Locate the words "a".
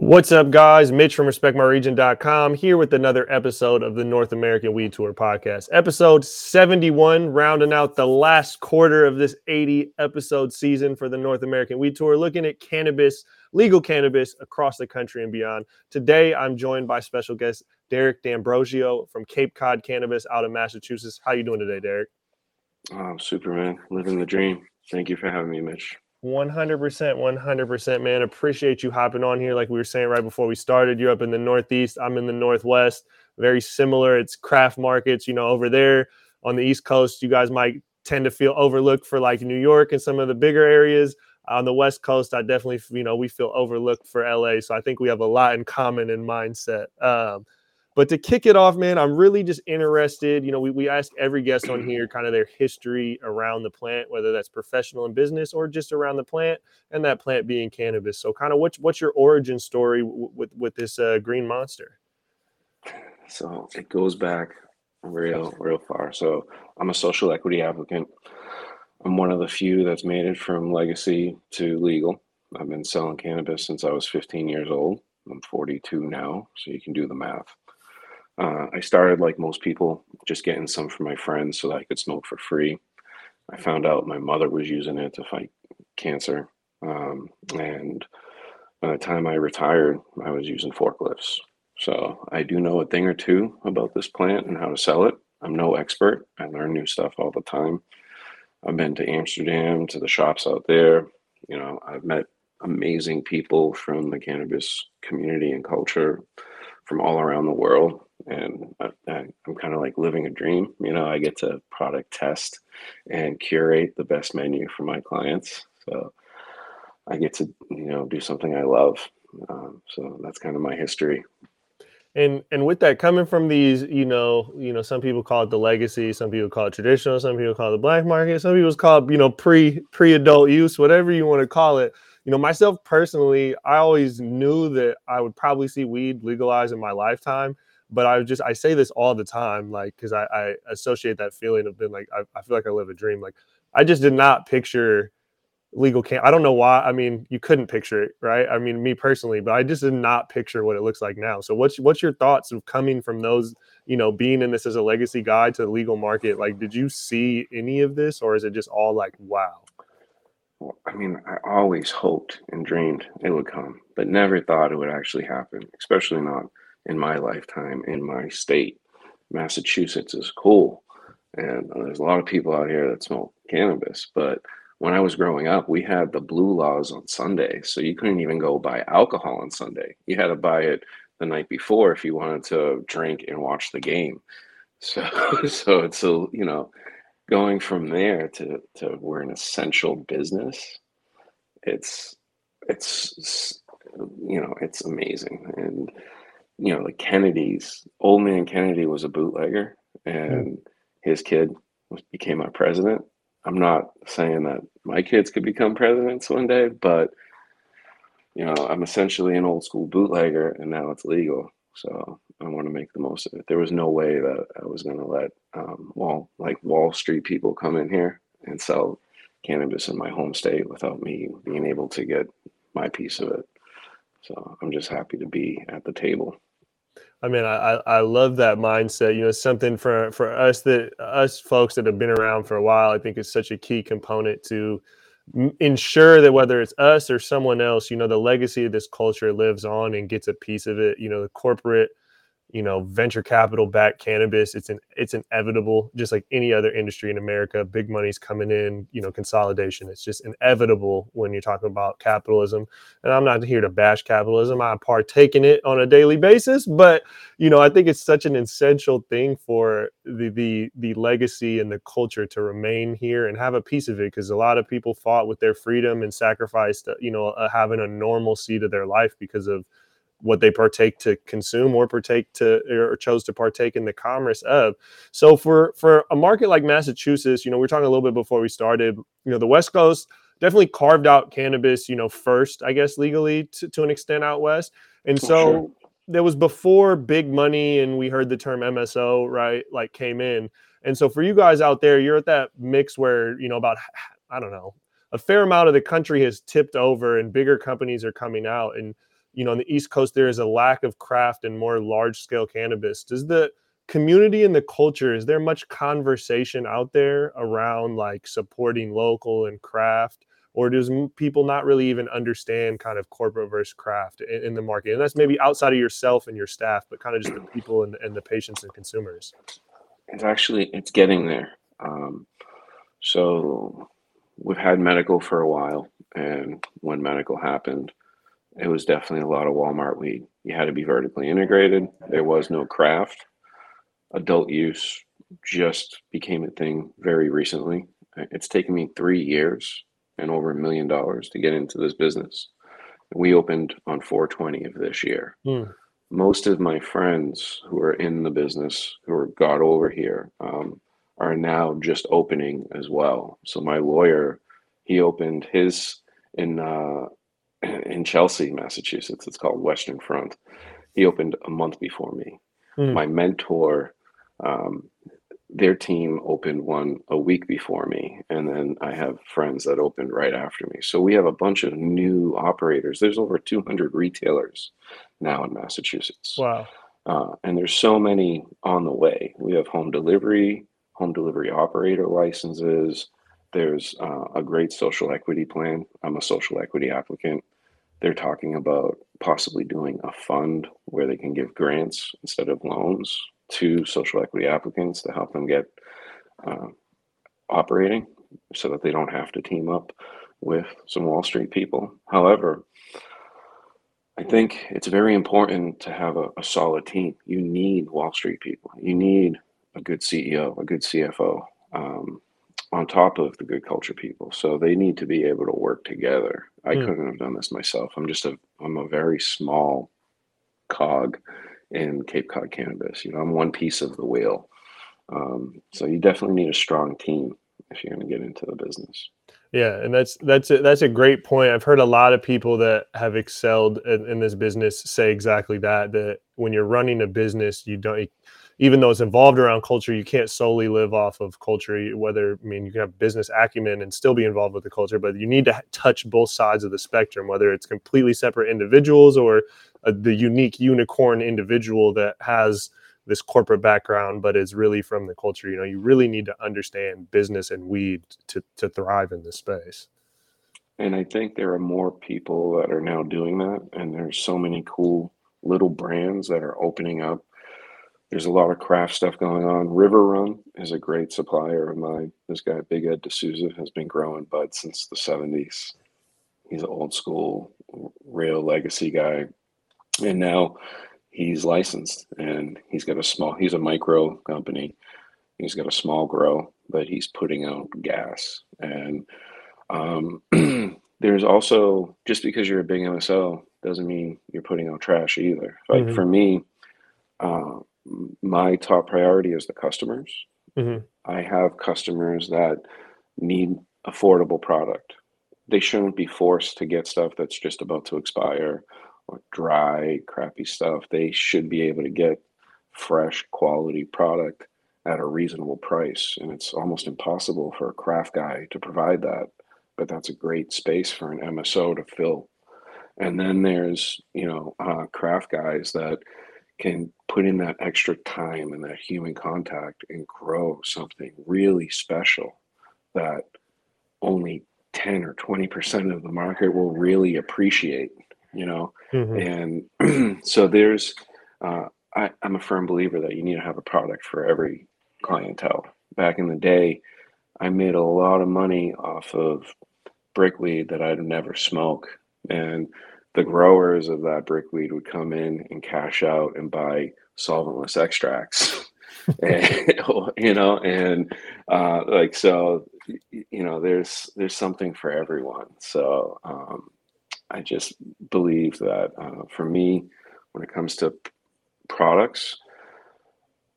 45.20-45.26, 66.90-66.94, 92.80-92.86, 110.26-110.30, 142.88-142.94, 154.76-154.82, 171.98-172.04, 186.02-186.26, 199.04-199.08, 232.56-232.62, 233.50-233.58, 240.28-240.34, 255.80-255.86, 263.54-263.62, 264.30-264.36, 267.80-267.86, 276.10-276.16, 277.86-277.88, 295.12-295.18, 300.38-300.46, 325.40-325.48, 329.22-329.28, 336.44-336.50, 340.50-340.54, 361.46-361.50, 367.08-367.16, 371.24-371.32, 384.34-384.42, 386.16-386.22, 390.04-390.12, 406.16-406.28, 406.36-406.42, 409.74-409.80, 410.60-410.64, 418.26-418.38, 418.76-418.88, 426.50-426.54, 430.50-430.58, 430.82-430.88, 431.78-431.84, 437.00-437.06, 468.26-468.30, 470.72-470.78, 482.98-483.02, 483.54-483.58, 485.66-485.72, 492.60-492.64, 515.00-515.04, 517.70-517.74, 520.08-520.14, 542.36-542.40, 543.58-543.62, 547.74-547.82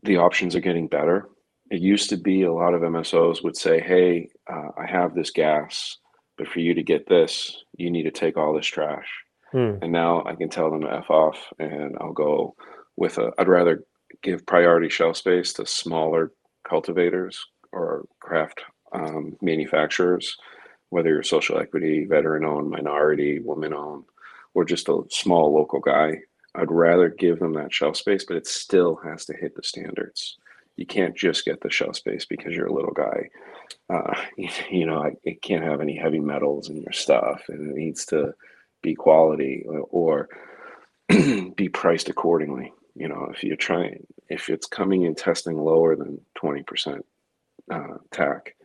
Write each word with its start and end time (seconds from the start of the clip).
the 0.04 0.18
options 0.18 0.56
are 0.56 0.62
getting 0.62 0.88
better. 0.88 1.30
It 1.70 1.80
used 1.80 2.10
to 2.10 2.18
be 2.18 2.44
a 2.44 2.54
lot 2.54 2.74
of 2.74 2.82
msos 2.82 3.44
would 3.44 3.58
say 3.58 3.80
hey 3.82 4.30
uh, 4.52 4.70
i 4.78 4.86
have 4.86 5.16
this 5.16 5.32
gas 5.32 5.98
but 6.38 6.48
for 6.48 6.60
you 6.60 6.74
to 6.74 6.84
get 6.84 7.08
this 7.08 7.64
you 7.78 7.92
need 7.92 8.04
to 8.04 8.12
take 8.12 8.38
all 8.38 8.54
this 8.54 8.66
trash 8.66 9.10
Hmm. 9.52 9.76
And 9.82 9.92
now 9.92 10.24
I 10.26 10.36
can 10.36 10.50
tell 10.50 10.72
them 10.72 10.82
to 10.82 10.94
F 10.94 11.10
off 11.10 11.38
and 11.60 11.98
I'll 12.00 12.14
go 12.14 12.56
with 12.96 13.18
a, 13.18 13.32
I'd 13.38 13.48
rather 13.48 13.84
give 14.22 14.46
priority 14.46 14.90
shelf 14.90 15.18
space 15.18 15.54
to 15.54 15.66
smaller 15.66 16.32
cultivators 16.68 17.46
or 17.72 18.06
craft 18.20 18.62
um, 18.94 19.38
manufacturers, 19.42 20.38
whether 20.90 21.10
you're 21.10 21.24
social 21.24 21.58
equity, 21.58 22.06
veteran 22.06 22.46
owned, 22.46 22.70
minority, 22.70 23.40
woman 23.40 23.74
owned, 23.74 24.04
or 24.54 24.66
just 24.66 24.90
a 24.90 25.02
small 25.10 25.54
local 25.54 25.80
guy, 25.80 26.18
I'd 26.56 26.72
rather 26.72 27.10
give 27.10 27.40
them 27.40 27.54
that 27.54 27.74
shelf 27.74 27.96
space, 27.96 28.26
but 28.26 28.38
it 28.38 28.48
still 28.48 28.98
has 28.98 29.26
to 29.26 29.34
hit 29.34 29.56
the 29.56 29.64
standards. 29.64 30.38
You 30.76 30.86
can't 30.86 31.16
just 31.16 31.46
get 31.46 31.62
the 31.62 31.70
shelf 31.70 31.96
space 31.96 32.26
because 32.26 32.54
you're 32.54 32.68
a 32.68 32.74
little 32.74 32.94
guy. 32.94 33.30
Uh, 33.90 34.20
you, 34.38 34.50
you, 34.70 34.86
know, 34.86 35.10
it 35.24 35.42
can't 35.42 35.64
have 35.64 35.82
any 35.82 35.96
heavy 35.96 36.20
metals 36.20 36.70
in 36.70 36.82
your 36.82 36.94
stuff, 36.94 37.42
and 37.48 37.72
it 37.72 37.76
needs 37.76 38.06
to 38.08 38.34
be 38.82 38.96
quality 38.96 39.66
or, 39.68 40.30
be 41.56 41.70
priced 41.70 42.10
accordingly. 42.10 42.72
You 42.96 43.08
know, 43.08 43.30
if 43.34 43.44
you're 43.44 43.56
trying, 43.56 44.06
if 44.30 44.50
it's 44.50 44.68
coming 44.68 45.04
in 45.04 45.16
testing 45.16 45.58
lower 45.58 45.96
than 45.96 46.20
20% 46.38 47.02
uh, 47.72 47.98
TAC, 48.12 48.56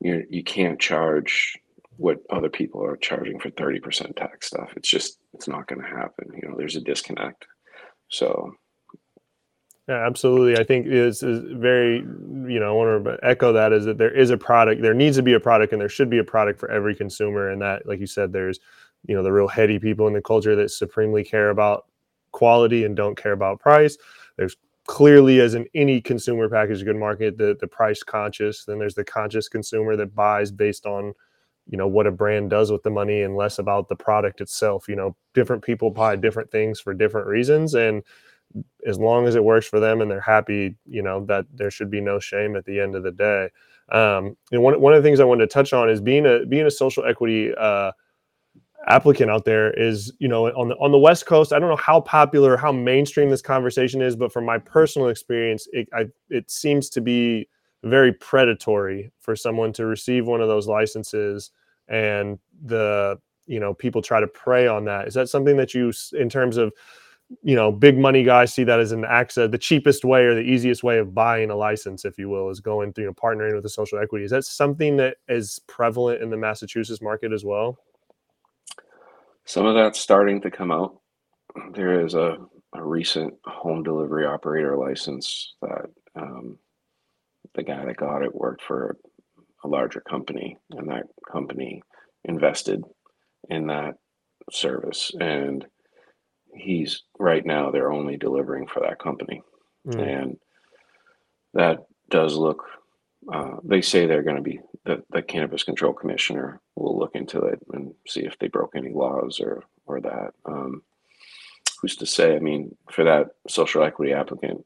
you 0.00 0.24
you 0.30 0.44
can't 0.44 0.78
charge 0.78 1.58
what 1.98 2.18
other 2.30 2.48
people 2.48 2.82
are 2.82 2.96
charging 2.96 3.40
for 3.40 3.50
30% 3.50 4.16
TAC 4.16 4.42
stuff. 4.44 4.72
It's 4.76 4.88
just, 4.88 5.18
it's 5.34 5.48
not 5.48 5.66
going 5.66 5.82
to 5.82 5.88
happen. 5.88 6.30
You 6.40 6.48
know, 6.48 6.54
there's 6.56 6.76
a 6.76 6.80
disconnect. 6.80 7.46
So. 8.08 8.54
Yeah, 9.88 10.06
absolutely. 10.06 10.60
I 10.60 10.64
think 10.64 10.86
is 10.86 11.22
is 11.22 11.40
very, 11.50 11.96
you 11.96 12.60
know, 12.60 12.68
I 12.68 12.72
want 12.72 13.04
to 13.04 13.18
echo 13.22 13.52
that 13.54 13.72
is 13.72 13.86
that 13.86 13.98
there 13.98 14.14
is 14.14 14.30
a 14.30 14.36
product, 14.36 14.82
there 14.82 14.94
needs 14.94 15.16
to 15.16 15.22
be 15.22 15.32
a 15.32 15.40
product 15.40 15.72
and 15.72 15.80
there 15.80 15.88
should 15.88 16.10
be 16.10 16.18
a 16.18 16.24
product 16.24 16.60
for 16.60 16.70
every 16.70 16.94
consumer. 16.94 17.48
And 17.48 17.62
that, 17.62 17.86
like 17.86 17.98
you 17.98 18.06
said, 18.06 18.32
there's, 18.32 18.60
you 19.06 19.14
know, 19.14 19.22
the 19.22 19.32
real 19.32 19.48
heady 19.48 19.78
people 19.78 20.06
in 20.06 20.12
the 20.12 20.22
culture 20.22 20.56
that 20.56 20.70
supremely 20.70 21.24
care 21.24 21.50
about 21.50 21.86
quality 22.32 22.84
and 22.84 22.96
don't 22.96 23.16
care 23.16 23.32
about 23.32 23.60
price. 23.60 23.96
There's 24.36 24.56
clearly 24.86 25.40
as 25.40 25.54
in 25.54 25.66
any 25.74 26.00
consumer 26.00 26.48
packaged 26.48 26.84
good 26.84 26.96
market, 26.96 27.38
the 27.38 27.56
the 27.60 27.66
price 27.66 28.02
conscious. 28.02 28.64
Then 28.64 28.78
there's 28.78 28.94
the 28.94 29.04
conscious 29.04 29.48
consumer 29.48 29.96
that 29.96 30.14
buys 30.14 30.50
based 30.50 30.86
on 30.86 31.14
you 31.68 31.76
know 31.76 31.86
what 31.86 32.06
a 32.06 32.10
brand 32.10 32.50
does 32.50 32.72
with 32.72 32.82
the 32.82 32.90
money 32.90 33.22
and 33.22 33.36
less 33.36 33.58
about 33.58 33.88
the 33.88 33.96
product 33.96 34.40
itself 34.40 34.88
you 34.88 34.96
know 34.96 35.14
different 35.34 35.62
people 35.62 35.90
buy 35.90 36.16
different 36.16 36.50
things 36.50 36.80
for 36.80 36.94
different 36.94 37.26
reasons 37.26 37.74
and 37.74 38.02
as 38.86 38.98
long 38.98 39.26
as 39.26 39.34
it 39.34 39.44
works 39.44 39.66
for 39.66 39.78
them 39.78 40.00
and 40.00 40.10
they're 40.10 40.20
happy 40.20 40.74
you 40.86 41.02
know 41.02 41.24
that 41.26 41.44
there 41.54 41.70
should 41.70 41.90
be 41.90 42.00
no 42.00 42.18
shame 42.18 42.56
at 42.56 42.64
the 42.64 42.80
end 42.80 42.94
of 42.94 43.02
the 43.02 43.12
day 43.12 43.48
um, 43.90 44.36
and 44.52 44.62
one, 44.62 44.80
one 44.80 44.94
of 44.94 45.02
the 45.02 45.06
things 45.06 45.20
i 45.20 45.24
wanted 45.24 45.48
to 45.48 45.52
touch 45.52 45.72
on 45.72 45.90
is 45.90 46.00
being 46.00 46.26
a 46.26 46.46
being 46.46 46.66
a 46.66 46.70
social 46.70 47.04
equity 47.04 47.54
uh, 47.58 47.92
applicant 48.88 49.30
out 49.30 49.44
there 49.44 49.72
is 49.72 50.12
you 50.18 50.28
know 50.28 50.46
on 50.48 50.68
the 50.68 50.74
on 50.76 50.92
the 50.92 50.98
west 50.98 51.26
coast 51.26 51.52
i 51.52 51.58
don't 51.58 51.68
know 51.68 51.76
how 51.76 52.00
popular 52.00 52.56
how 52.56 52.72
mainstream 52.72 53.28
this 53.28 53.42
conversation 53.42 54.00
is 54.00 54.16
but 54.16 54.32
from 54.32 54.44
my 54.44 54.58
personal 54.58 55.08
experience 55.08 55.68
it 55.72 55.88
I, 55.92 56.06
it 56.30 56.50
seems 56.50 56.88
to 56.90 57.00
be 57.00 57.48
very 57.84 58.12
predatory 58.12 59.12
for 59.20 59.36
someone 59.36 59.72
to 59.74 59.86
receive 59.86 60.26
one 60.26 60.40
of 60.40 60.48
those 60.48 60.66
licenses 60.66 61.50
and 61.88 62.38
the 62.64 63.18
you 63.46 63.60
know 63.60 63.74
people 63.74 64.02
try 64.02 64.20
to 64.20 64.26
prey 64.26 64.66
on 64.66 64.84
that. 64.84 65.08
Is 65.08 65.14
that 65.14 65.28
something 65.28 65.56
that 65.56 65.74
you 65.74 65.92
in 66.12 66.28
terms 66.28 66.56
of 66.56 66.72
you 67.42 67.54
know 67.54 67.70
big 67.70 67.98
money 67.98 68.22
guys 68.22 68.52
see 68.52 68.64
that 68.64 68.80
as 68.80 68.92
an 68.92 69.04
access 69.04 69.44
uh, 69.44 69.46
the 69.48 69.58
cheapest 69.58 70.04
way 70.04 70.24
or 70.24 70.34
the 70.34 70.40
easiest 70.40 70.82
way 70.82 70.98
of 70.98 71.14
buying 71.14 71.50
a 71.50 71.56
license 71.56 72.04
if 72.04 72.18
you 72.18 72.28
will 72.28 72.50
is 72.50 72.60
going 72.60 72.92
through 72.92 73.04
you 73.04 73.08
know 73.08 73.14
partnering 73.14 73.54
with 73.54 73.62
the 73.62 73.68
social 73.68 73.98
equity? 73.98 74.24
Is 74.24 74.30
that 74.30 74.44
something 74.44 74.96
that 74.96 75.18
is 75.28 75.60
prevalent 75.66 76.22
in 76.22 76.30
the 76.30 76.36
massachusetts 76.36 77.02
market 77.02 77.32
as 77.32 77.44
well 77.44 77.78
some 79.48 79.64
of 79.64 79.74
that's 79.74 79.98
starting 79.98 80.42
to 80.42 80.50
come 80.50 80.70
out 80.70 81.00
there 81.72 82.04
is 82.04 82.12
a, 82.12 82.36
a 82.74 82.84
recent 82.84 83.32
home 83.46 83.82
delivery 83.82 84.26
operator 84.26 84.76
license 84.76 85.54
that 85.62 85.86
um, 86.14 86.58
the 87.54 87.62
guy 87.62 87.82
that 87.86 87.96
got 87.96 88.22
it 88.22 88.34
worked 88.34 88.62
for 88.62 88.98
a 89.64 89.68
larger 89.68 90.02
company, 90.02 90.58
and 90.72 90.90
that 90.90 91.04
company 91.32 91.82
invested 92.24 92.84
in 93.48 93.66
that 93.68 93.94
service. 94.52 95.12
And 95.18 95.64
he's 96.54 97.04
right 97.18 97.44
now 97.44 97.70
they're 97.70 97.90
only 97.90 98.18
delivering 98.18 98.66
for 98.66 98.80
that 98.80 98.98
company, 98.98 99.40
mm. 99.86 99.98
and 99.98 100.36
that 101.54 101.78
does 102.10 102.36
look. 102.36 102.64
Uh, 103.32 103.56
they 103.64 103.80
say 103.80 104.06
they're 104.06 104.22
going 104.22 104.36
to 104.36 104.42
be 104.42 104.60
the, 104.88 105.04
the 105.10 105.22
cannabis 105.22 105.64
control 105.64 105.92
commissioner 105.92 106.60
will 106.74 106.98
look 106.98 107.14
into 107.14 107.42
it 107.42 107.60
and 107.74 107.92
see 108.06 108.20
if 108.20 108.38
they 108.38 108.48
broke 108.48 108.72
any 108.74 108.90
laws 108.90 109.38
or 109.38 109.62
or 109.86 110.00
that. 110.00 110.32
Um, 110.46 110.82
who's 111.80 111.94
to 111.96 112.06
say? 112.06 112.34
I 112.34 112.38
mean, 112.38 112.74
for 112.90 113.04
that 113.04 113.28
social 113.48 113.82
equity 113.82 114.14
applicant, 114.14 114.64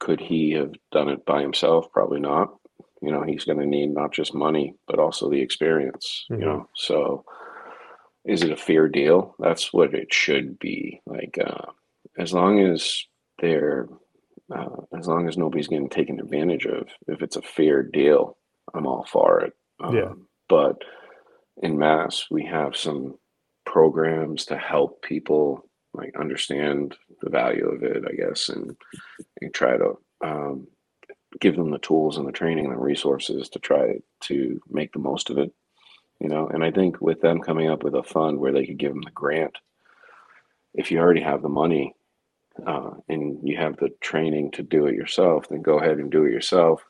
could 0.00 0.20
he 0.20 0.52
have 0.52 0.72
done 0.90 1.10
it 1.10 1.26
by 1.26 1.42
himself? 1.42 1.92
Probably 1.92 2.18
not. 2.18 2.54
You 3.02 3.12
know, 3.12 3.22
he's 3.22 3.44
going 3.44 3.58
to 3.58 3.66
need 3.66 3.90
not 3.90 4.12
just 4.12 4.34
money, 4.34 4.74
but 4.86 4.98
also 4.98 5.30
the 5.30 5.42
experience, 5.42 6.24
mm-hmm. 6.30 6.40
you 6.40 6.48
know. 6.48 6.68
So 6.74 7.26
is 8.24 8.42
it 8.42 8.52
a 8.52 8.56
fair 8.56 8.88
deal? 8.88 9.34
That's 9.38 9.70
what 9.70 9.94
it 9.94 10.12
should 10.14 10.58
be. 10.58 11.02
Like, 11.04 11.38
uh, 11.44 11.72
as 12.18 12.32
long 12.32 12.60
as 12.60 13.04
they're, 13.38 13.86
uh, 14.50 14.76
as 14.98 15.06
long 15.06 15.28
as 15.28 15.36
nobody's 15.36 15.68
getting 15.68 15.90
taken 15.90 16.20
advantage 16.20 16.64
of, 16.64 16.88
if 17.06 17.20
it's 17.20 17.36
a 17.36 17.42
fair 17.42 17.82
deal, 17.82 18.38
I'm 18.74 18.86
all 18.86 19.06
for 19.10 19.40
it. 19.40 19.52
Um, 19.80 19.96
yeah. 19.96 20.12
But 20.48 20.82
in 21.62 21.78
mass, 21.78 22.26
we 22.30 22.44
have 22.44 22.76
some 22.76 23.18
programs 23.64 24.44
to 24.46 24.56
help 24.56 25.02
people 25.02 25.68
like 25.94 26.14
understand 26.18 26.96
the 27.22 27.30
value 27.30 27.68
of 27.68 27.82
it, 27.82 28.04
I 28.06 28.14
guess, 28.14 28.48
and, 28.48 28.76
and 29.40 29.54
try 29.54 29.76
to 29.76 29.98
um, 30.20 30.66
give 31.40 31.56
them 31.56 31.70
the 31.70 31.78
tools 31.78 32.18
and 32.18 32.26
the 32.26 32.32
training 32.32 32.66
and 32.66 32.74
the 32.74 32.80
resources 32.80 33.48
to 33.50 33.58
try 33.58 33.98
to 34.22 34.60
make 34.68 34.92
the 34.92 34.98
most 34.98 35.30
of 35.30 35.38
it. 35.38 35.52
You 36.20 36.28
know, 36.28 36.48
and 36.48 36.64
I 36.64 36.70
think 36.70 37.00
with 37.00 37.20
them 37.20 37.40
coming 37.40 37.68
up 37.68 37.82
with 37.82 37.94
a 37.94 38.02
fund 38.02 38.38
where 38.38 38.52
they 38.52 38.66
could 38.66 38.78
give 38.78 38.92
them 38.92 39.02
the 39.02 39.10
grant, 39.10 39.56
if 40.72 40.90
you 40.90 40.98
already 40.98 41.20
have 41.20 41.42
the 41.42 41.48
money 41.48 41.94
uh, 42.66 42.90
and 43.08 43.38
you 43.42 43.56
have 43.56 43.76
the 43.76 43.90
training 44.00 44.52
to 44.52 44.62
do 44.62 44.86
it 44.86 44.94
yourself, 44.94 45.48
then 45.48 45.60
go 45.60 45.78
ahead 45.78 45.98
and 45.98 46.10
do 46.10 46.24
it 46.24 46.32
yourself. 46.32 46.84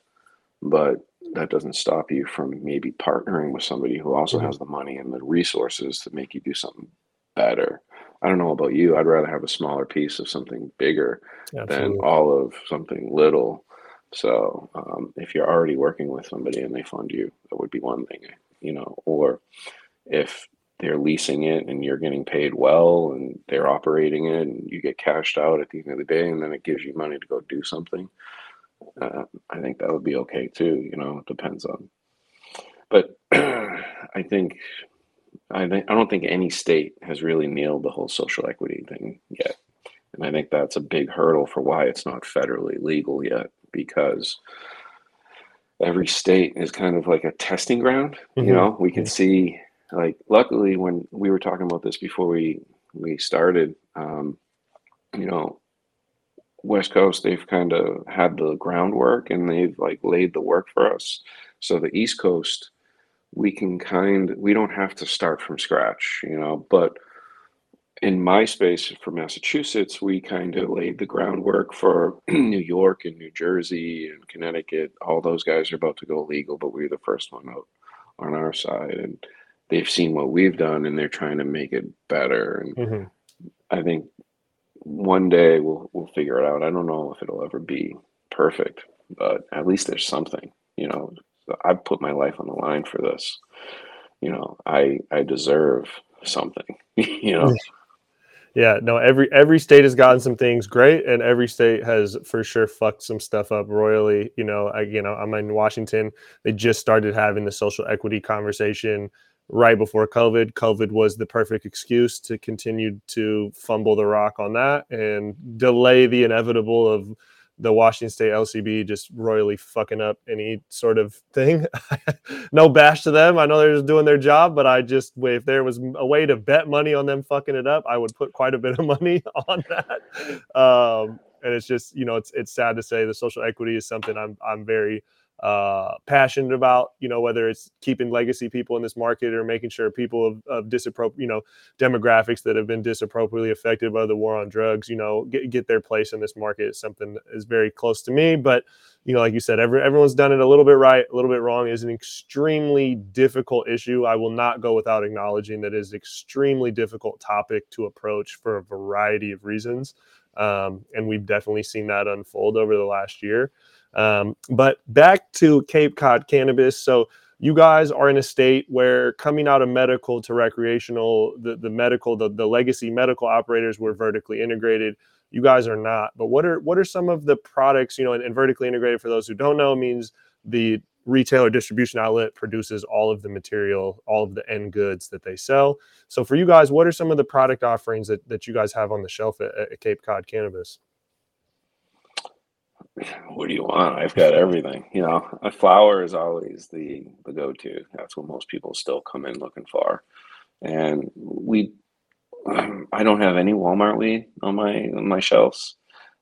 But 0.63 0.97
that 1.35 1.51
doesn't 1.51 1.77
stop 1.77 2.11
you 2.11 2.27
from 2.27 2.63
maybe 2.65 2.93
partnering 2.93 3.53
with 3.53 3.63
somebody 3.63 3.99
who 3.99 4.15
also 4.15 4.39
mm-hmm. 4.39 4.47
has 4.47 4.59
the 4.59 4.65
money 4.65 4.97
and 4.97 5.13
the 5.13 5.23
resources 5.23 5.99
to 6.01 6.15
make 6.15 6.35
you 6.35 6.41
do 6.41 6.55
something 6.55 6.89
better. 7.37 7.81
I 8.23 8.29
don't 8.29 8.39
know 8.39 8.53
about 8.53 8.75
you. 8.75 8.97
I'd 8.97 9.07
rather 9.07 9.27
have 9.27 9.45
a 9.45 9.49
smaller 9.49 9.85
piece 9.85 10.19
of 10.19 10.29
something 10.29 10.71
bigger 10.79 11.21
Absolutely. 11.57 11.77
than 11.77 11.99
all 12.01 12.39
of 12.39 12.55
something 12.67 13.11
little. 13.13 13.65
So 14.15 14.71
um, 14.75 15.13
if 15.17 15.35
you're 15.35 15.51
already 15.51 15.77
working 15.77 16.09
with 16.09 16.27
somebody 16.27 16.61
and 16.61 16.75
they 16.75 16.85
fund 16.85 17.11
you, 17.11 17.31
that 17.51 17.59
would 17.59 17.71
be 17.71 17.81
one 17.81 18.07
thing, 18.07 18.21
you 18.61 18.73
know. 18.73 18.95
Or 19.05 19.41
if 20.07 20.49
they're 20.79 20.99
leasing 20.99 21.45
it 21.45 21.69
and 21.69 21.85
you're 21.85 21.99
getting 21.99 22.25
paid 22.25 22.55
well 22.55 23.13
and 23.13 23.39
they're 23.49 23.69
operating 23.69 24.27
it 24.27 24.43
and 24.43 24.69
you 24.71 24.81
get 24.81 24.99
cashed 24.99 25.39
out 25.39 25.61
at 25.61 25.71
the 25.71 25.79
end 25.79 25.93
of 25.93 25.99
the 25.99 26.05
day 26.05 26.29
and 26.29 26.43
then 26.43 26.53
it 26.53 26.65
gives 26.65 26.83
you 26.83 26.95
money 26.95 27.19
to 27.19 27.27
go 27.27 27.41
do 27.49 27.63
something. 27.63 28.09
Uh, 29.01 29.25
I 29.51 29.61
think 29.61 29.79
that 29.79 29.93
would 29.93 30.05
be 30.05 30.17
okay 30.17 30.49
too. 30.49 30.89
You 30.91 30.97
know, 30.97 31.19
it 31.19 31.27
depends 31.27 31.65
on. 31.65 31.89
But 32.91 33.17
I 33.33 34.23
think 34.29 34.59
I 35.51 35.69
think 35.69 35.87
I 35.89 35.95
don't 35.95 36.09
think 36.09 36.25
any 36.27 36.51
state 36.51 36.95
has 37.03 37.23
really 37.23 37.47
nailed 37.47 37.83
the 37.83 37.91
whole 37.91 38.09
social 38.09 38.49
equity 38.49 38.85
thing 38.89 39.21
yet, 39.31 39.57
and 40.15 40.25
I 40.25 40.31
think 40.31 40.51
that's 40.51 40.77
a 40.77 40.81
big 40.81 41.11
hurdle 41.11 41.47
for 41.47 41.61
why 41.61 41.85
it's 41.85 42.07
not 42.07 42.23
federally 42.23 42.81
legal 42.81 43.25
yet 43.25 43.51
because 43.73 44.39
every 45.83 46.07
state 46.07 46.53
is 46.57 46.71
kind 46.71 46.97
of 46.97 47.07
like 47.07 47.25
a 47.25 47.33
testing 47.33 47.81
ground. 47.81 48.17
Mm-hmm. 48.37 48.49
You 48.49 48.55
know, 48.55 48.77
we 48.79 48.91
can 48.91 49.07
see 49.07 49.61
like 49.93 50.17
luckily 50.29 50.77
when 50.77 51.07
we 51.11 51.31
were 51.31 51.39
talking 51.39 51.67
about 51.67 51.83
this 51.83 51.97
before 51.97 52.29
we 52.29 52.61
we 52.93 53.19
started, 53.19 53.75
um, 53.97 54.39
you 55.17 55.27
know, 55.27 55.61
West 56.65 56.93
Coast 56.93 57.23
they've 57.23 57.47
kind 57.47 57.73
of 57.73 58.05
had 58.09 58.37
the 58.37 58.55
groundwork 58.57 59.31
and 59.31 59.49
they've 59.49 59.79
like 59.79 60.01
laid 60.03 60.35
the 60.35 60.41
work 60.41 60.69
for 60.73 60.93
us. 60.93 61.21
So 61.61 61.79
the 61.79 61.95
East 61.97 62.21
Coast 62.21 62.71
we 63.35 63.51
can 63.51 63.79
kind 63.79 64.35
we 64.37 64.55
don't 64.55 64.73
have 64.73 64.95
to 64.95 65.07
start 65.07 65.43
from 65.43 65.59
scratch 65.59 66.21
you 66.23 66.39
know 66.39 66.67
but 66.71 66.97
in 68.03 68.23
my 68.23 68.45
space 68.45 68.93
for 69.03 69.11
massachusetts 69.11 70.01
we 70.01 70.21
kind 70.21 70.57
of 70.57 70.71
laid 70.71 70.99
the 70.99 71.07
groundwork 71.07 71.75
for 71.75 72.19
new 72.29 72.59
york 72.59 73.05
and 73.05 73.17
new 73.19 73.31
jersey 73.33 74.09
and 74.09 74.27
connecticut 74.29 74.93
all 75.03 75.21
those 75.21 75.43
guys 75.43 75.73
are 75.73 75.77
about 75.77 75.97
to 75.97 76.07
go 76.07 76.25
legal 76.25 76.57
but 76.57 76.73
we 76.73 76.85
are 76.85 76.89
the 76.89 76.99
first 77.05 77.33
one 77.33 77.49
out 77.49 77.67
on 78.19 78.35
our 78.35 78.53
side 78.53 78.95
and 78.95 79.25
they've 79.69 79.91
seen 79.91 80.13
what 80.13 80.31
we've 80.31 80.57
done 80.57 80.87
and 80.87 80.97
they're 80.97 81.09
trying 81.09 81.39
to 81.39 81.45
make 81.45 81.73
it 81.73 81.87
better 82.09 82.65
and 82.65 82.77
mm-hmm. 82.77 83.05
i 83.71 83.83
think 83.83 84.05
one 84.85 85.29
day 85.29 85.61
we'll 85.61 85.91
we'll 85.93 86.11
figure 86.15 86.39
it 86.39 86.47
out 86.47 86.63
i 86.63 86.71
don't 86.71 86.87
know 86.87 87.13
if 87.15 87.23
it'll 87.23 87.45
ever 87.45 87.59
be 87.59 87.95
perfect 88.31 88.81
but 89.17 89.43
at 89.53 89.67
least 89.67 89.87
there's 89.87 90.07
something 90.07 90.53
you 90.77 90.89
know 90.89 91.13
I've 91.65 91.85
put 91.85 92.01
my 92.01 92.13
life 92.13 92.35
on 92.39 92.47
the 92.47 92.55
line 92.55 92.85
for 92.85 93.01
this. 93.03 93.39
You 94.21 94.31
know, 94.31 94.57
I 94.67 94.99
I 95.11 95.23
deserve 95.23 95.89
something. 96.25 96.77
you 96.97 97.33
know. 97.33 97.55
Yeah, 98.55 98.79
no, 98.81 98.99
every 98.99 99.31
every 99.33 99.59
state 99.59 99.83
has 99.83 99.97
gotten 99.97 100.21
some 100.21 100.37
things 100.37 100.69
great, 100.69 101.05
and 101.07 101.23
every 101.23 101.49
state 101.49 101.83
has 101.85 102.17
for 102.25 102.45
sure 102.45 102.69
fucked 102.69 103.03
some 103.03 103.19
stuff 103.19 103.51
up 103.51 103.67
royally. 103.69 104.31
You 104.37 104.45
know, 104.45 104.69
I 104.69 104.83
you 104.83 105.03
know 105.03 105.15
I'm 105.15 105.35
in 105.35 105.55
Washington. 105.55 106.13
They 106.45 106.53
just 106.53 106.81
started 106.81 107.15
having 107.15 107.45
the 107.45 107.53
social 107.53 107.85
equity 107.89 108.21
conversation 108.21 109.11
right 109.49 109.79
before 109.79 110.07
COVID. 110.07 110.55
COVID 110.55 110.91
was 110.91 111.17
the 111.17 111.27
perfect 111.27 111.67
excuse 111.67 112.19
to 112.21 112.39
continue 112.39 113.01
to 113.09 113.53
fumble 113.55 113.97
the 113.97 114.07
rock 114.07 114.39
on 114.39 114.53
that 114.55 114.87
and 114.91 115.35
delay 115.59 116.07
the 116.07 116.25
inevitable 116.25 116.89
of 116.89 117.15
the 117.59 117.73
Washington 117.73 118.11
State 118.11 118.33
LCB 118.33 118.87
just 118.87 119.11
royally 119.15 119.57
fucking 119.57 120.01
up 120.01 120.19
any 120.29 120.61
sort 120.69 120.99
of 120.99 121.15
thing. 121.33 121.67
no 122.53 122.69
bash 122.69 123.03
to 123.03 123.11
them. 123.11 123.39
I 123.39 123.47
know 123.47 123.59
they're 123.59 123.75
just 123.75 123.87
doing 123.87 124.05
their 124.05 124.19
job, 124.19 124.57
but 124.57 124.67
I 124.67 124.83
just 124.83 125.13
if 125.17 125.45
there 125.45 125.63
was 125.63 125.81
a 125.95 126.07
way 126.07 126.27
to 126.27 126.37
bet 126.37 126.69
money 126.69 126.95
on 126.95 127.07
them 127.07 127.23
fucking 127.23 127.55
it 127.55 127.67
up, 127.67 127.85
I 127.89 127.97
would 127.97 128.15
put 128.15 128.33
quite 128.33 128.55
a 128.55 128.59
bit 128.59 128.79
of 128.79 128.87
money 129.01 129.23
on 129.49 129.63
that. 129.69 130.61
Um, 130.61 131.21
and 131.45 131.55
it's 131.55 131.67
just 131.67 131.95
you 131.95 132.05
know 132.05 132.17
it's 132.17 132.33
it's 132.35 132.53
sad 132.53 132.75
to 132.77 132.83
say 132.83 133.05
the 133.05 133.15
social 133.15 133.43
equity 133.43 133.77
is 133.77 133.87
something 133.87 134.17
I'm 134.17 134.37
I'm 134.45 134.65
very 134.65 135.05
uh, 135.43 135.95
passionate 136.07 136.53
about, 136.53 136.93
you 137.01 137.09
know, 137.09 137.21
whether 137.21 137.49
it's 137.49 137.71
keeping 137.81 138.11
legacy 138.11 138.49
people 138.49 138.77
in 138.77 138.83
this 138.83 138.97
market 138.97 139.35
or 139.35 139.45
making 139.45 139.69
sure 139.69 139.91
people 139.91 140.27
of, 140.27 140.43
of 140.47 140.69
disappropriate, 140.69 141.21
you 141.21 141.27
know, 141.27 141.43
demographics 141.79 142.43
that 142.43 142.57
have 142.57 142.67
been 142.67 142.83
disappropriately 142.83 143.51
affected 143.51 143.93
by 143.93 144.07
the 144.07 144.17
war 144.17 144.41
on 144.41 144.49
drugs, 144.49 144.89
you 144.89 144.97
know, 144.97 145.25
get, 145.25 145.51
get 145.51 145.67
their 145.67 145.81
place 145.81 146.13
in 146.13 146.21
this 146.21 146.37
market 146.37 146.69
is 146.69 146.79
something 146.79 147.15
that 147.15 147.23
is 147.35 147.45
very 147.45 147.71
close 147.71 148.01
to 148.03 148.13
me. 148.13 148.37
But, 148.37 148.65
you 149.05 149.13
know, 149.13 149.21
like 149.21 149.35
you 149.35 149.41
said, 149.41 149.59
every, 149.59 149.83
everyone's 149.83 150.15
done 150.15 150.33
it 150.33 150.41
a 150.41 150.49
little 150.49 150.65
bit 150.65 150.79
right, 150.79 151.05
a 151.13 151.15
little 151.15 151.31
bit 151.31 151.43
wrong. 151.43 151.69
is 151.69 151.83
an 151.83 151.91
extremely 151.91 152.95
difficult 152.95 153.69
issue. 153.69 154.07
I 154.07 154.15
will 154.17 154.31
not 154.31 154.61
go 154.61 154.73
without 154.73 155.05
acknowledging 155.05 155.61
that 155.63 155.75
is 155.75 155.93
extremely 155.93 156.71
difficult 156.71 157.21
topic 157.21 157.69
to 157.71 157.87
approach 157.87 158.37
for 158.37 158.57
a 158.57 158.63
variety 158.63 159.33
of 159.33 159.45
reasons. 159.45 159.95
Um, 160.37 160.85
and 160.95 161.07
we've 161.07 161.27
definitely 161.27 161.65
seen 161.65 161.87
that 161.89 162.07
unfold 162.07 162.57
over 162.57 162.77
the 162.77 162.85
last 162.85 163.23
year. 163.23 163.53
Um, 163.95 164.37
but 164.51 164.79
back 164.89 165.31
to 165.35 165.63
Cape 165.63 165.97
Cod 165.97 166.27
cannabis. 166.29 166.79
So 166.79 167.09
you 167.39 167.55
guys 167.55 167.91
are 167.91 168.09
in 168.09 168.17
a 168.17 168.23
state 168.23 168.67
where 168.69 169.13
coming 169.15 169.49
out 169.49 169.63
of 169.63 169.69
medical 169.69 170.23
to 170.23 170.35
recreational, 170.35 171.35
the, 171.41 171.57
the 171.57 171.71
medical, 171.71 172.17
the, 172.17 172.31
the 172.31 172.47
legacy 172.47 172.91
medical 172.91 173.27
operators 173.29 173.79
were 173.79 173.93
vertically 173.93 174.41
integrated. 174.41 174.97
You 175.31 175.43
guys 175.43 175.67
are 175.67 175.77
not. 175.77 176.11
But 176.17 176.27
what 176.27 176.45
are 176.45 176.61
what 176.61 176.79
are 176.79 176.85
some 176.85 177.09
of 177.09 177.25
the 177.25 177.37
products, 177.37 177.99
you 177.99 178.05
know, 178.05 178.13
and, 178.13 178.23
and 178.23 178.35
vertically 178.35 178.69
integrated 178.69 179.01
for 179.01 179.09
those 179.09 179.27
who 179.27 179.35
don't 179.35 179.57
know 179.57 179.75
means 179.75 180.13
the 180.45 180.81
retailer 181.07 181.51
distribution 181.51 182.01
outlet 182.01 182.35
produces 182.35 182.85
all 182.85 183.11
of 183.11 183.21
the 183.21 183.29
material, 183.29 184.03
all 184.07 184.25
of 184.25 184.35
the 184.35 184.49
end 184.51 184.73
goods 184.73 185.09
that 185.09 185.23
they 185.23 185.37
sell. 185.37 185.77
So 186.09 186.25
for 186.25 186.37
you 186.37 186.47
guys, 186.47 186.73
what 186.73 186.87
are 186.87 186.93
some 186.93 187.11
of 187.11 187.17
the 187.17 187.25
product 187.25 187.63
offerings 187.63 188.09
that, 188.09 188.27
that 188.29 188.47
you 188.47 188.55
guys 188.55 188.73
have 188.73 188.91
on 188.91 189.03
the 189.03 189.09
shelf 189.09 189.41
at, 189.41 189.55
at 189.57 189.81
Cape 189.81 190.03
Cod 190.03 190.27
Cannabis? 190.27 190.79
What 193.29 193.49
do 193.49 193.55
you 193.55 193.65
want? 193.65 193.99
I've 193.99 194.15
got 194.15 194.35
everything. 194.35 194.85
You 194.93 195.03
know, 195.03 195.39
a 195.43 195.51
flower 195.51 196.03
is 196.03 196.15
always 196.15 196.69
the 196.73 197.07
the 197.25 197.33
go 197.33 197.53
to. 197.53 197.81
That's 197.95 198.17
what 198.17 198.29
most 198.29 198.49
people 198.49 198.75
still 198.75 199.01
come 199.01 199.27
in 199.27 199.39
looking 199.39 199.67
for. 199.71 200.05
And 200.63 201.11
we, 201.17 201.73
I 202.47 203.03
don't 203.03 203.21
have 203.21 203.37
any 203.37 203.53
Walmart 203.53 203.97
weed 203.97 204.27
on 204.43 204.55
my 204.55 204.75
on 204.97 205.09
my 205.09 205.21
shelves. 205.21 205.77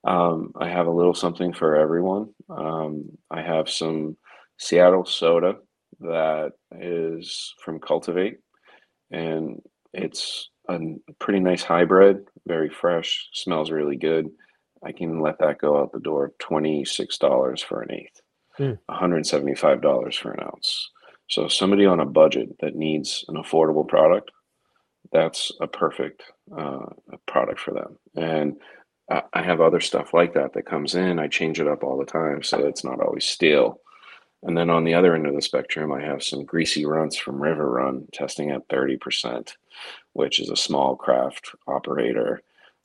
Um, 0.04 0.52
I 0.58 0.68
have 0.68 0.86
a 0.86 0.90
little 0.92 1.14
something 1.14 1.52
for 1.52 1.76
everyone. 1.76 2.30
Um, 2.48 3.04
I 3.30 3.42
have 3.42 3.68
some 3.68 4.16
Seattle 4.58 5.04
soda 5.04 5.56
that 6.00 6.52
is 6.80 7.54
from 7.62 7.78
Cultivate, 7.80 8.38
and 9.10 9.60
it's 9.92 10.48
a 10.68 10.78
pretty 11.18 11.40
nice 11.40 11.62
hybrid, 11.62 12.24
very 12.46 12.70
fresh, 12.70 13.28
smells 13.32 13.70
really 13.70 13.96
good 13.96 14.30
I 14.84 14.92
can 14.92 15.20
let 15.20 15.38
that 15.38 15.58
go 15.58 15.80
out 15.80 15.92
the 15.92 16.00
door 16.00 16.32
$26 16.40 17.64
for 17.64 17.82
an 17.82 17.92
eighth, 17.92 18.20
hmm. 18.56 18.72
$175 18.90 20.18
for 20.18 20.32
an 20.32 20.44
ounce. 20.44 20.90
So 21.28 21.48
somebody 21.48 21.86
on 21.86 22.00
a 22.00 22.06
budget 22.06 22.56
that 22.60 22.74
needs 22.74 23.24
an 23.28 23.36
affordable 23.36 23.86
product, 23.86 24.30
that's 25.12 25.52
a 25.60 25.66
perfect 25.66 26.22
uh, 26.56 26.86
product 27.26 27.60
for 27.60 27.72
them. 27.72 27.98
And 28.16 28.56
I, 29.10 29.22
I 29.32 29.42
have 29.42 29.60
other 29.60 29.80
stuff 29.80 30.12
like 30.12 30.34
that 30.34 30.52
that 30.54 30.66
comes 30.66 30.94
in. 30.94 31.18
I 31.18 31.28
change 31.28 31.60
it 31.60 31.68
up 31.68 31.84
all 31.84 31.98
the 31.98 32.04
time 32.04 32.42
so 32.42 32.58
it's 32.66 32.84
not 32.84 33.00
always 33.00 33.24
steel. 33.24 33.80
And 34.42 34.58
then 34.58 34.70
on 34.70 34.84
the 34.84 34.94
other 34.94 35.14
end 35.14 35.26
of 35.26 35.34
the 35.34 35.42
spectrum, 35.42 35.92
I 35.92 36.02
have 36.02 36.22
some 36.22 36.44
greasy 36.44 36.84
Runtz 36.84 37.16
from 37.16 37.40
River 37.40 37.70
Run 37.70 38.08
testing 38.12 38.50
at 38.50 38.68
30%, 38.68 39.54
which 40.14 40.40
is 40.40 40.50
a 40.50 40.56
small 40.56 40.96
craft 40.96 41.54
operator. 41.68 42.42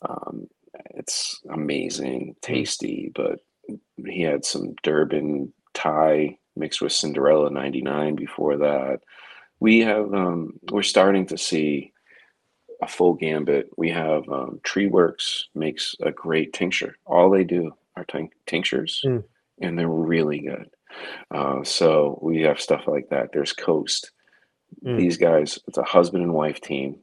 Um, 0.07 0.47
it's 0.91 1.41
amazing, 1.49 2.35
tasty, 2.41 3.11
but 3.15 3.39
he 4.05 4.21
had 4.21 4.45
some 4.45 4.75
Durban 4.83 5.53
Thai 5.73 6.37
mixed 6.55 6.81
with 6.81 6.91
Cinderella 6.91 7.49
99 7.49 8.15
before 8.15 8.57
that. 8.57 8.99
We 9.59 9.79
have, 9.79 10.13
um, 10.13 10.59
we're 10.71 10.83
starting 10.83 11.25
to 11.27 11.37
see 11.37 11.93
a 12.81 12.87
full 12.87 13.13
gambit. 13.13 13.69
We 13.77 13.89
have 13.91 14.27
um, 14.29 14.59
Tree 14.63 14.87
Works 14.87 15.47
makes 15.55 15.95
a 16.01 16.11
great 16.11 16.53
tincture. 16.53 16.95
All 17.05 17.29
they 17.29 17.43
do 17.43 17.71
are 17.95 18.05
tinctures, 18.45 19.01
mm. 19.05 19.23
and 19.61 19.77
they're 19.77 19.87
really 19.87 20.39
good. 20.39 20.69
Uh, 21.31 21.63
so 21.63 22.19
we 22.21 22.41
have 22.41 22.61
stuff 22.61 22.87
like 22.87 23.09
that. 23.09 23.31
There's 23.33 23.53
Coast. 23.53 24.11
Mm. 24.85 24.97
These 24.97 25.17
guys, 25.17 25.59
it's 25.67 25.77
a 25.77 25.83
husband 25.83 26.23
and 26.23 26.33
wife 26.33 26.61
team. 26.61 26.99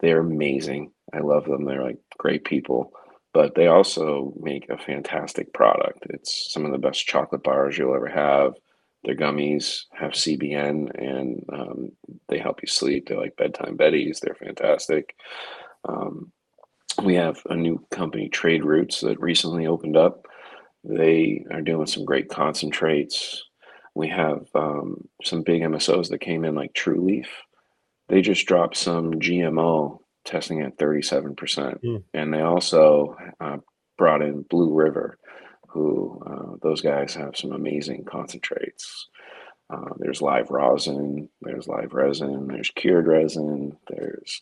They're 0.00 0.20
amazing. 0.20 0.92
I 1.12 1.20
love 1.20 1.44
them. 1.44 1.64
They're 1.64 1.82
like 1.82 1.98
great 2.18 2.44
people, 2.44 2.92
but 3.32 3.54
they 3.54 3.66
also 3.66 4.32
make 4.40 4.68
a 4.68 4.78
fantastic 4.78 5.52
product. 5.52 6.06
It's 6.10 6.52
some 6.52 6.64
of 6.64 6.72
the 6.72 6.78
best 6.78 7.06
chocolate 7.06 7.42
bars 7.42 7.76
you'll 7.76 7.94
ever 7.94 8.08
have. 8.08 8.54
Their 9.04 9.16
gummies 9.16 9.82
have 9.92 10.12
CBN 10.12 10.90
and 11.00 11.44
um, 11.52 11.92
they 12.28 12.38
help 12.38 12.60
you 12.62 12.68
sleep. 12.68 13.08
They're 13.08 13.18
like 13.18 13.36
bedtime 13.36 13.76
betties. 13.76 14.20
They're 14.20 14.34
fantastic. 14.34 15.14
Um, 15.88 16.32
we 17.02 17.14
have 17.14 17.40
a 17.48 17.54
new 17.54 17.84
company, 17.90 18.28
Trade 18.28 18.64
Roots, 18.64 19.00
that 19.00 19.20
recently 19.20 19.66
opened 19.66 19.96
up. 19.96 20.26
They 20.82 21.44
are 21.52 21.60
doing 21.60 21.86
some 21.86 22.04
great 22.04 22.28
concentrates. 22.28 23.44
We 23.94 24.08
have 24.08 24.46
um, 24.54 25.08
some 25.24 25.42
big 25.42 25.62
MSOs 25.62 26.08
that 26.10 26.20
came 26.20 26.44
in, 26.44 26.54
like 26.54 26.72
Trulieve. 26.72 27.28
They 28.08 28.22
just 28.22 28.46
dropped 28.46 28.76
some 28.76 29.14
GMO 29.14 30.00
testing 30.24 30.62
at 30.62 30.78
37%. 30.78 31.36
Mm. 31.82 32.04
And 32.14 32.32
they 32.32 32.40
also 32.40 33.16
uh, 33.40 33.58
brought 33.96 34.22
in 34.22 34.42
Blue 34.42 34.72
River, 34.72 35.18
who 35.68 36.22
uh, 36.26 36.56
those 36.62 36.80
guys 36.80 37.14
have 37.14 37.36
some 37.36 37.52
amazing 37.52 38.04
concentrates. 38.04 39.08
Uh, 39.70 39.90
there's 39.98 40.22
live 40.22 40.50
rosin, 40.50 41.28
there's 41.42 41.68
live 41.68 41.92
resin, 41.92 42.48
there's 42.48 42.70
cured 42.70 43.06
resin, 43.06 43.76
there's 43.88 44.40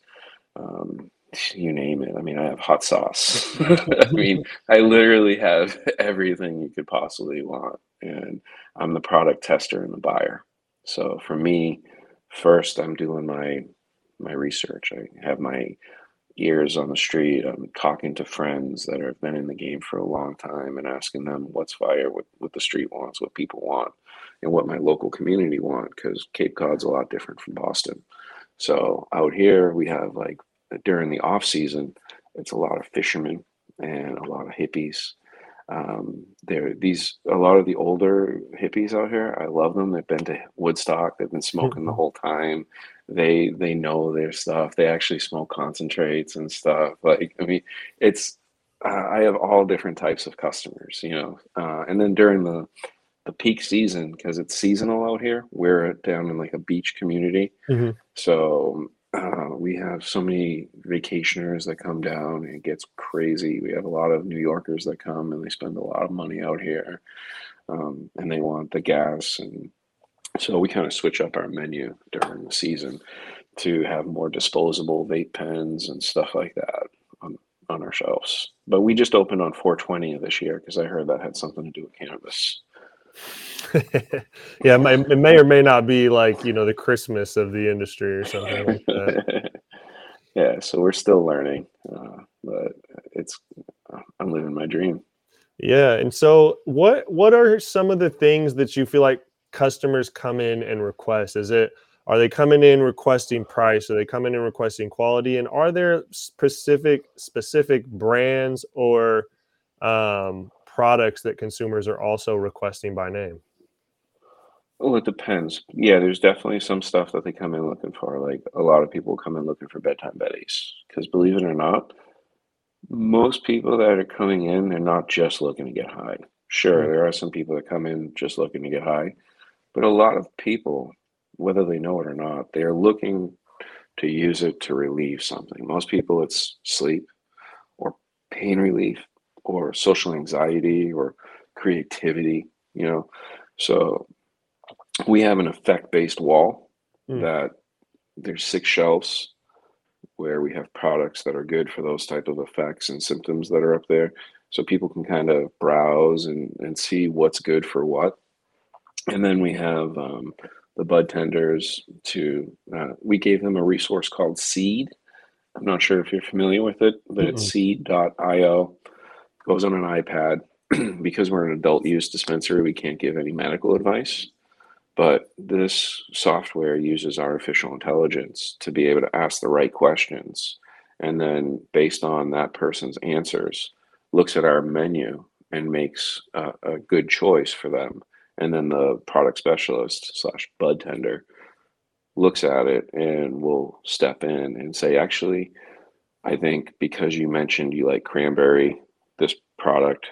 um, 0.54 1.10
you 1.54 1.72
name 1.72 2.02
it. 2.02 2.14
I 2.16 2.22
mean, 2.22 2.38
I 2.38 2.44
have 2.44 2.60
hot 2.60 2.84
sauce. 2.84 3.56
I 3.60 4.10
mean, 4.12 4.44
I 4.70 4.78
literally 4.78 5.36
have 5.38 5.78
everything 5.98 6.62
you 6.62 6.70
could 6.70 6.86
possibly 6.86 7.42
want. 7.42 7.80
And 8.02 8.40
I'm 8.76 8.94
the 8.94 9.00
product 9.00 9.42
tester 9.42 9.82
and 9.82 9.92
the 9.92 9.98
buyer. 9.98 10.44
So 10.84 11.20
for 11.26 11.36
me, 11.36 11.80
first, 12.36 12.78
I'm 12.78 12.94
doing 12.94 13.26
my 13.26 13.64
my 14.18 14.32
research. 14.32 14.92
I 14.92 15.26
have 15.26 15.40
my 15.40 15.76
ears 16.38 16.76
on 16.76 16.88
the 16.88 16.96
street. 16.96 17.44
I'm 17.44 17.70
talking 17.78 18.14
to 18.14 18.24
friends 18.24 18.86
that 18.86 19.00
have 19.00 19.20
been 19.20 19.36
in 19.36 19.46
the 19.46 19.54
game 19.54 19.80
for 19.80 19.98
a 19.98 20.06
long 20.06 20.36
time 20.36 20.78
and 20.78 20.86
asking 20.86 21.24
them 21.24 21.48
what's 21.52 21.74
fire, 21.74 22.10
what, 22.10 22.24
what 22.38 22.52
the 22.52 22.60
street 22.60 22.92
wants, 22.92 23.20
what 23.20 23.34
people 23.34 23.60
want, 23.62 23.92
and 24.42 24.52
what 24.52 24.66
my 24.66 24.76
local 24.78 25.10
community 25.10 25.58
want, 25.58 25.94
because 25.94 26.28
Cape 26.32 26.54
Cod's 26.54 26.84
a 26.84 26.88
lot 26.88 27.10
different 27.10 27.40
from 27.40 27.54
Boston. 27.54 28.02
So 28.58 29.06
out 29.12 29.34
here, 29.34 29.72
we 29.72 29.86
have 29.88 30.14
like 30.14 30.38
during 30.84 31.10
the 31.10 31.20
off 31.20 31.44
season, 31.44 31.94
it's 32.34 32.52
a 32.52 32.56
lot 32.56 32.78
of 32.78 32.86
fishermen 32.92 33.44
and 33.78 34.18
a 34.18 34.24
lot 34.24 34.46
of 34.46 34.52
hippies 34.52 35.12
um, 35.68 36.24
they're 36.44 36.74
these 36.74 37.16
a 37.30 37.34
lot 37.34 37.56
of 37.56 37.66
the 37.66 37.74
older 37.74 38.40
hippies 38.60 38.94
out 38.94 39.10
here. 39.10 39.36
I 39.40 39.46
love 39.46 39.74
them. 39.74 39.90
They've 39.90 40.06
been 40.06 40.24
to 40.26 40.38
Woodstock. 40.56 41.18
They've 41.18 41.30
been 41.30 41.42
smoking 41.42 41.84
the 41.84 41.90
mm-hmm. 41.90 41.96
whole 41.96 42.12
time. 42.12 42.66
They 43.08 43.50
they 43.50 43.74
know 43.74 44.12
their 44.14 44.32
stuff. 44.32 44.76
They 44.76 44.86
actually 44.86 45.18
smoke 45.18 45.50
concentrates 45.50 46.36
and 46.36 46.50
stuff. 46.50 46.94
Like 47.02 47.34
I 47.40 47.44
mean, 47.44 47.62
it's 47.98 48.38
uh, 48.84 49.08
I 49.10 49.20
have 49.20 49.36
all 49.36 49.64
different 49.64 49.98
types 49.98 50.26
of 50.26 50.36
customers. 50.36 51.00
You 51.02 51.10
know, 51.10 51.40
uh, 51.56 51.84
and 51.88 52.00
then 52.00 52.14
during 52.14 52.44
the 52.44 52.68
the 53.24 53.32
peak 53.32 53.60
season 53.60 54.12
because 54.12 54.38
it's 54.38 54.54
seasonal 54.54 55.12
out 55.12 55.20
here. 55.20 55.46
We're 55.50 55.94
down 55.94 56.30
in 56.30 56.38
like 56.38 56.54
a 56.54 56.58
beach 56.58 56.94
community, 56.96 57.52
mm-hmm. 57.68 57.90
so 58.14 58.88
uh, 59.16 59.48
we 59.56 59.76
have 59.76 60.04
so 60.04 60.20
many 60.20 60.68
vacationers 60.86 61.64
that 61.66 61.78
come 61.78 62.00
down 62.00 62.44
and 62.44 62.54
it 62.54 62.62
gets 62.62 62.84
crazy. 62.96 63.60
We 63.60 63.72
have 63.72 63.84
a 63.84 63.88
lot 63.88 64.10
of 64.10 64.26
New 64.26 64.38
Yorkers 64.38 64.84
that 64.84 65.02
come 65.02 65.32
and 65.32 65.44
they 65.44 65.48
spend 65.48 65.76
a 65.76 65.82
lot 65.82 66.02
of 66.02 66.10
money 66.10 66.42
out 66.42 66.60
here 66.60 67.00
um, 67.68 68.10
and 68.16 68.30
they 68.30 68.40
want 68.40 68.70
the 68.70 68.80
gas. 68.80 69.38
And 69.38 69.70
so 70.38 70.58
we 70.58 70.68
kind 70.68 70.86
of 70.86 70.92
switch 70.92 71.20
up 71.20 71.36
our 71.36 71.48
menu 71.48 71.96
during 72.12 72.44
the 72.44 72.52
season 72.52 73.00
to 73.58 73.82
have 73.84 74.04
more 74.06 74.28
disposable 74.28 75.06
vape 75.06 75.32
pens 75.32 75.88
and 75.88 76.02
stuff 76.02 76.34
like 76.34 76.54
that 76.54 76.84
on, 77.22 77.38
on 77.70 77.82
our 77.82 77.92
shelves. 77.92 78.52
But 78.66 78.82
we 78.82 78.94
just 78.94 79.14
opened 79.14 79.40
on 79.40 79.52
420 79.52 80.18
this 80.18 80.42
year 80.42 80.58
because 80.58 80.76
I 80.76 80.84
heard 80.84 81.06
that 81.06 81.22
had 81.22 81.36
something 81.36 81.64
to 81.64 81.70
do 81.70 81.84
with 81.84 81.94
cannabis. 81.94 82.60
yeah, 84.64 84.76
it 84.76 85.18
may 85.18 85.36
or 85.36 85.44
may 85.44 85.62
not 85.62 85.86
be 85.86 86.08
like 86.08 86.44
you 86.44 86.52
know 86.52 86.64
the 86.64 86.74
Christmas 86.74 87.36
of 87.36 87.52
the 87.52 87.70
industry 87.70 88.12
or 88.12 88.24
something 88.24 88.66
like 88.66 88.84
that. 88.86 89.50
yeah, 90.34 90.60
so 90.60 90.80
we're 90.80 90.92
still 90.92 91.24
learning, 91.24 91.66
uh, 91.94 92.18
but 92.44 92.72
it's 93.12 93.38
I'm 94.20 94.30
living 94.30 94.54
my 94.54 94.66
dream. 94.66 95.00
Yeah, 95.58 95.94
and 95.94 96.12
so 96.12 96.58
what 96.64 97.10
what 97.10 97.34
are 97.34 97.58
some 97.58 97.90
of 97.90 97.98
the 97.98 98.10
things 98.10 98.54
that 98.54 98.76
you 98.76 98.86
feel 98.86 99.02
like 99.02 99.22
customers 99.52 100.10
come 100.10 100.40
in 100.40 100.62
and 100.62 100.82
request? 100.82 101.36
Is 101.36 101.50
it 101.50 101.72
are 102.06 102.18
they 102.18 102.28
coming 102.28 102.62
in 102.62 102.80
requesting 102.80 103.44
price? 103.44 103.90
Are 103.90 103.96
they 103.96 104.04
coming 104.04 104.34
in 104.34 104.40
requesting 104.40 104.88
quality? 104.88 105.38
And 105.38 105.48
are 105.48 105.72
there 105.72 106.04
specific 106.12 107.06
specific 107.16 107.86
brands 107.86 108.64
or 108.74 109.24
um, 109.82 110.50
products 110.76 111.22
that 111.22 111.38
consumers 111.38 111.88
are 111.88 111.98
also 111.98 112.36
requesting 112.36 112.94
by 112.94 113.08
name? 113.08 113.40
Well, 114.78 114.96
it 114.96 115.06
depends. 115.06 115.64
Yeah, 115.72 115.98
there's 116.00 116.18
definitely 116.18 116.60
some 116.60 116.82
stuff 116.82 117.12
that 117.12 117.24
they 117.24 117.32
come 117.32 117.54
in 117.54 117.66
looking 117.66 117.92
for. 117.92 118.20
Like 118.20 118.42
a 118.54 118.60
lot 118.60 118.82
of 118.82 118.90
people 118.90 119.16
come 119.16 119.38
in 119.38 119.46
looking 119.46 119.68
for 119.68 119.80
bedtime 119.80 120.18
betties 120.18 120.72
because 120.86 121.06
believe 121.06 121.34
it 121.34 121.44
or 121.44 121.54
not, 121.54 121.94
most 122.90 123.44
people 123.44 123.78
that 123.78 123.98
are 123.98 124.04
coming 124.04 124.44
in, 124.44 124.68
they're 124.68 124.78
not 124.78 125.08
just 125.08 125.40
looking 125.40 125.64
to 125.64 125.72
get 125.72 125.90
high. 125.90 126.18
Sure, 126.48 126.82
mm-hmm. 126.82 126.92
there 126.92 127.06
are 127.06 127.12
some 127.12 127.30
people 127.30 127.56
that 127.56 127.68
come 127.68 127.86
in 127.86 128.12
just 128.14 128.36
looking 128.36 128.62
to 128.62 128.68
get 128.68 128.82
high, 128.82 129.14
but 129.72 129.82
a 129.82 129.88
lot 129.88 130.18
of 130.18 130.36
people, 130.36 130.92
whether 131.36 131.64
they 131.64 131.78
know 131.78 132.02
it 132.02 132.06
or 132.06 132.14
not, 132.14 132.52
they 132.52 132.62
are 132.62 132.74
looking 132.74 133.34
to 134.00 134.06
use 134.06 134.42
it 134.42 134.60
to 134.60 134.74
relieve 134.74 135.22
something. 135.22 135.66
Most 135.66 135.88
people, 135.88 136.22
it's 136.22 136.58
sleep 136.64 137.06
or 137.78 137.96
pain 138.30 138.60
relief 138.60 138.98
or 139.46 139.72
social 139.72 140.14
anxiety 140.14 140.92
or 140.92 141.14
creativity, 141.54 142.46
you 142.74 142.86
know. 142.86 143.08
So 143.58 144.06
we 145.06 145.22
have 145.22 145.38
an 145.38 145.48
effect 145.48 145.92
based 145.92 146.20
wall 146.20 146.70
mm. 147.10 147.20
that 147.22 147.50
there's 148.16 148.44
six 148.44 148.68
shelves 148.68 149.34
where 150.16 150.40
we 150.40 150.54
have 150.54 150.72
products 150.72 151.22
that 151.24 151.36
are 151.36 151.44
good 151.44 151.70
for 151.70 151.82
those 151.82 152.06
type 152.06 152.28
of 152.28 152.38
effects 152.38 152.88
and 152.88 153.02
symptoms 153.02 153.48
that 153.48 153.56
are 153.56 153.74
up 153.74 153.86
there 153.88 154.12
so 154.50 154.62
people 154.62 154.88
can 154.88 155.04
kind 155.04 155.30
of 155.30 155.50
browse 155.58 156.26
and, 156.26 156.54
and 156.60 156.78
see 156.78 157.08
what's 157.08 157.40
good 157.40 157.66
for 157.66 157.84
what 157.84 158.14
and 159.08 159.24
then 159.24 159.40
we 159.40 159.52
have 159.52 159.96
um, 159.98 160.32
the 160.76 160.84
bud 160.84 161.08
tenders 161.08 161.82
to 162.04 162.50
uh, 162.76 162.88
we 163.02 163.18
gave 163.18 163.42
them 163.42 163.56
a 163.56 163.62
resource 163.62 164.08
called 164.08 164.38
seed 164.38 164.88
i'm 165.56 165.64
not 165.64 165.82
sure 165.82 166.00
if 166.00 166.12
you're 166.12 166.22
familiar 166.22 166.62
with 166.62 166.80
it 166.80 166.94
but 167.08 167.18
mm-hmm. 167.18 167.28
it's 167.28 167.50
seed.io 167.50 168.76
goes 169.46 169.64
on 169.64 169.72
an 169.72 169.82
ipad 169.82 170.40
because 171.02 171.30
we're 171.30 171.46
an 171.46 171.58
adult 171.58 171.84
use 171.86 172.08
dispensary 172.08 172.62
we 172.62 172.72
can't 172.72 173.00
give 173.00 173.16
any 173.16 173.32
medical 173.32 173.74
advice 173.74 174.28
but 174.96 175.30
this 175.36 176.02
software 176.12 176.76
uses 176.76 177.18
artificial 177.18 177.74
intelligence 177.74 178.56
to 178.60 178.72
be 178.72 178.86
able 178.86 179.02
to 179.02 179.14
ask 179.14 179.40
the 179.40 179.48
right 179.48 179.72
questions. 179.72 180.58
And 180.98 181.20
then, 181.20 181.60
based 181.74 182.02
on 182.02 182.30
that 182.30 182.54
person's 182.54 182.96
answers, 183.02 183.72
looks 184.12 184.36
at 184.36 184.46
our 184.46 184.62
menu 184.62 185.24
and 185.52 185.70
makes 185.70 186.22
a, 186.32 186.52
a 186.62 186.78
good 186.78 187.10
choice 187.10 187.52
for 187.52 187.68
them. 187.68 188.00
And 188.38 188.52
then 188.52 188.70
the 188.70 188.98
product 189.06 189.36
specialist 189.36 190.12
slash 190.14 190.48
bud 190.58 190.80
tender 190.80 191.26
looks 192.16 192.42
at 192.42 192.66
it 192.66 192.88
and 192.94 193.42
will 193.42 193.80
step 193.84 194.24
in 194.24 194.30
and 194.30 194.74
say, 194.74 194.96
actually, 194.96 195.52
I 196.24 196.36
think 196.36 196.72
because 196.80 197.14
you 197.14 197.28
mentioned 197.28 197.74
you 197.74 197.86
like 197.86 198.04
cranberry, 198.04 198.80
this 199.18 199.34
product 199.58 200.08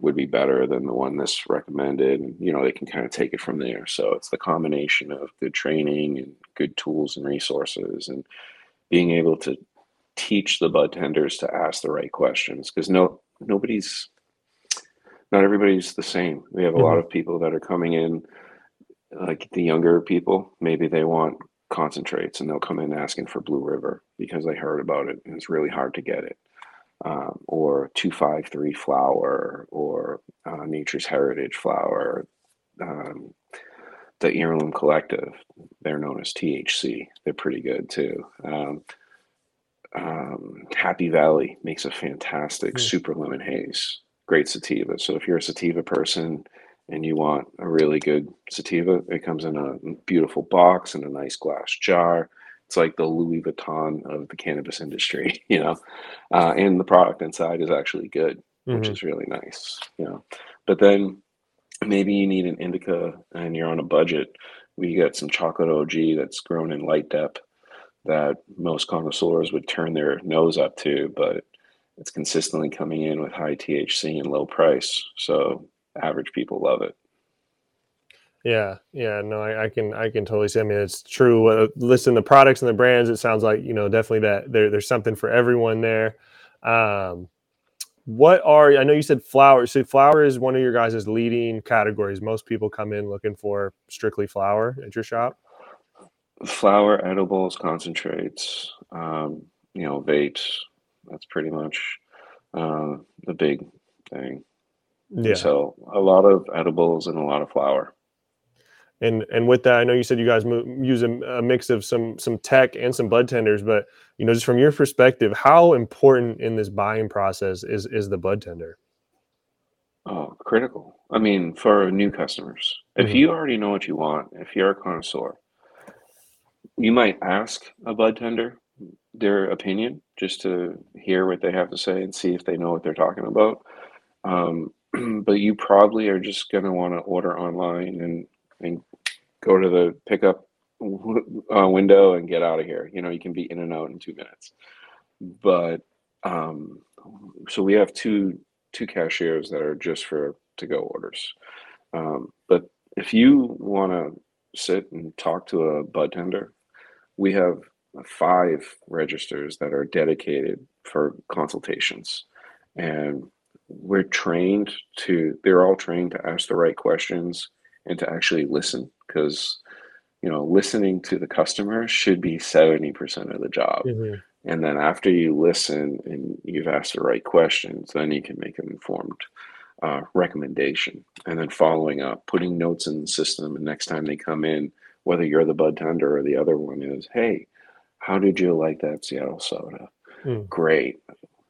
would 0.00 0.16
be 0.16 0.26
better 0.26 0.66
than 0.66 0.86
the 0.86 0.92
one 0.92 1.16
that's 1.16 1.48
recommended 1.48 2.20
and 2.20 2.34
you 2.38 2.52
know 2.52 2.64
they 2.64 2.72
can 2.72 2.86
kind 2.86 3.04
of 3.04 3.10
take 3.10 3.32
it 3.32 3.40
from 3.40 3.58
there. 3.58 3.86
So 3.86 4.14
it's 4.14 4.30
the 4.30 4.38
combination 4.38 5.12
of 5.12 5.30
good 5.40 5.54
training 5.54 6.18
and 6.18 6.32
good 6.54 6.76
tools 6.76 7.16
and 7.16 7.26
resources 7.26 8.08
and 8.08 8.24
being 8.90 9.12
able 9.12 9.36
to 9.38 9.56
teach 10.16 10.58
the 10.58 10.68
bud 10.68 10.92
tenders 10.92 11.36
to 11.38 11.54
ask 11.54 11.82
the 11.82 11.90
right 11.90 12.12
questions 12.12 12.70
because 12.70 12.90
no 12.90 13.20
nobody's 13.40 14.08
not 15.32 15.44
everybody's 15.44 15.94
the 15.94 16.02
same. 16.02 16.42
We 16.50 16.64
have 16.64 16.74
a 16.74 16.76
mm-hmm. 16.76 16.84
lot 16.84 16.98
of 16.98 17.08
people 17.08 17.38
that 17.40 17.54
are 17.54 17.60
coming 17.60 17.92
in 17.92 18.22
like 19.12 19.48
the 19.52 19.62
younger 19.62 20.00
people 20.00 20.56
maybe 20.60 20.88
they 20.88 21.04
want 21.04 21.38
concentrates 21.68 22.40
and 22.40 22.48
they'll 22.48 22.58
come 22.58 22.80
in 22.80 22.92
asking 22.92 23.26
for 23.26 23.40
blue 23.40 23.62
river 23.62 24.02
because 24.18 24.44
they 24.44 24.54
heard 24.54 24.80
about 24.80 25.08
it 25.08 25.20
and 25.24 25.36
it's 25.36 25.48
really 25.48 25.68
hard 25.68 25.94
to 25.94 26.02
get 26.02 26.24
it 26.24 26.36
um, 27.04 27.40
or 27.46 27.90
253 27.94 28.72
flower 28.74 29.66
or 29.70 30.20
uh, 30.46 30.64
Nature's 30.66 31.06
Heritage 31.06 31.56
flower. 31.56 32.26
Um, 32.80 33.34
the 34.20 34.34
Heirloom 34.34 34.72
Collective, 34.72 35.32
they're 35.80 35.98
known 35.98 36.20
as 36.20 36.34
THC. 36.34 37.06
They're 37.24 37.32
pretty 37.32 37.62
good 37.62 37.88
too. 37.88 38.22
Um, 38.44 38.82
um, 39.96 40.64
Happy 40.76 41.08
Valley 41.08 41.56
makes 41.64 41.84
a 41.84 41.90
fantastic 41.90 42.74
mm. 42.74 42.80
super 42.80 43.14
lemon 43.14 43.40
haze, 43.40 44.00
great 44.26 44.48
sativa. 44.48 44.98
So 44.98 45.16
if 45.16 45.26
you're 45.26 45.38
a 45.38 45.42
sativa 45.42 45.82
person 45.82 46.44
and 46.90 47.04
you 47.04 47.16
want 47.16 47.48
a 47.58 47.68
really 47.68 47.98
good 47.98 48.28
sativa, 48.50 49.00
it 49.08 49.24
comes 49.24 49.44
in 49.44 49.56
a 49.56 49.94
beautiful 50.06 50.46
box 50.50 50.94
and 50.94 51.04
a 51.04 51.08
nice 51.08 51.36
glass 51.36 51.76
jar 51.80 52.28
it's 52.70 52.76
like 52.76 52.94
the 52.94 53.04
Louis 53.04 53.42
Vuitton 53.42 54.06
of 54.08 54.28
the 54.28 54.36
cannabis 54.36 54.80
industry, 54.80 55.42
you 55.48 55.58
know, 55.58 55.74
uh, 56.32 56.54
and 56.56 56.78
the 56.78 56.84
product 56.84 57.20
inside 57.20 57.60
is 57.60 57.68
actually 57.68 58.06
good, 58.06 58.38
mm-hmm. 58.68 58.78
which 58.78 58.88
is 58.88 59.02
really 59.02 59.24
nice, 59.26 59.80
you 59.98 60.04
know. 60.04 60.24
But 60.68 60.78
then 60.78 61.20
maybe 61.84 62.14
you 62.14 62.28
need 62.28 62.46
an 62.46 62.58
indica 62.60 63.14
and 63.34 63.56
you're 63.56 63.66
on 63.66 63.80
a 63.80 63.84
budget. 63.84 64.36
We 64.76 64.94
get 64.94 65.16
some 65.16 65.28
chocolate 65.28 65.68
OG 65.68 66.16
that's 66.16 66.38
grown 66.38 66.70
in 66.70 66.86
light 66.86 67.08
dep 67.08 67.38
that 68.04 68.36
most 68.56 68.86
connoisseurs 68.86 69.52
would 69.52 69.66
turn 69.66 69.94
their 69.94 70.20
nose 70.22 70.56
up 70.56 70.76
to, 70.76 71.12
but 71.16 71.42
it's 71.96 72.12
consistently 72.12 72.70
coming 72.70 73.02
in 73.02 73.20
with 73.20 73.32
high 73.32 73.56
THC 73.56 74.20
and 74.20 74.28
low 74.28 74.46
price. 74.46 75.02
So 75.16 75.66
average 76.00 76.30
people 76.36 76.60
love 76.62 76.82
it. 76.82 76.94
Yeah, 78.44 78.76
yeah, 78.92 79.20
no, 79.22 79.42
I, 79.42 79.64
I, 79.64 79.68
can, 79.68 79.92
I 79.92 80.08
can 80.08 80.24
totally 80.24 80.48
see. 80.48 80.60
I 80.60 80.62
mean, 80.62 80.78
it's 80.78 81.02
true. 81.02 81.48
Uh, 81.48 81.68
listen, 81.76 82.14
the 82.14 82.22
products 82.22 82.62
and 82.62 82.68
the 82.68 82.74
brands. 82.74 83.10
It 83.10 83.18
sounds 83.18 83.42
like 83.42 83.62
you 83.62 83.74
know 83.74 83.88
definitely 83.88 84.20
that 84.20 84.50
there, 84.50 84.70
there's 84.70 84.88
something 84.88 85.14
for 85.14 85.30
everyone 85.30 85.82
there. 85.82 86.16
Um, 86.62 87.28
what 88.06 88.40
are 88.44 88.76
I 88.76 88.84
know 88.84 88.94
you 88.94 89.02
said 89.02 89.22
flower. 89.22 89.66
So 89.66 89.84
flower 89.84 90.24
is 90.24 90.38
one 90.38 90.56
of 90.56 90.62
your 90.62 90.72
guys' 90.72 91.06
leading 91.06 91.60
categories. 91.62 92.22
Most 92.22 92.46
people 92.46 92.70
come 92.70 92.94
in 92.94 93.10
looking 93.10 93.36
for 93.36 93.74
strictly 93.88 94.26
flower 94.26 94.76
at 94.84 94.94
your 94.94 95.04
shop. 95.04 95.38
Flower, 96.46 97.04
edibles, 97.06 97.56
concentrates, 97.56 98.72
um, 98.90 99.42
you 99.74 99.82
know, 99.82 100.00
vapes. 100.00 100.50
That's 101.10 101.26
pretty 101.26 101.50
much 101.50 101.98
uh, 102.54 102.96
the 103.26 103.34
big 103.34 103.66
thing. 104.10 104.44
Yeah. 105.10 105.34
So 105.34 105.74
a 105.92 106.00
lot 106.00 106.24
of 106.24 106.46
edibles 106.54 107.06
and 107.06 107.18
a 107.18 107.22
lot 107.22 107.42
of 107.42 107.50
flower 107.50 107.94
and 109.00 109.24
and 109.32 109.48
with 109.48 109.62
that, 109.62 109.74
I 109.74 109.84
know 109.84 109.94
you 109.94 110.02
said 110.02 110.18
you 110.18 110.26
guys 110.26 110.44
use 110.44 111.02
a, 111.02 111.10
a, 111.10 111.42
mix 111.42 111.70
of 111.70 111.84
some 111.84 112.18
some 112.18 112.38
tech 112.38 112.76
and 112.76 112.94
some 112.94 113.08
bud 113.08 113.28
tenders, 113.28 113.62
but 113.62 113.86
you 114.18 114.26
know, 114.26 114.34
just 114.34 114.44
from 114.44 114.58
your 114.58 114.72
perspective, 114.72 115.32
how 115.32 115.72
important 115.72 116.40
in 116.40 116.56
this 116.56 116.68
buying 116.68 117.08
process 117.08 117.64
is 117.64 117.86
is 117.86 118.08
the 118.08 118.18
bud 118.18 118.42
tender? 118.42 118.76
Oh, 120.06 120.36
critical. 120.44 120.96
I 121.10 121.18
mean, 121.18 121.54
for 121.54 121.90
new 121.90 122.10
customers, 122.10 122.76
mm-hmm. 122.98 123.08
if 123.08 123.14
you 123.14 123.30
already 123.30 123.56
know 123.56 123.70
what 123.70 123.86
you 123.86 123.96
want, 123.96 124.28
if 124.32 124.54
you're 124.54 124.70
a 124.70 124.74
connoisseur, 124.74 125.34
you 126.76 126.92
might 126.92 127.18
ask 127.22 127.62
a 127.86 127.94
bud 127.94 128.16
tender 128.16 128.58
their 129.14 129.50
opinion 129.50 130.00
just 130.16 130.42
to 130.42 130.82
hear 130.94 131.26
what 131.26 131.40
they 131.40 131.52
have 131.52 131.70
to 131.70 131.76
say 131.76 132.02
and 132.02 132.14
see 132.14 132.34
if 132.34 132.44
they 132.44 132.56
know 132.56 132.70
what 132.70 132.82
they're 132.82 132.94
talking 132.94 133.26
about. 133.26 133.64
Um, 134.24 134.72
but 135.24 135.32
you 135.32 135.54
probably 135.54 136.08
are 136.08 136.20
just 136.20 136.50
going 136.50 136.64
to 136.64 136.72
want 136.72 136.94
to 136.94 136.98
order 136.98 137.38
online 137.38 138.00
and 138.00 138.26
and 138.60 138.82
go 139.42 139.58
to 139.58 139.68
the 139.68 139.96
pickup 140.08 140.46
uh, 140.82 141.68
window 141.68 142.14
and 142.14 142.28
get 142.28 142.42
out 142.42 142.60
of 142.60 142.66
here. 142.66 142.90
You 142.92 143.02
know, 143.02 143.10
you 143.10 143.20
can 143.20 143.32
be 143.32 143.50
in 143.50 143.58
and 143.58 143.72
out 143.72 143.90
in 143.90 143.98
two 143.98 144.14
minutes. 144.14 144.52
But 145.20 145.82
um, 146.22 146.80
so 147.48 147.62
we 147.62 147.74
have 147.74 147.92
two 147.92 148.38
two 148.72 148.86
cashiers 148.86 149.50
that 149.50 149.62
are 149.62 149.74
just 149.74 150.06
for 150.06 150.36
to 150.58 150.66
go 150.66 150.78
orders. 150.78 151.32
Um, 151.92 152.28
but 152.48 152.70
if 152.96 153.12
you 153.12 153.56
want 153.58 153.92
to 153.92 154.20
sit 154.54 154.90
and 154.92 155.16
talk 155.16 155.46
to 155.48 155.62
a 155.62 155.84
bud 155.84 156.12
tender, 156.12 156.52
we 157.16 157.32
have 157.32 157.58
five 158.06 158.64
registers 158.88 159.56
that 159.58 159.72
are 159.72 159.84
dedicated 159.84 160.60
for 160.84 161.16
consultations, 161.32 162.24
and 162.76 163.24
we're 163.68 164.04
trained 164.04 164.70
to. 164.98 165.38
They're 165.42 165.66
all 165.66 165.76
trained 165.76 166.12
to 166.12 166.26
ask 166.26 166.48
the 166.48 166.56
right 166.56 166.76
questions 166.76 167.50
and 167.86 167.98
to 167.98 168.10
actually 168.10 168.46
listen 168.46 168.90
because 169.06 169.58
you 170.22 170.28
know 170.28 170.44
listening 170.44 171.00
to 171.00 171.18
the 171.18 171.26
customer 171.26 171.88
should 171.88 172.20
be 172.20 172.38
70% 172.38 173.34
of 173.34 173.40
the 173.40 173.48
job 173.48 173.82
mm-hmm. 173.84 174.14
and 174.44 174.62
then 174.62 174.76
after 174.76 175.10
you 175.10 175.36
listen 175.36 175.98
and 176.04 176.38
you've 176.44 176.68
asked 176.68 176.94
the 176.94 177.00
right 177.00 177.24
questions 177.24 177.90
then 177.94 178.10
you 178.12 178.22
can 178.22 178.36
make 178.38 178.58
an 178.58 178.68
informed 178.70 179.20
uh, 179.82 180.02
recommendation 180.14 181.04
and 181.26 181.38
then 181.38 181.48
following 181.48 182.00
up, 182.00 182.26
putting 182.26 182.58
notes 182.58 182.86
in 182.86 183.00
the 183.00 183.06
system. 183.06 183.56
And 183.56 183.64
next 183.64 183.86
time 183.86 184.04
they 184.04 184.16
come 184.16 184.44
in, 184.44 184.72
whether 185.04 185.24
you're 185.24 185.44
the 185.44 185.54
bud 185.54 185.76
tender 185.76 186.16
or 186.16 186.22
the 186.22 186.36
other 186.36 186.56
one 186.56 186.82
is, 186.82 187.08
hey, 187.12 187.46
how 187.98 188.18
did 188.18 188.38
you 188.38 188.54
like 188.54 188.80
that 188.80 189.04
Seattle 189.04 189.40
soda? 189.40 189.88
Mm. 190.24 190.48
Great. 190.48 191.00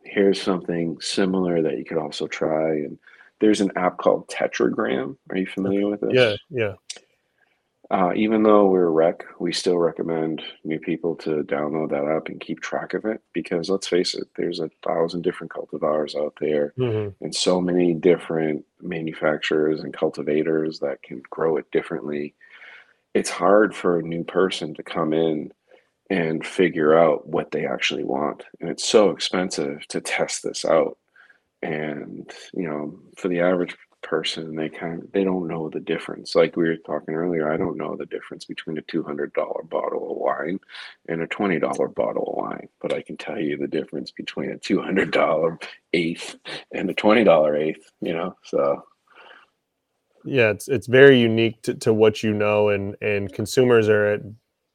Here's 0.04 0.40
something 0.40 1.00
similar 1.00 1.62
that 1.62 1.78
you 1.78 1.84
could 1.84 1.98
also 1.98 2.26
try. 2.26 2.70
And 2.70 2.98
there's 3.40 3.61
an 3.61 3.72
app 3.76 3.98
called 3.98 4.29
Tetragram. 4.29 5.16
Are 5.31 5.37
you 5.37 5.46
familiar 5.46 5.88
with 5.88 6.00
this? 6.00 6.11
Yeah, 6.12 6.37
yeah. 6.50 6.74
Uh, 7.90 8.12
even 8.14 8.44
though 8.44 8.66
we're 8.66 8.87
a 8.87 8.90
rec, 8.90 9.24
we 9.40 9.53
still 9.53 9.76
recommend 9.76 10.40
new 10.62 10.79
people 10.79 11.16
to 11.16 11.42
download 11.42 11.90
that 11.90 12.05
app 12.05 12.29
and 12.29 12.40
keep 12.40 12.61
track 12.61 12.94
of 12.94 13.05
it 13.05 13.20
because 13.33 13.68
let's 13.68 13.88
face 13.88 14.14
it, 14.14 14.29
there's 14.37 14.61
a 14.61 14.70
thousand 14.87 15.22
different 15.22 15.53
cultivars 15.53 16.14
out 16.14 16.33
there 16.40 16.72
mm-hmm. 16.79 17.09
and 17.24 17.35
so 17.35 17.61
many 17.61 17.92
different 17.92 18.64
manufacturers 18.81 19.81
and 19.81 19.92
cultivators 19.92 20.79
that 20.79 21.03
can 21.03 21.20
grow 21.31 21.57
it 21.57 21.68
differently. 21.72 22.33
It's 23.12 23.31
hard 23.31 23.74
for 23.74 23.98
a 23.98 24.05
new 24.05 24.22
person 24.22 24.72
to 24.74 24.85
come 24.85 25.12
in 25.12 25.53
and 26.11 26.46
figure 26.46 26.96
out 26.96 27.26
what 27.26 27.50
they 27.50 27.66
actually 27.66 28.05
want. 28.05 28.44
And 28.61 28.70
it's 28.70 28.87
so 28.87 29.11
expensive 29.11 29.85
to 29.88 30.00
test 30.00 30.44
this 30.44 30.64
out. 30.64 30.96
And, 31.62 32.30
you 32.54 32.66
know, 32.66 32.98
for 33.16 33.28
the 33.28 33.40
average 33.40 33.76
person 34.02 34.56
they 34.56 34.68
kind 34.68 35.02
of 35.02 35.12
they 35.12 35.24
don't 35.24 35.46
know 35.46 35.68
the 35.68 35.80
difference. 35.80 36.34
Like 36.34 36.56
we 36.56 36.64
were 36.64 36.76
talking 36.76 37.14
earlier 37.14 37.52
i 37.52 37.56
don't 37.56 37.76
know 37.76 37.96
the 37.96 38.06
difference 38.06 38.44
between 38.44 38.78
a 38.78 38.82
$200 38.82 39.32
bottle 39.68 40.10
of 40.10 40.16
wine 40.16 40.58
and 41.08 41.22
a 41.22 41.26
$20 41.26 41.94
bottle 41.94 42.26
of 42.28 42.34
wine 42.36 42.68
but 42.80 42.92
i 42.92 43.02
can 43.02 43.16
tell 43.16 43.38
you 43.38 43.56
the 43.56 43.66
difference 43.66 44.10
between 44.10 44.52
a 44.52 44.58
$200 44.58 45.62
eighth 45.92 46.36
and 46.72 46.90
a 46.90 46.94
$20 46.94 47.60
eighth 47.60 47.90
you 48.00 48.12
know 48.12 48.34
so. 48.44 48.82
Yeah 50.24 50.50
it's 50.50 50.68
it's 50.68 50.86
very 50.86 51.18
unique 51.20 51.62
to, 51.62 51.74
to 51.74 51.92
what 51.92 52.22
you 52.22 52.32
know 52.32 52.70
and 52.70 52.96
and 53.02 53.32
consumers 53.32 53.88
are 53.88 54.06
at 54.06 54.20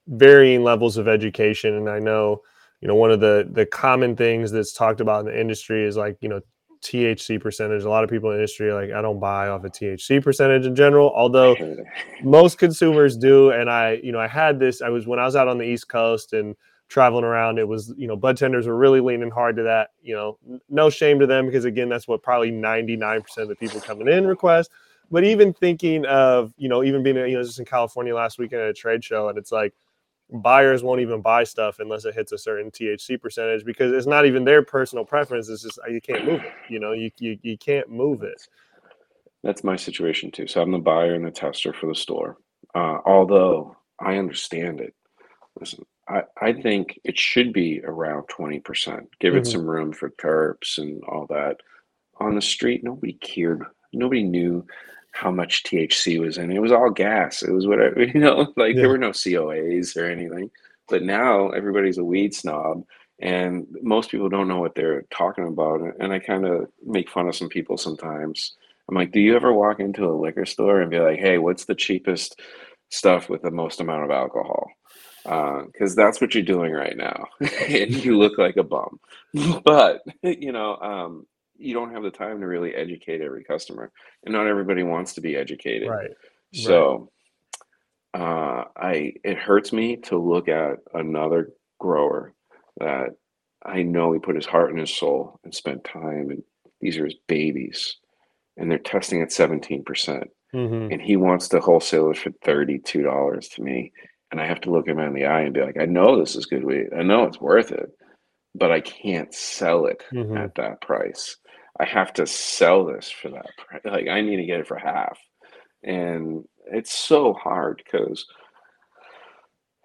varying 0.07 0.63
levels 0.63 0.97
of 0.97 1.07
education 1.07 1.73
and 1.73 1.89
i 1.89 1.99
know 1.99 2.41
you 2.81 2.87
know 2.87 2.95
one 2.95 3.11
of 3.11 3.19
the 3.19 3.47
the 3.51 3.65
common 3.65 4.15
things 4.15 4.51
that's 4.51 4.73
talked 4.73 5.01
about 5.01 5.21
in 5.21 5.25
the 5.25 5.39
industry 5.39 5.83
is 5.83 5.97
like 5.97 6.17
you 6.21 6.29
know 6.29 6.41
THC 6.85 7.41
percentage. 7.41 7.83
A 7.83 7.89
lot 7.89 8.03
of 8.03 8.09
people 8.09 8.29
in 8.29 8.37
the 8.37 8.41
industry 8.41 8.71
like 8.71 8.91
I 8.91 9.01
don't 9.01 9.19
buy 9.19 9.47
off 9.47 9.63
a 9.63 9.69
THC 9.69 10.23
percentage 10.23 10.65
in 10.65 10.75
general, 10.75 11.11
although 11.15 11.55
most 12.23 12.57
consumers 12.57 13.17
do. 13.17 13.49
And 13.51 13.69
I, 13.69 13.99
you 14.03 14.11
know, 14.11 14.19
I 14.19 14.27
had 14.27 14.59
this. 14.59 14.81
I 14.81 14.89
was 14.89 15.07
when 15.07 15.19
I 15.19 15.25
was 15.25 15.35
out 15.35 15.47
on 15.47 15.57
the 15.57 15.65
East 15.65 15.89
Coast 15.89 16.33
and 16.33 16.55
traveling 16.87 17.23
around. 17.23 17.57
It 17.57 17.67
was, 17.67 17.93
you 17.97 18.07
know, 18.07 18.15
bud 18.15 18.37
tenders 18.37 18.67
were 18.67 18.77
really 18.77 18.99
leaning 18.99 19.31
hard 19.31 19.55
to 19.55 19.63
that. 19.63 19.89
You 20.03 20.15
know, 20.15 20.37
no 20.69 20.89
shame 20.89 21.19
to 21.19 21.27
them 21.27 21.47
because 21.47 21.65
again, 21.65 21.89
that's 21.89 22.07
what 22.07 22.21
probably 22.21 22.51
ninety 22.51 22.95
nine 22.95 23.21
percent 23.21 23.43
of 23.43 23.49
the 23.49 23.55
people 23.55 23.81
coming 23.81 24.07
in 24.07 24.27
request. 24.27 24.69
But 25.09 25.23
even 25.23 25.53
thinking 25.53 26.05
of, 26.05 26.53
you 26.57 26.67
know, 26.67 26.83
even 26.83 27.03
being, 27.03 27.15
you 27.17 27.37
know, 27.37 27.43
just 27.43 27.59
in 27.59 27.65
California 27.65 28.15
last 28.15 28.39
weekend 28.39 28.61
at 28.61 28.69
a 28.69 28.73
trade 28.73 29.03
show, 29.03 29.29
and 29.29 29.37
it's 29.37 29.51
like 29.51 29.73
buyers 30.31 30.83
won't 30.83 31.01
even 31.01 31.21
buy 31.21 31.43
stuff 31.43 31.79
unless 31.79 32.05
it 32.05 32.15
hits 32.15 32.31
a 32.31 32.37
certain 32.37 32.71
THC 32.71 33.21
percentage 33.21 33.63
because 33.65 33.91
it's 33.91 34.07
not 34.07 34.25
even 34.25 34.43
their 34.43 34.63
personal 34.63 35.05
preference. 35.05 35.49
It's 35.49 35.63
just 35.63 35.79
you 35.89 36.01
can't 36.01 36.25
move 36.25 36.41
it. 36.41 36.53
You 36.69 36.79
know, 36.79 36.93
you 36.93 37.11
you, 37.17 37.37
you 37.41 37.57
can't 37.57 37.89
move 37.89 38.23
it. 38.23 38.47
That's 39.43 39.63
my 39.63 39.75
situation 39.75 40.31
too. 40.31 40.47
So 40.47 40.61
I'm 40.61 40.71
the 40.71 40.79
buyer 40.79 41.13
and 41.13 41.25
the 41.25 41.31
tester 41.31 41.73
for 41.73 41.87
the 41.87 41.95
store. 41.95 42.37
Uh, 42.73 42.97
although 43.05 43.75
I 43.99 44.17
understand 44.17 44.81
it. 44.81 44.93
Listen, 45.59 45.85
I, 46.07 46.23
I 46.39 46.53
think 46.53 46.99
it 47.03 47.17
should 47.17 47.53
be 47.53 47.81
around 47.83 48.23
20%. 48.27 49.07
Give 49.19 49.33
mm-hmm. 49.33 49.37
it 49.37 49.47
some 49.47 49.65
room 49.65 49.93
for 49.93 50.09
terps 50.11 50.77
and 50.77 51.01
all 51.05 51.25
that. 51.27 51.57
On 52.19 52.35
the 52.35 52.41
street, 52.41 52.83
nobody 52.83 53.13
cared. 53.13 53.63
Nobody 53.93 54.23
knew 54.23 54.65
how 55.15 55.31
much 55.31 55.63
THC 55.63 56.19
was 56.19 56.37
in 56.37 56.51
it. 56.51 56.57
It 56.57 56.61
was 56.61 56.73
all 56.73 56.89
gas. 56.89 57.41
It 57.41 57.51
was 57.51 57.65
whatever, 57.65 58.03
you 58.13 58.19
know, 58.19 58.53
like 58.57 58.75
yeah. 58.75 58.81
there 58.81 58.89
were 58.89 58.97
no 58.97 59.11
COAs 59.11 59.95
or 59.95 60.05
anything. 60.05 60.51
But 60.87 61.03
now 61.03 61.49
everybody's 61.49 61.97
a 61.97 62.03
weed 62.03 62.35
snob 62.35 62.83
and 63.19 63.65
most 63.81 64.11
people 64.11 64.29
don't 64.29 64.47
know 64.47 64.59
what 64.59 64.75
they're 64.75 65.03
talking 65.03 65.47
about. 65.47 65.81
And 65.99 66.11
I 66.11 66.19
kind 66.19 66.45
of 66.45 66.69
make 66.85 67.09
fun 67.09 67.27
of 67.27 67.35
some 67.35 67.49
people 67.49 67.77
sometimes. 67.77 68.55
I'm 68.89 68.95
like, 68.95 69.11
do 69.11 69.19
you 69.19 69.35
ever 69.35 69.53
walk 69.53 69.79
into 69.79 70.05
a 70.05 70.13
liquor 70.13 70.45
store 70.45 70.81
and 70.81 70.91
be 70.91 70.99
like, 70.99 71.19
hey, 71.19 71.37
what's 71.37 71.65
the 71.65 71.75
cheapest 71.75 72.39
stuff 72.89 73.29
with 73.29 73.41
the 73.41 73.51
most 73.51 73.79
amount 73.79 74.03
of 74.03 74.11
alcohol? 74.11 74.69
Because 75.23 75.93
uh, 75.93 75.95
that's 75.95 76.21
what 76.21 76.35
you're 76.35 76.43
doing 76.43 76.71
right 76.71 76.95
now. 76.95 77.27
and 77.39 77.91
you 78.03 78.17
look 78.17 78.37
like 78.37 78.57
a 78.57 78.63
bum. 78.63 78.99
but, 79.63 80.01
you 80.21 80.51
know, 80.51 80.75
um, 80.77 81.25
you 81.57 81.73
don't 81.73 81.93
have 81.93 82.03
the 82.03 82.11
time 82.11 82.39
to 82.39 82.47
really 82.47 82.73
educate 82.73 83.21
every 83.21 83.43
customer 83.43 83.91
and 84.25 84.33
not 84.33 84.47
everybody 84.47 84.83
wants 84.83 85.13
to 85.13 85.21
be 85.21 85.35
educated 85.35 85.89
right 85.89 86.11
so 86.53 87.09
right. 88.15 88.21
uh 88.21 88.63
i 88.75 89.13
it 89.23 89.37
hurts 89.37 89.71
me 89.71 89.95
to 89.95 90.17
look 90.17 90.47
at 90.47 90.77
another 90.93 91.49
grower 91.79 92.33
that 92.77 93.09
i 93.65 93.81
know 93.81 94.11
he 94.11 94.19
put 94.19 94.35
his 94.35 94.45
heart 94.45 94.71
and 94.71 94.79
his 94.79 94.95
soul 94.95 95.39
and 95.43 95.53
spent 95.53 95.83
time 95.83 96.29
and 96.29 96.43
these 96.81 96.97
are 96.97 97.05
his 97.05 97.17
babies 97.27 97.97
and 98.57 98.69
they're 98.71 98.77
testing 98.77 99.21
at 99.21 99.29
17% 99.29 99.83
mm-hmm. 99.83 100.91
and 100.91 101.01
he 101.01 101.17
wants 101.17 101.49
to 101.49 101.59
wholesale 101.59 102.11
it 102.11 102.17
for 102.17 102.29
$32 102.29 103.53
to 103.53 103.61
me 103.61 103.91
and 104.31 104.41
i 104.41 104.45
have 104.45 104.61
to 104.61 104.71
look 104.71 104.87
him 104.87 104.99
in 104.99 105.13
the 105.13 105.25
eye 105.25 105.41
and 105.41 105.53
be 105.53 105.61
like 105.61 105.79
i 105.79 105.85
know 105.85 106.19
this 106.19 106.35
is 106.35 106.45
good 106.45 106.63
weed 106.63 106.87
i 106.97 107.01
know 107.01 107.23
it's 107.23 107.41
worth 107.41 107.71
it 107.71 107.89
but 108.55 108.71
I 108.71 108.79
can't 108.79 109.33
sell 109.33 109.85
it 109.85 110.03
mm-hmm. 110.13 110.37
at 110.37 110.55
that 110.55 110.81
price. 110.81 111.37
I 111.79 111.85
have 111.85 112.13
to 112.13 112.25
sell 112.25 112.85
this 112.85 113.09
for 113.09 113.29
that 113.29 113.49
price. 113.57 113.81
Like 113.83 114.07
I 114.07 114.21
need 114.21 114.37
to 114.37 114.45
get 114.45 114.59
it 114.59 114.67
for 114.67 114.77
half. 114.77 115.19
And 115.83 116.45
it's 116.67 116.93
so 116.93 117.33
hard 117.33 117.81
because 117.83 118.25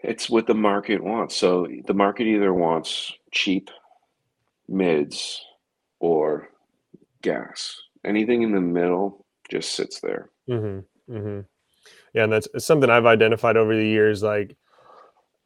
it's 0.02 0.30
what 0.30 0.46
the 0.46 0.54
market 0.54 1.02
wants. 1.02 1.36
So 1.36 1.66
the 1.86 1.94
market 1.94 2.26
either 2.26 2.54
wants 2.54 3.12
cheap 3.32 3.70
mids 4.68 5.44
or 5.98 6.48
gas. 7.22 7.76
Anything 8.04 8.42
in 8.42 8.52
the 8.52 8.60
middle 8.60 9.26
just 9.50 9.74
sits 9.74 10.00
there. 10.00 10.30
Mm-hmm. 10.48 11.14
Mm-hmm. 11.14 11.40
Yeah, 12.14 12.24
and 12.24 12.32
that's 12.32 12.48
something 12.58 12.88
I've 12.88 13.06
identified 13.06 13.56
over 13.56 13.76
the 13.76 13.86
years. 13.86 14.22
Like 14.22 14.56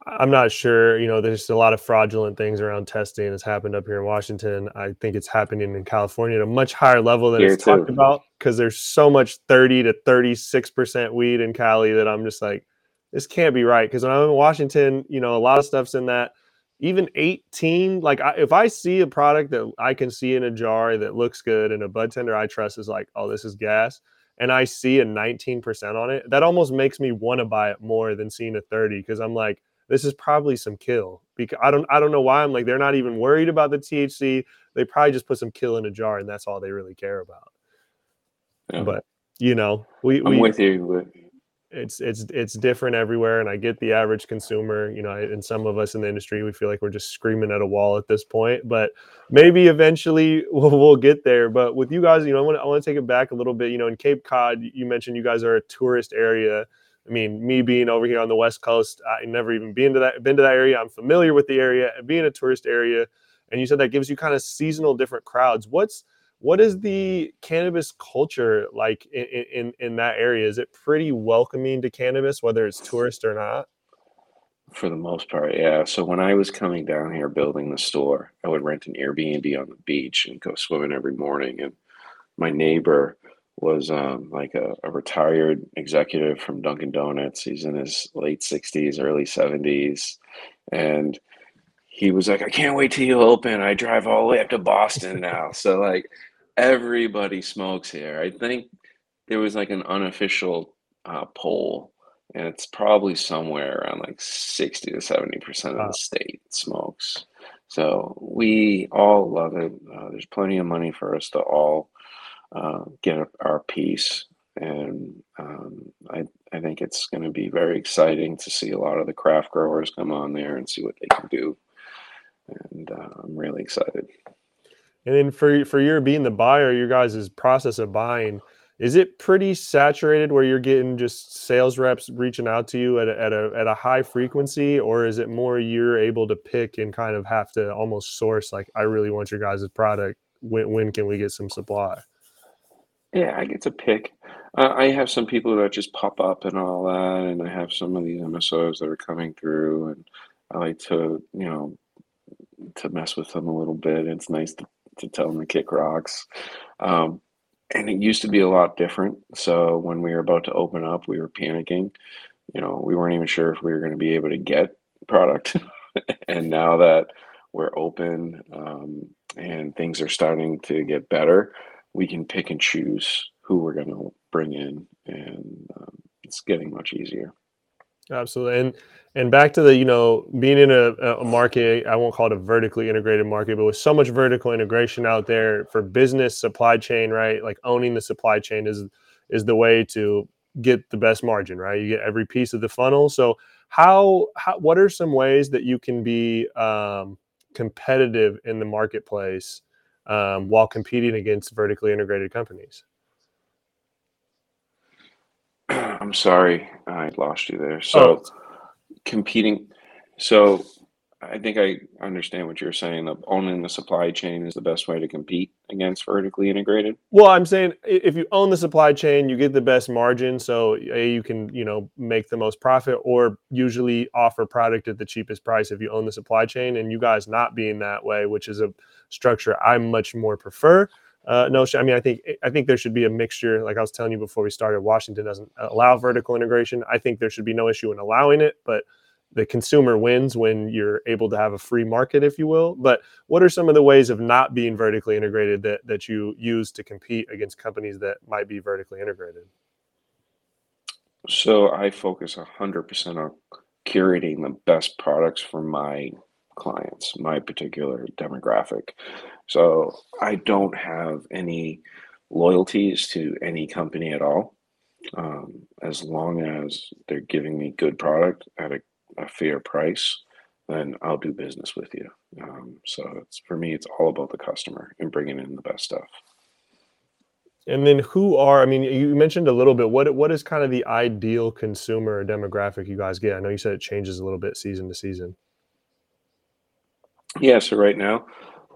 I'm 0.07 0.29
not 0.29 0.51
sure. 0.51 0.99
You 0.99 1.07
know, 1.07 1.19
there's 1.19 1.49
a 1.49 1.55
lot 1.55 1.73
of 1.73 1.81
fraudulent 1.81 2.37
things 2.37 2.61
around 2.61 2.87
testing. 2.87 3.33
It's 3.33 3.43
happened 3.43 3.75
up 3.75 3.85
here 3.87 3.99
in 3.99 4.05
Washington. 4.05 4.69
I 4.75 4.93
think 5.01 5.15
it's 5.15 5.27
happening 5.27 5.75
in 5.75 5.83
California 5.83 6.37
at 6.37 6.43
a 6.43 6.47
much 6.47 6.73
higher 6.73 7.01
level 7.01 7.31
than 7.31 7.41
here 7.41 7.53
it's 7.53 7.63
too. 7.63 7.77
talked 7.77 7.89
about 7.89 8.21
because 8.37 8.55
there's 8.55 8.79
so 8.79 9.09
much 9.09 9.37
30 9.47 9.83
to 9.83 9.95
36 10.05 10.69
percent 10.71 11.13
weed 11.13 11.41
in 11.41 11.53
Cali 11.53 11.91
that 11.93 12.07
I'm 12.07 12.23
just 12.23 12.41
like, 12.41 12.67
this 13.13 13.25
can't 13.25 13.55
be 13.55 13.63
right. 13.63 13.89
Because 13.89 14.03
when 14.03 14.11
I'm 14.11 14.29
in 14.29 14.31
Washington, 14.33 15.05
you 15.09 15.19
know, 15.19 15.35
a 15.35 15.39
lot 15.39 15.57
of 15.57 15.65
stuff's 15.65 15.95
in 15.95 16.05
that. 16.05 16.33
Even 16.81 17.09
18, 17.15 18.01
like 18.01 18.21
I, 18.21 18.31
if 18.37 18.53
I 18.53 18.67
see 18.67 18.99
a 18.99 19.07
product 19.07 19.49
that 19.51 19.71
I 19.79 19.93
can 19.95 20.11
see 20.11 20.35
in 20.35 20.43
a 20.43 20.51
jar 20.51 20.97
that 20.97 21.15
looks 21.15 21.41
good 21.41 21.71
and 21.71 21.81
a 21.81 21.87
bud 21.87 22.11
tender 22.11 22.35
I 22.35 22.45
trust 22.45 22.77
is 22.77 22.89
like, 22.89 23.07
oh, 23.15 23.29
this 23.29 23.45
is 23.45 23.55
gas, 23.55 24.01
and 24.37 24.51
I 24.51 24.65
see 24.65 24.99
a 24.99 25.05
19% 25.05 25.95
on 25.95 26.09
it, 26.09 26.29
that 26.29 26.43
almost 26.43 26.73
makes 26.73 26.99
me 26.99 27.13
want 27.13 27.39
to 27.39 27.45
buy 27.45 27.71
it 27.71 27.81
more 27.81 28.13
than 28.13 28.29
seeing 28.29 28.57
a 28.57 28.61
30 28.61 28.99
because 28.99 29.21
I'm 29.21 29.33
like 29.33 29.63
this 29.87 30.03
is 30.03 30.13
probably 30.13 30.55
some 30.55 30.77
kill 30.77 31.21
because 31.35 31.59
I 31.61 31.71
don't 31.71 31.85
I 31.89 31.99
don't 31.99 32.11
know 32.11 32.21
why 32.21 32.43
I'm 32.43 32.51
like 32.51 32.65
they're 32.65 32.77
not 32.77 32.95
even 32.95 33.19
worried 33.19 33.49
about 33.49 33.71
the 33.71 33.77
THC. 33.77 34.43
They 34.73 34.85
probably 34.85 35.11
just 35.11 35.27
put 35.27 35.37
some 35.37 35.51
kill 35.51 35.77
in 35.77 35.85
a 35.85 35.91
jar 35.91 36.19
and 36.19 36.27
that's 36.27 36.47
all 36.47 36.59
they 36.59 36.71
really 36.71 36.95
care 36.95 37.19
about. 37.19 37.51
Yeah. 38.73 38.83
But 38.83 39.05
you 39.39 39.55
know, 39.55 39.85
we 40.03 40.19
I'm 40.19 40.31
we, 40.31 40.39
with 40.39 40.59
you. 40.59 41.07
It's 41.71 41.99
it's 41.99 42.25
it's 42.29 42.53
different 42.53 42.95
everywhere, 42.95 43.41
and 43.41 43.49
I 43.49 43.57
get 43.57 43.77
the 43.79 43.91
average 43.91 44.27
consumer. 44.27 44.91
You 44.91 45.01
know, 45.01 45.11
and 45.11 45.43
some 45.43 45.65
of 45.65 45.77
us 45.77 45.93
in 45.93 46.01
the 46.01 46.07
industry, 46.07 46.41
we 46.41 46.53
feel 46.53 46.69
like 46.69 46.81
we're 46.81 46.89
just 46.89 47.09
screaming 47.09 47.51
at 47.51 47.61
a 47.61 47.65
wall 47.65 47.97
at 47.97 48.07
this 48.07 48.23
point. 48.23 48.67
But 48.67 48.91
maybe 49.29 49.67
eventually 49.67 50.45
we'll, 50.51 50.69
we'll 50.71 50.95
get 50.95 51.25
there. 51.25 51.49
But 51.49 51.75
with 51.75 51.91
you 51.91 52.01
guys, 52.01 52.25
you 52.25 52.31
know, 52.31 52.39
I 52.39 52.41
want 52.41 52.57
to 52.57 52.61
I 52.61 52.65
want 52.65 52.81
to 52.81 52.89
take 52.89 52.97
it 52.97 53.05
back 53.05 53.31
a 53.31 53.35
little 53.35 53.53
bit. 53.53 53.71
You 53.71 53.77
know, 53.77 53.87
in 53.87 53.97
Cape 53.97 54.23
Cod, 54.23 54.61
you 54.61 54.85
mentioned 54.85 55.17
you 55.17 55.23
guys 55.23 55.43
are 55.43 55.57
a 55.57 55.61
tourist 55.61 56.13
area 56.13 56.65
I 57.07 57.11
mean, 57.11 57.45
me 57.45 57.61
being 57.61 57.87
over 57.87 58.05
here 58.05 58.19
on 58.19 58.29
the 58.29 58.35
West 58.35 58.61
Coast, 58.61 59.01
I 59.07 59.25
never 59.25 59.53
even 59.53 59.73
been 59.73 59.93
to 59.93 59.99
that 59.99 60.23
been 60.23 60.37
to 60.37 60.41
that 60.41 60.53
area. 60.53 60.79
I'm 60.79 60.89
familiar 60.89 61.33
with 61.33 61.47
the 61.47 61.59
area 61.59 61.91
and 61.97 62.07
being 62.07 62.25
a 62.25 62.31
tourist 62.31 62.65
area. 62.65 63.05
And 63.51 63.61
you 63.61 63.67
said 63.67 63.77
that 63.79 63.89
gives 63.89 64.09
you 64.09 64.15
kind 64.15 64.33
of 64.33 64.41
seasonal 64.41 64.95
different 64.95 65.25
crowds. 65.25 65.67
What's 65.67 66.03
what 66.39 66.59
is 66.59 66.79
the 66.79 67.33
cannabis 67.41 67.91
culture 67.91 68.65
like 68.73 69.05
in, 69.13 69.25
in 69.53 69.73
in 69.79 69.95
that 69.97 70.17
area? 70.17 70.47
Is 70.47 70.57
it 70.57 70.73
pretty 70.73 71.11
welcoming 71.11 71.81
to 71.83 71.89
cannabis, 71.89 72.41
whether 72.41 72.65
it's 72.65 72.79
tourist 72.79 73.23
or 73.23 73.35
not? 73.35 73.67
For 74.73 74.89
the 74.89 74.95
most 74.95 75.29
part, 75.29 75.55
yeah. 75.55 75.85
So 75.85 76.03
when 76.03 76.19
I 76.19 76.33
was 76.33 76.51
coming 76.51 76.85
down 76.85 77.13
here 77.13 77.29
building 77.29 77.69
the 77.69 77.77
store, 77.77 78.33
I 78.43 78.49
would 78.49 78.63
rent 78.63 78.87
an 78.87 78.93
Airbnb 78.93 79.59
on 79.59 79.69
the 79.69 79.77
beach 79.85 80.25
and 80.25 80.41
go 80.41 80.55
swimming 80.55 80.91
every 80.91 81.13
morning. 81.13 81.61
And 81.61 81.73
my 82.37 82.49
neighbor 82.49 83.15
was 83.57 83.89
um, 83.89 84.29
like 84.31 84.53
a, 84.53 84.73
a, 84.83 84.91
retired 84.91 85.65
executive 85.77 86.39
from 86.39 86.61
Dunkin' 86.61 86.91
Donuts. 86.91 87.43
He's 87.43 87.63
in 87.63 87.75
his 87.75 88.09
late 88.13 88.41
60s, 88.41 89.01
early 89.01 89.23
70s. 89.23 90.17
And 90.71 91.17
he 91.87 92.11
was 92.11 92.27
like, 92.27 92.41
I 92.41 92.49
can't 92.49 92.75
wait 92.75 92.91
till 92.91 93.05
you 93.05 93.21
open. 93.21 93.61
I 93.61 93.73
drive 93.73 94.07
all 94.07 94.21
the 94.21 94.31
way 94.31 94.39
up 94.41 94.49
to 94.49 94.57
Boston 94.57 95.21
now. 95.21 95.51
so, 95.53 95.79
like, 95.79 96.09
everybody 96.57 97.41
smokes 97.41 97.89
here. 97.89 98.19
I 98.19 98.29
think 98.29 98.67
there 99.27 99.39
was 99.39 99.55
like 99.55 99.69
an 99.69 99.83
unofficial 99.83 100.73
uh, 101.05 101.25
poll, 101.33 101.93
and 102.33 102.47
it's 102.47 102.65
probably 102.65 103.15
somewhere 103.15 103.77
around 103.77 103.99
like 103.99 104.19
60 104.19 104.91
to 104.91 104.97
70% 104.97 105.65
of 105.71 105.77
Wow. 105.77 105.87
the 105.87 105.93
state 105.93 106.41
smokes. 106.49 107.25
So 107.67 108.17
we 108.21 108.87
all 108.91 109.31
love 109.31 109.55
it. 109.55 109.71
Uh, 109.93 110.09
there's 110.11 110.25
plenty 110.25 110.57
of 110.57 110.65
money 110.65 110.91
for 110.91 111.15
us 111.15 111.29
to 111.31 111.39
all 111.39 111.89
uh, 112.51 112.85
get 113.01 113.17
our 113.41 113.59
piece. 113.67 114.25
And 114.57 115.21
um, 115.37 115.91
I, 116.09 116.23
I 116.53 116.61
think 116.61 116.81
it's 116.81 117.07
going 117.07 117.23
to 117.23 117.31
be 117.31 117.49
very 117.49 117.77
exciting 117.77 118.37
to 118.37 118.49
see 118.49 118.71
a 118.71 118.79
lot 118.79 118.99
of 118.99 119.05
the 119.05 119.13
craft 119.13 119.51
growers 119.51 119.91
come 119.91 120.11
on 120.11 120.31
there 120.31 120.55
and 120.55 120.69
see 120.69 120.83
what 120.83 120.95
they 121.01 121.07
can 121.07 121.27
do. 121.29 121.57
And 122.71 122.91
uh, 122.91 123.09
I'm 123.23 123.35
really 123.35 123.61
excited. 123.61 124.07
And 125.05 125.15
then 125.15 125.31
for 125.31 125.65
for 125.65 125.79
your 125.79 126.01
being 126.01 126.23
the 126.23 126.31
buyer, 126.31 126.71
your 126.71 126.87
guys' 126.87 127.29
process 127.29 127.79
of 127.79 127.91
buying, 127.91 128.41
is 128.79 128.95
it 128.95 129.19
pretty 129.19 129.53
saturated 129.53 130.31
where 130.31 130.43
you're 130.43 130.59
getting 130.59 130.97
just 130.97 131.37
sales 131.37 131.77
reps 131.77 132.09
reaching 132.09 132.47
out 132.47 132.67
to 132.69 132.79
you 132.79 132.99
at 132.99 133.07
a, 133.07 133.21
at 133.21 133.33
a 133.33 133.51
at 133.55 133.67
a 133.67 133.75
high 133.75 134.03
frequency, 134.03 134.79
or 134.79 135.05
is 135.05 135.19
it 135.19 135.29
more 135.29 135.59
you're 135.59 135.99
able 135.99 136.27
to 136.27 136.35
pick 136.35 136.77
and 136.77 136.93
kind 136.93 137.15
of 137.15 137.25
have 137.25 137.51
to 137.53 137.73
almost 137.73 138.17
source 138.17 138.51
like 138.51 138.69
I 138.75 138.81
really 138.81 139.11
want 139.11 139.31
your 139.31 139.39
guys' 139.39 139.67
product. 139.69 140.19
When 140.41 140.69
when 140.71 140.91
can 140.91 141.07
we 141.07 141.17
get 141.17 141.31
some 141.31 141.49
supply? 141.49 142.01
Yeah, 143.15 143.35
I 143.37 143.45
get 143.45 143.63
to 143.63 143.71
pick. 143.71 144.13
Uh, 144.57 144.73
I 144.77 144.91
have 144.91 145.11
some 145.11 145.27
people 145.27 145.57
that 145.57 145.73
just 145.73 145.93
pop 145.93 146.21
up 146.21 146.45
and 146.45 146.57
all 146.57 146.85
that, 146.85 147.29
and 147.31 147.47
I 147.47 147.51
have 147.53 147.73
some 147.73 147.97
of 147.97 148.05
these 148.05 148.21
MSOs 148.21 148.79
that 148.79 148.89
are 148.89 148.97
coming 148.97 149.35
through, 149.35 149.89
and 149.89 150.05
I 150.53 150.59
like 150.59 150.79
to, 150.81 151.23
you 151.33 151.45
know, 151.45 151.77
to 152.77 152.89
mess 152.89 153.17
with 153.17 153.31
them 153.33 153.47
a 153.47 153.57
little 153.57 153.75
bit. 153.75 154.07
It's 154.07 154.29
nice 154.29 154.53
to, 154.55 154.67
to 154.99 155.09
tell 155.09 155.29
them 155.29 155.41
to 155.41 155.47
kick 155.47 155.71
rocks. 155.73 156.27
Um, 156.81 157.21
and 157.75 157.89
it 157.89 158.01
used 158.01 158.23
to 158.23 158.29
be 158.29 158.41
a 158.41 158.49
lot 158.49 158.77
different. 158.77 159.19
So 159.35 159.77
when 159.79 160.01
we 160.01 160.13
were 160.13 160.21
about 160.21 160.45
to 160.45 160.53
open 160.53 160.85
up, 160.85 161.07
we 161.07 161.19
were 161.21 161.29
panicking. 161.29 161.91
You 162.53 162.61
know, 162.61 162.81
we 162.85 162.95
weren't 162.95 163.15
even 163.15 163.27
sure 163.27 163.53
if 163.53 163.63
we 163.63 163.73
were 163.73 163.81
going 163.81 163.93
to 163.93 163.99
be 163.99 164.15
able 164.15 164.29
to 164.29 164.37
get 164.37 164.77
product. 165.07 165.57
and 166.29 166.49
now 166.49 166.77
that 166.79 167.07
we're 167.53 167.77
open 167.77 168.43
um, 168.53 169.07
and 169.37 169.75
things 169.75 170.01
are 170.01 170.09
starting 170.09 170.59
to 170.61 170.83
get 170.83 171.09
better, 171.09 171.53
we 171.95 172.07
can 172.07 172.25
pick 172.25 172.49
and 172.49 172.59
choose 172.59 173.31
who 173.41 173.57
we're 173.57 173.73
going 173.73 173.87
to 173.87 174.13
bring 174.31 174.53
in, 174.53 174.85
and 175.05 175.67
um, 175.77 175.95
it's 176.23 176.41
getting 176.41 176.69
much 176.71 176.93
easier. 176.93 177.33
Absolutely. 178.11 178.59
And 178.59 178.75
and 179.15 179.31
back 179.31 179.53
to 179.53 179.61
the, 179.61 179.73
you 179.73 179.85
know, 179.85 180.27
being 180.39 180.57
in 180.57 180.71
a, 180.71 180.91
a 180.91 181.23
market, 181.23 181.87
I 181.87 181.95
won't 181.95 182.13
call 182.13 182.25
it 182.25 182.33
a 182.33 182.37
vertically 182.37 182.89
integrated 182.89 183.25
market, 183.25 183.55
but 183.55 183.63
with 183.63 183.77
so 183.77 183.93
much 183.93 184.09
vertical 184.09 184.51
integration 184.51 185.05
out 185.05 185.25
there 185.25 185.65
for 185.71 185.81
business 185.81 186.37
supply 186.37 186.75
chain, 186.75 187.11
right? 187.11 187.41
Like 187.41 187.57
owning 187.63 187.93
the 187.93 188.01
supply 188.01 188.39
chain 188.39 188.67
is 188.67 188.83
is 189.29 189.45
the 189.45 189.55
way 189.55 189.85
to 189.85 190.27
get 190.61 190.89
the 190.89 190.97
best 190.97 191.23
margin, 191.23 191.57
right? 191.57 191.81
You 191.81 191.87
get 191.87 192.01
every 192.01 192.27
piece 192.27 192.53
of 192.53 192.61
the 192.61 192.69
funnel. 192.69 193.09
So 193.09 193.37
how, 193.69 194.27
how 194.35 194.59
what 194.59 194.77
are 194.77 194.89
some 194.89 195.13
ways 195.13 195.49
that 195.51 195.63
you 195.63 195.79
can 195.79 196.03
be 196.03 196.49
um, 196.55 197.17
competitive 197.53 198.37
in 198.43 198.59
the 198.59 198.65
marketplace 198.65 199.61
um, 200.07 200.49
while 200.49 200.67
competing 200.67 201.15
against 201.15 201.51
vertically 201.53 201.91
integrated 201.91 202.31
companies? 202.31 202.83
I'm 205.69 206.13
sorry, 206.13 206.69
I 206.87 207.11
lost 207.17 207.49
you 207.49 207.57
there. 207.57 207.81
So 207.81 207.99
Oh, 207.99 208.23
competing, 209.05 209.67
so 210.17 210.65
I 211.31 211.39
think 211.39 211.57
I 211.57 211.77
understand 212.03 212.47
what 212.47 212.61
you're 212.61 212.73
saying. 212.73 213.07
Of 213.07 213.23
owning 213.27 213.61
the 213.61 213.69
supply 213.69 214.11
chain 214.11 214.45
is 214.45 214.53
the 214.53 214.61
best 214.61 214.87
way 214.87 214.99
to 214.99 215.07
compete 215.07 215.51
against 215.69 216.05
vertically 216.05 216.49
integrated. 216.49 216.97
Well, 217.11 217.27
I'm 217.27 217.45
saying 217.45 217.73
if 217.83 218.15
you 218.15 218.25
own 218.31 218.49
the 218.49 218.57
supply 218.57 218.93
chain, 218.93 219.29
you 219.29 219.37
get 219.37 219.53
the 219.53 219.61
best 219.61 219.89
margin. 219.89 220.39
So 220.39 220.75
A, 220.75 221.11
you 221.11 221.23
can, 221.23 221.53
you 221.53 221.65
know, 221.65 221.89
make 221.97 222.29
the 222.29 222.37
most 222.37 222.61
profit 222.61 222.97
or 223.03 223.37
usually 223.49 224.09
offer 224.13 224.45
product 224.45 224.87
at 224.87 224.97
the 224.97 225.05
cheapest 225.05 225.43
price 225.43 225.71
if 225.71 225.81
you 225.81 225.89
own 225.91 226.05
the 226.05 226.11
supply 226.11 226.45
chain. 226.45 226.77
And 226.77 226.91
you 226.91 226.99
guys 226.99 227.27
not 227.27 227.55
being 227.55 227.79
that 227.79 228.03
way, 228.03 228.25
which 228.25 228.47
is 228.47 228.61
a 228.61 228.73
structure 229.09 229.61
I 229.61 229.77
much 229.77 230.15
more 230.15 230.37
prefer. 230.37 230.87
Uh, 231.27 231.49
no, 231.51 231.65
I 231.75 231.81
mean, 231.81 231.95
I 231.95 231.99
think 231.99 232.21
I 232.43 232.49
think 232.49 232.67
there 232.67 232.77
should 232.77 232.93
be 232.93 233.05
a 233.05 233.09
mixture. 233.09 233.63
Like 233.63 233.77
I 233.77 233.81
was 233.81 233.91
telling 233.91 234.11
you 234.11 234.19
before 234.19 234.43
we 234.43 234.51
started, 234.51 234.81
Washington 234.81 235.25
doesn't 235.25 235.51
allow 235.57 235.97
vertical 235.97 236.35
integration. 236.35 236.83
I 236.91 236.99
think 236.99 237.19
there 237.19 237.31
should 237.31 237.45
be 237.45 237.53
no 237.53 237.67
issue 237.67 237.91
in 237.91 237.97
allowing 237.97 238.41
it, 238.41 238.57
but 238.63 238.83
the 239.35 239.45
consumer 239.45 239.97
wins 239.97 240.35
when 240.35 240.69
you're 240.69 241.01
able 241.05 241.29
to 241.29 241.37
have 241.37 241.53
a 241.53 241.57
free 241.57 241.83
market, 241.83 242.23
if 242.23 242.39
you 242.39 242.47
will. 242.47 242.73
But 242.75 243.01
what 243.27 243.43
are 243.43 243.49
some 243.49 243.69
of 243.69 243.75
the 243.75 243.83
ways 243.83 244.09
of 244.09 244.19
not 244.19 244.53
being 244.53 244.75
vertically 244.75 245.15
integrated 245.15 245.61
that 245.63 245.85
that 245.85 246.07
you 246.07 246.33
use 246.37 246.71
to 246.73 246.83
compete 246.83 247.27
against 247.31 247.57
companies 247.57 247.99
that 247.99 248.17
might 248.27 248.47
be 248.47 248.59
vertically 248.59 249.01
integrated? 249.01 249.43
So 251.27 251.71
I 251.71 251.91
focus 251.91 252.35
100% 252.35 253.17
on 253.17 253.31
curating 253.85 254.41
the 254.41 254.57
best 254.65 254.97
products 254.97 255.41
for 255.41 255.61
my 255.61 256.11
clients, 256.55 257.17
my 257.19 257.39
particular 257.39 258.07
demographic. 258.17 258.89
So 259.47 259.95
I 260.21 260.35
don't 260.35 260.75
have 260.75 261.25
any 261.31 261.81
loyalties 262.29 263.07
to 263.09 263.35
any 263.41 263.67
company 263.67 264.13
at 264.13 264.21
all. 264.21 264.55
Um, 265.15 265.67
as 265.83 266.01
long 266.01 266.41
as 266.41 266.89
they're 267.07 267.19
giving 267.19 267.57
me 267.57 267.75
good 267.77 267.99
product 267.99 268.47
at 268.57 268.71
a, 268.71 268.81
a 269.17 269.27
fair 269.27 269.59
price, 269.59 270.23
then 270.67 270.95
I'll 271.01 271.17
do 271.17 271.31
business 271.31 271.75
with 271.75 271.93
you. 271.93 272.09
Um, 272.41 272.77
so 272.85 273.03
it's 273.21 273.41
for 273.47 273.57
me, 273.57 273.73
it's 273.73 273.87
all 273.99 274.09
about 274.09 274.31
the 274.31 274.37
customer 274.37 274.91
and 274.99 275.11
bringing 275.11 275.39
in 275.39 275.55
the 275.55 275.61
best 275.61 275.85
stuff. 275.85 276.07
And 277.67 277.85
then 277.85 277.99
who 277.99 278.35
are, 278.35 278.61
I 278.61 278.65
mean, 278.65 278.83
you 278.83 279.15
mentioned 279.15 279.47
a 279.47 279.51
little 279.53 279.73
bit, 279.73 279.89
what 279.89 280.13
what 280.13 280.31
is 280.31 280.43
kind 280.43 280.63
of 280.63 280.69
the 280.69 280.85
ideal 280.85 281.51
consumer 281.51 282.23
demographic 282.23 282.87
you 282.87 282.97
guys 282.97 283.17
get? 283.17 283.35
I 283.35 283.39
know 283.39 283.49
you 283.49 283.57
said 283.57 283.73
it 283.73 283.81
changes 283.81 284.19
a 284.19 284.23
little 284.23 284.39
bit 284.39 284.55
season 284.55 284.87
to 284.87 284.93
season. 284.93 285.35
Yeah, 287.39 287.59
so 287.59 287.75
right 287.75 287.97
now, 287.97 288.27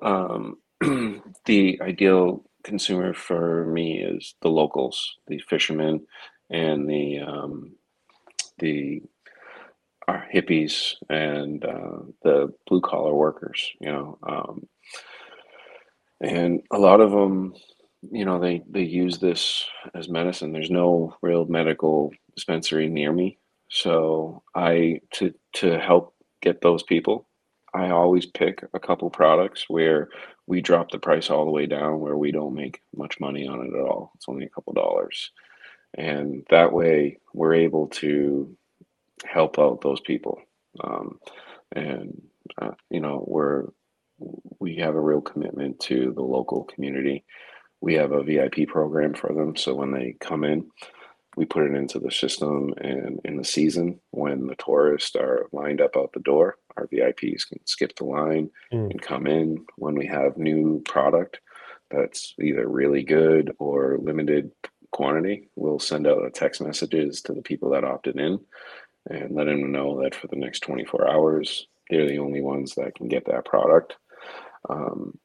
um, 0.02 0.58
the 1.45 1.80
ideal 1.82 2.43
consumer 2.63 3.13
for 3.13 3.65
me 3.67 4.02
is 4.02 4.36
the 4.41 4.49
locals, 4.49 5.17
the 5.28 5.39
fishermen, 5.47 6.06
and 6.49 6.89
the 6.89 7.19
um, 7.19 7.73
the 8.58 9.02
our 10.10 10.26
hippies 10.34 10.95
and 11.10 11.63
uh, 11.63 12.00
the 12.24 12.54
blue 12.67 12.82
collar 12.82 13.13
workers. 13.13 13.72
You 13.80 13.91
know, 13.91 14.17
um, 14.24 14.67
and 16.22 16.62
a 16.72 16.80
lot 16.80 17.00
of 17.00 17.12
them, 17.12 17.54
you 18.12 18.26
know, 18.26 18.39
they 18.39 18.63
they 18.69 18.84
use 18.84 19.19
this 19.19 19.65
as 19.93 20.10
medicine. 20.10 20.52
There's 20.52 20.72
no 20.72 21.15
real 21.22 21.45
medical 21.45 22.12
dispensary 22.36 22.89
near 22.89 23.13
me, 23.13 23.38
so 23.69 24.43
I 24.56 25.02
to 25.13 25.34
to 25.54 25.80
help 25.80 26.15
get 26.41 26.62
those 26.62 26.84
people. 26.84 27.28
I 27.74 27.91
always 27.91 28.26
pick 28.26 28.63
a 28.74 28.80
couple 28.80 29.10
products 29.12 29.65
where 29.67 30.10
we 30.48 30.60
drop 30.60 30.89
the 30.89 30.98
price 30.98 31.30
all 31.30 31.45
the 31.45 31.52
way 31.52 31.67
down, 31.67 32.00
where 32.00 32.17
we 32.17 32.32
don't 32.32 32.56
make 32.56 32.82
much 32.95 33.19
money 33.19 33.48
on 33.48 33.60
it 33.63 33.78
at 33.78 33.86
all. 33.88 34.12
It's 34.15 34.26
only 34.28 34.45
a 34.45 34.50
couple 34.50 34.74
dollars, 34.74 35.32
and 35.93 36.43
that 36.50 36.74
way 36.74 37.19
we're 37.34 37.54
able 37.54 37.88
to 38.02 38.58
help 39.25 39.60
out 39.60 39.82
those 39.82 40.01
people. 40.01 40.39
Um, 40.84 41.19
and 41.71 42.21
uh, 42.62 42.71
you 42.89 42.99
know, 42.99 43.23
we're 43.27 43.65
we 44.60 44.75
have 44.77 44.95
a 44.95 45.01
real 45.01 45.21
commitment 45.21 45.79
to 45.82 46.12
the 46.15 46.21
local 46.21 46.63
community. 46.65 47.23
We 47.82 47.93
have 47.95 48.12
a 48.12 48.23
VIP 48.23 48.67
program 48.67 49.13
for 49.13 49.34
them, 49.34 49.55
so 49.55 49.73
when 49.73 49.91
they 49.91 50.17
come 50.19 50.43
in, 50.43 50.69
we 51.38 51.45
put 51.45 51.63
it 51.63 51.75
into 51.75 51.99
the 51.99 52.12
system, 52.12 52.73
and 52.82 53.21
in 53.23 53.38
the 53.38 53.45
season, 53.45 53.99
when 54.12 54.47
the 54.47 54.55
tourists 54.55 55.15
are 55.15 55.47
lined 55.53 55.79
up 55.79 55.95
out 55.95 56.12
the 56.12 56.19
door, 56.19 56.58
our 56.75 56.88
VIPs 56.88 57.47
can 57.47 57.65
skip 57.65 57.95
the 57.95 58.03
line 58.05 58.49
Mm. 58.73 58.91
and 58.91 59.01
come 59.01 59.27
in. 59.27 59.65
When 59.77 59.95
we 59.95 60.08
have 60.08 60.38
new 60.38 60.82
product 60.86 61.39
that's 61.89 62.34
either 62.41 62.67
really 62.67 63.03
good 63.03 63.55
or 63.60 63.97
limited 64.01 64.51
quantity, 64.91 65.49
we'll 65.55 65.79
send 65.79 66.05
out 66.08 66.25
a 66.25 66.29
text 66.29 66.62
messages 66.62 67.21
to 67.21 67.34
the 67.34 67.41
people 67.41 67.69
that 67.69 67.84
opted 67.86 68.19
in 68.19 68.39
and 69.10 69.36
let 69.36 69.45
them 69.45 69.72
know 69.72 70.01
that 70.01 70.16
for 70.16 70.28
the 70.28 70.36
next 70.36 70.62
24 70.62 71.10
hours, 71.10 71.68
they're 71.89 72.07
the 72.07 72.20
only 72.20 72.41
ones 72.41 72.76
that 72.76 72.95
can 72.95 73.07
get 73.07 73.26
that 73.26 73.45
product. 73.45 73.95
Um, 74.70 75.18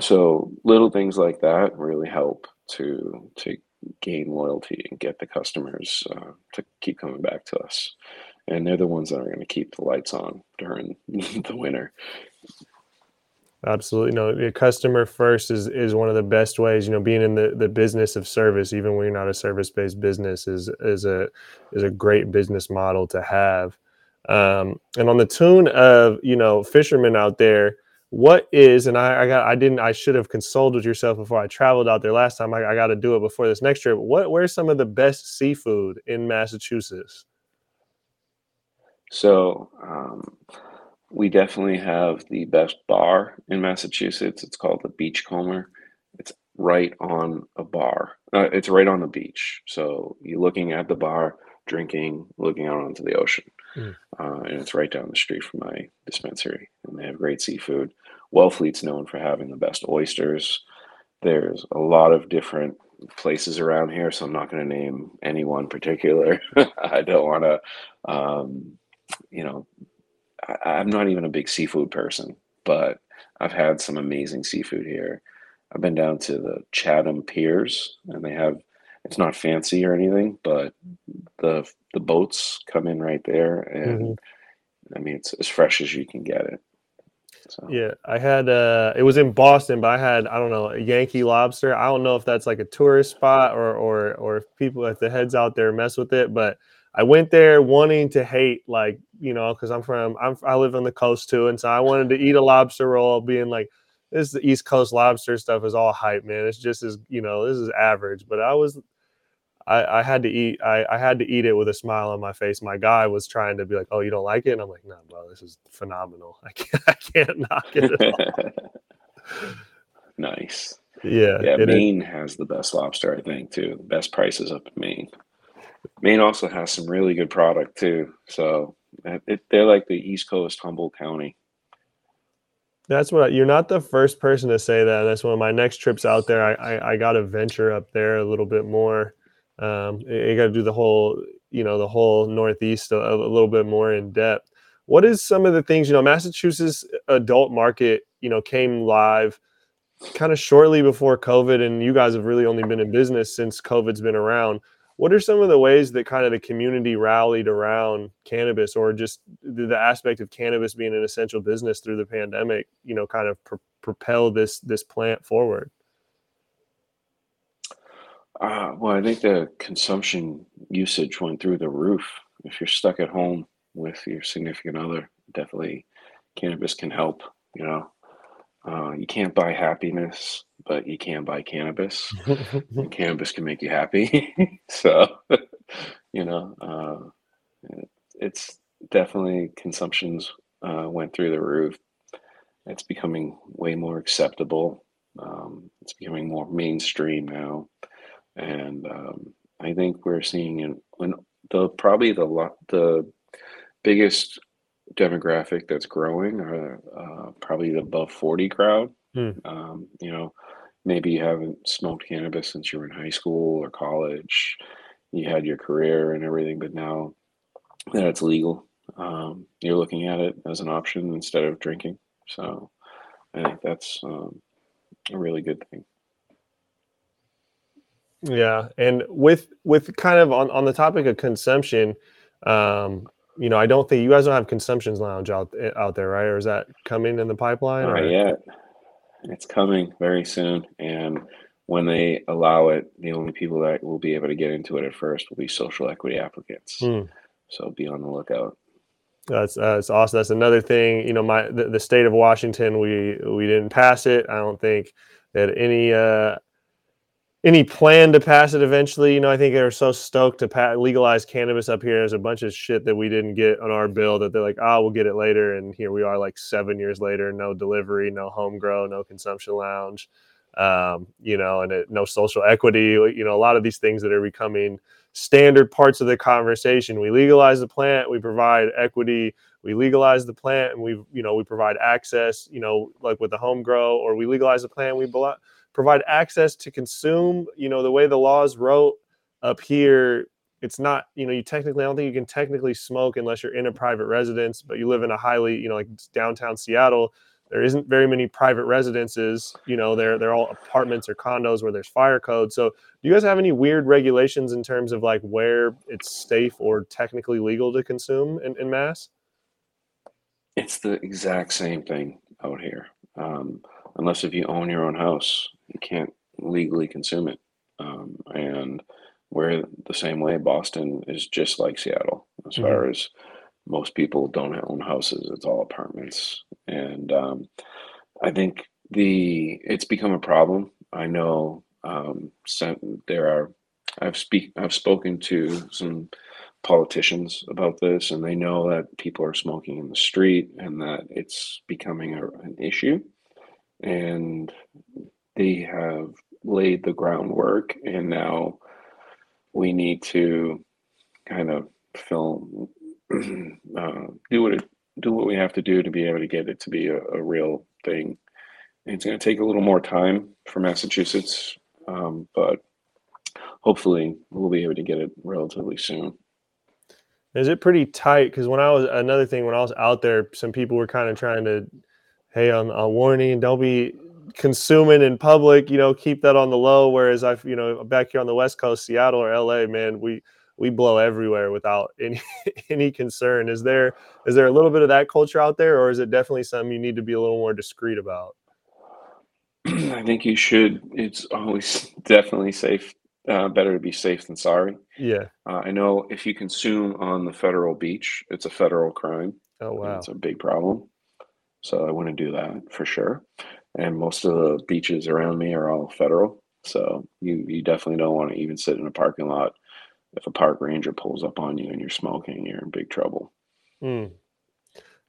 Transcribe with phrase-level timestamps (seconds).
[0.00, 3.56] so little things like that really help to to
[4.00, 7.94] gain loyalty and get the customers uh, to keep coming back to us.
[8.46, 11.92] And they're the ones that are going to keep the lights on during the winter.
[13.66, 14.12] Absolutely.
[14.12, 17.34] No, the customer first is is one of the best ways, you know, being in
[17.34, 21.28] the, the business of service, even when you're not a service-based business is is a
[21.72, 23.76] is a great business model to have.
[24.28, 27.78] Um, and on the tune of, you know, fishermen out there,
[28.10, 31.48] what is and I, I got I didn't I should have consulted yourself before I
[31.48, 32.54] traveled out there last time.
[32.54, 33.98] I, I got to do it before this next trip.
[33.98, 37.24] What where's some of the best seafood in Massachusetts?
[39.10, 40.22] So um,
[41.10, 44.42] we definitely have the best bar in Massachusetts.
[44.42, 45.70] It's called the Beachcomber.
[46.18, 48.12] It's right on a bar.
[48.34, 49.62] Uh, it's right on the beach.
[49.66, 51.36] So you're looking at the bar,
[51.66, 53.44] drinking, looking out onto the ocean.
[53.76, 53.94] Mm.
[54.18, 56.68] Uh, and it's right down the street from my dispensary.
[56.86, 57.92] And they have great seafood.
[58.34, 60.62] Wellfleet's known for having the best oysters.
[61.22, 62.76] There's a lot of different
[63.16, 66.40] places around here, so I'm not going to name any one particular.
[66.82, 68.78] I don't want to, um,
[69.30, 69.66] you know,
[70.48, 73.00] I, I'm not even a big seafood person, but
[73.40, 75.22] I've had some amazing seafood here.
[75.72, 78.58] I've been down to the Chatham Piers, and they have.
[79.04, 80.74] It's not fancy or anything, but
[81.38, 84.94] the the boats come in right there, and mm-hmm.
[84.94, 86.60] I mean it's as fresh as you can get it.
[87.48, 87.68] So.
[87.70, 90.78] Yeah, I had uh it was in Boston, but I had I don't know a
[90.78, 91.74] Yankee lobster.
[91.74, 94.98] I don't know if that's like a tourist spot or or or if people if
[94.98, 96.58] the heads out there mess with it, but
[96.94, 100.74] I went there wanting to hate like you know because I'm from I'm I live
[100.74, 103.68] on the coast too, and so I wanted to eat a lobster roll, being like
[104.10, 106.46] this the East Coast lobster stuff is all hype, man.
[106.46, 108.24] It's just as you know, this is average.
[108.26, 108.78] But I was,
[109.66, 112.20] I, I had to eat, I, I had to eat it with a smile on
[112.20, 112.62] my face.
[112.62, 114.84] My guy was trying to be like, "Oh, you don't like it?" And I'm like,
[114.86, 116.38] "No, bro, this is phenomenal.
[116.44, 118.72] I can't, I can't knock it."
[120.18, 120.78] nice.
[121.04, 121.38] Yeah.
[121.42, 121.56] Yeah.
[121.58, 122.08] Maine is.
[122.08, 123.74] has the best lobster, I think, too.
[123.76, 125.08] The best prices up in Maine.
[126.02, 128.12] Maine also has some really good product too.
[128.28, 131.36] So it, they're like the East Coast Humboldt County.
[132.88, 135.02] That's what I, you're not the first person to say that.
[135.02, 136.42] That's one of my next trips out there.
[136.42, 139.14] I I, I got to venture up there a little bit more.
[139.58, 143.48] Um, I got to do the whole you know the whole Northeast a, a, little
[143.48, 144.50] bit more in depth.
[144.86, 146.02] What is some of the things you know?
[146.02, 149.38] Massachusetts adult market you know came live
[150.14, 153.60] kind of shortly before COVID, and you guys have really only been in business since
[153.60, 154.60] COVID's been around
[154.98, 158.92] what are some of the ways that kind of the community rallied around cannabis or
[158.92, 163.28] just the, aspect of cannabis being an essential business through the pandemic you know kind
[163.28, 165.70] of pr- propel this this plant forward?
[168.40, 172.06] Uh, well i think the consumption usage went through the roof.
[172.44, 175.86] If you're stuck at home with your significant other definitely
[176.36, 177.22] cannabis can help
[177.54, 177.90] you know?
[178.66, 182.12] Uh, you can't buy happiness, but you can buy cannabis.
[182.26, 184.34] and cannabis can make you happy.
[184.70, 185.18] so,
[186.12, 187.78] you know, uh,
[188.14, 188.58] it's
[188.90, 190.32] definitely consumptions
[190.62, 191.76] uh, went through the roof.
[192.66, 194.84] It's becoming way more acceptable.
[195.18, 197.68] Um, it's becoming more mainstream now,
[198.36, 201.14] and um, I think we're seeing in when
[201.50, 203.10] the probably the the
[203.82, 204.38] biggest
[204.94, 208.90] demographic that's growing are uh, probably the above 40 crowd.
[209.18, 209.30] Hmm.
[209.44, 210.32] Um, you know,
[210.84, 214.56] maybe you haven't smoked cannabis since you were in high school or college.
[215.10, 217.14] You had your career and everything, but now
[217.92, 218.66] that it's legal,
[218.96, 221.98] um, you're looking at it as an option instead of drinking.
[222.28, 222.70] So
[223.34, 224.40] I think that's um,
[225.10, 225.84] a really good thing.
[228.22, 231.94] Yeah, and with with kind of on on the topic of consumption,
[232.46, 233.06] um,
[233.38, 236.24] you know, I don't think you guys don't have consumptions lounge out out there, right?
[236.24, 237.86] Or is that coming in the pipeline?
[237.86, 238.08] Not or?
[238.08, 238.42] yet.
[239.24, 241.20] It's coming very soon, and
[241.66, 244.84] when they allow it, the only people that will be able to get into it
[244.84, 246.78] at first will be social equity applicants.
[246.80, 247.02] Hmm.
[247.50, 248.56] So be on the lookout.
[249.26, 250.18] That's that's awesome.
[250.18, 251.06] That's another thing.
[251.06, 254.26] You know, my the, the state of Washington, we we didn't pass it.
[254.28, 254.92] I don't think
[255.34, 256.36] that any uh,
[257.48, 259.14] any plan to pass it eventually?
[259.14, 261.98] You know, I think they're so stoked to pa- legalize cannabis up here.
[261.98, 264.58] There's a bunch of shit that we didn't get on our bill that they're like,
[264.60, 265.56] oh, we'll get it later.
[265.56, 269.54] And here we are, like seven years later, no delivery, no home grow, no consumption
[269.54, 270.10] lounge,
[270.58, 272.90] um, you know, and it, no social equity.
[272.90, 274.78] You know, a lot of these things that are becoming
[275.12, 277.00] standard parts of the conversation.
[277.00, 279.34] We legalize the plant, we provide equity.
[279.64, 282.48] We legalize the plant, and we, you know, we provide access.
[282.50, 285.06] You know, like with the home grow, or we legalize the plant, we
[285.78, 287.46] provide access to consume.
[287.56, 288.96] You know, the way the laws wrote
[289.44, 290.26] up here,
[290.60, 293.54] it's not, you know, you technically, I don't think you can technically smoke unless you're
[293.54, 297.14] in a private residence, but you live in a highly, you know, like downtown Seattle.
[297.52, 299.54] There isn't very many private residences.
[299.66, 302.52] You know, they're they're all apartments or condos where there's fire code.
[302.52, 306.54] So, do you guys have any weird regulations in terms of like where it's safe
[306.58, 309.10] or technically legal to consume in, in mass?
[310.56, 313.62] It's the exact same thing out here, um,
[313.94, 317.38] unless if you own your own house you can't legally consume it.
[317.78, 318.82] Um, and
[319.30, 320.36] we're the same way.
[320.36, 322.62] Boston is just like Seattle as mm-hmm.
[322.62, 323.08] far as
[323.66, 326.42] most people don't own houses; it's all apartments.
[326.66, 327.48] And um,
[328.22, 330.70] I think the it's become a problem.
[330.92, 332.32] I know um,
[333.06, 333.52] there are.
[334.00, 334.52] I've speak.
[334.56, 336.08] I've spoken to some
[336.62, 341.06] politicians about this, and they know that people are smoking in the street and that
[341.10, 343.00] it's becoming a, an issue.
[343.82, 344.52] And
[345.38, 346.10] they have
[346.42, 348.58] laid the groundwork, and now
[349.52, 350.64] we need to
[351.28, 352.68] kind of film,
[353.14, 354.68] uh, do what it,
[355.00, 356.98] do what we have to do to be able to get it to be a,
[356.98, 358.18] a real thing.
[358.84, 362.58] It's going to take a little more time for Massachusetts, um, but
[363.60, 366.14] hopefully we'll be able to get it relatively soon.
[367.36, 368.32] Is it pretty tight?
[368.32, 371.08] Because when I was another thing, when I was out there, some people were kind
[371.08, 371.66] of trying to,
[372.32, 373.94] hey, on a warning, don't be
[374.34, 375.70] consuming in public.
[375.70, 376.88] You know, keep that on the low.
[376.88, 380.22] Whereas I've, you know, back here on the West Coast, Seattle or LA, man, we
[380.56, 382.20] we blow everywhere without any
[382.70, 383.48] any concern.
[383.48, 383.94] Is there
[384.26, 386.72] is there a little bit of that culture out there, or is it definitely something
[386.72, 388.36] you need to be a little more discreet about?
[389.66, 390.82] I think you should.
[390.92, 392.94] It's always definitely safe
[393.28, 394.76] uh, better to be safe than sorry.
[394.98, 395.26] Yeah.
[395.48, 399.34] Uh, I know if you consume on the federal beach, it's a federal crime.
[399.60, 400.88] Oh wow, it's a big problem.
[401.62, 403.22] So I wouldn't do that for sure.
[403.78, 406.42] And most of the beaches around me are all federal.
[406.64, 409.54] So you you definitely don't want to even sit in a parking lot.
[410.16, 413.32] If a park ranger pulls up on you and you're smoking, you're in big trouble.
[413.82, 414.10] Mm.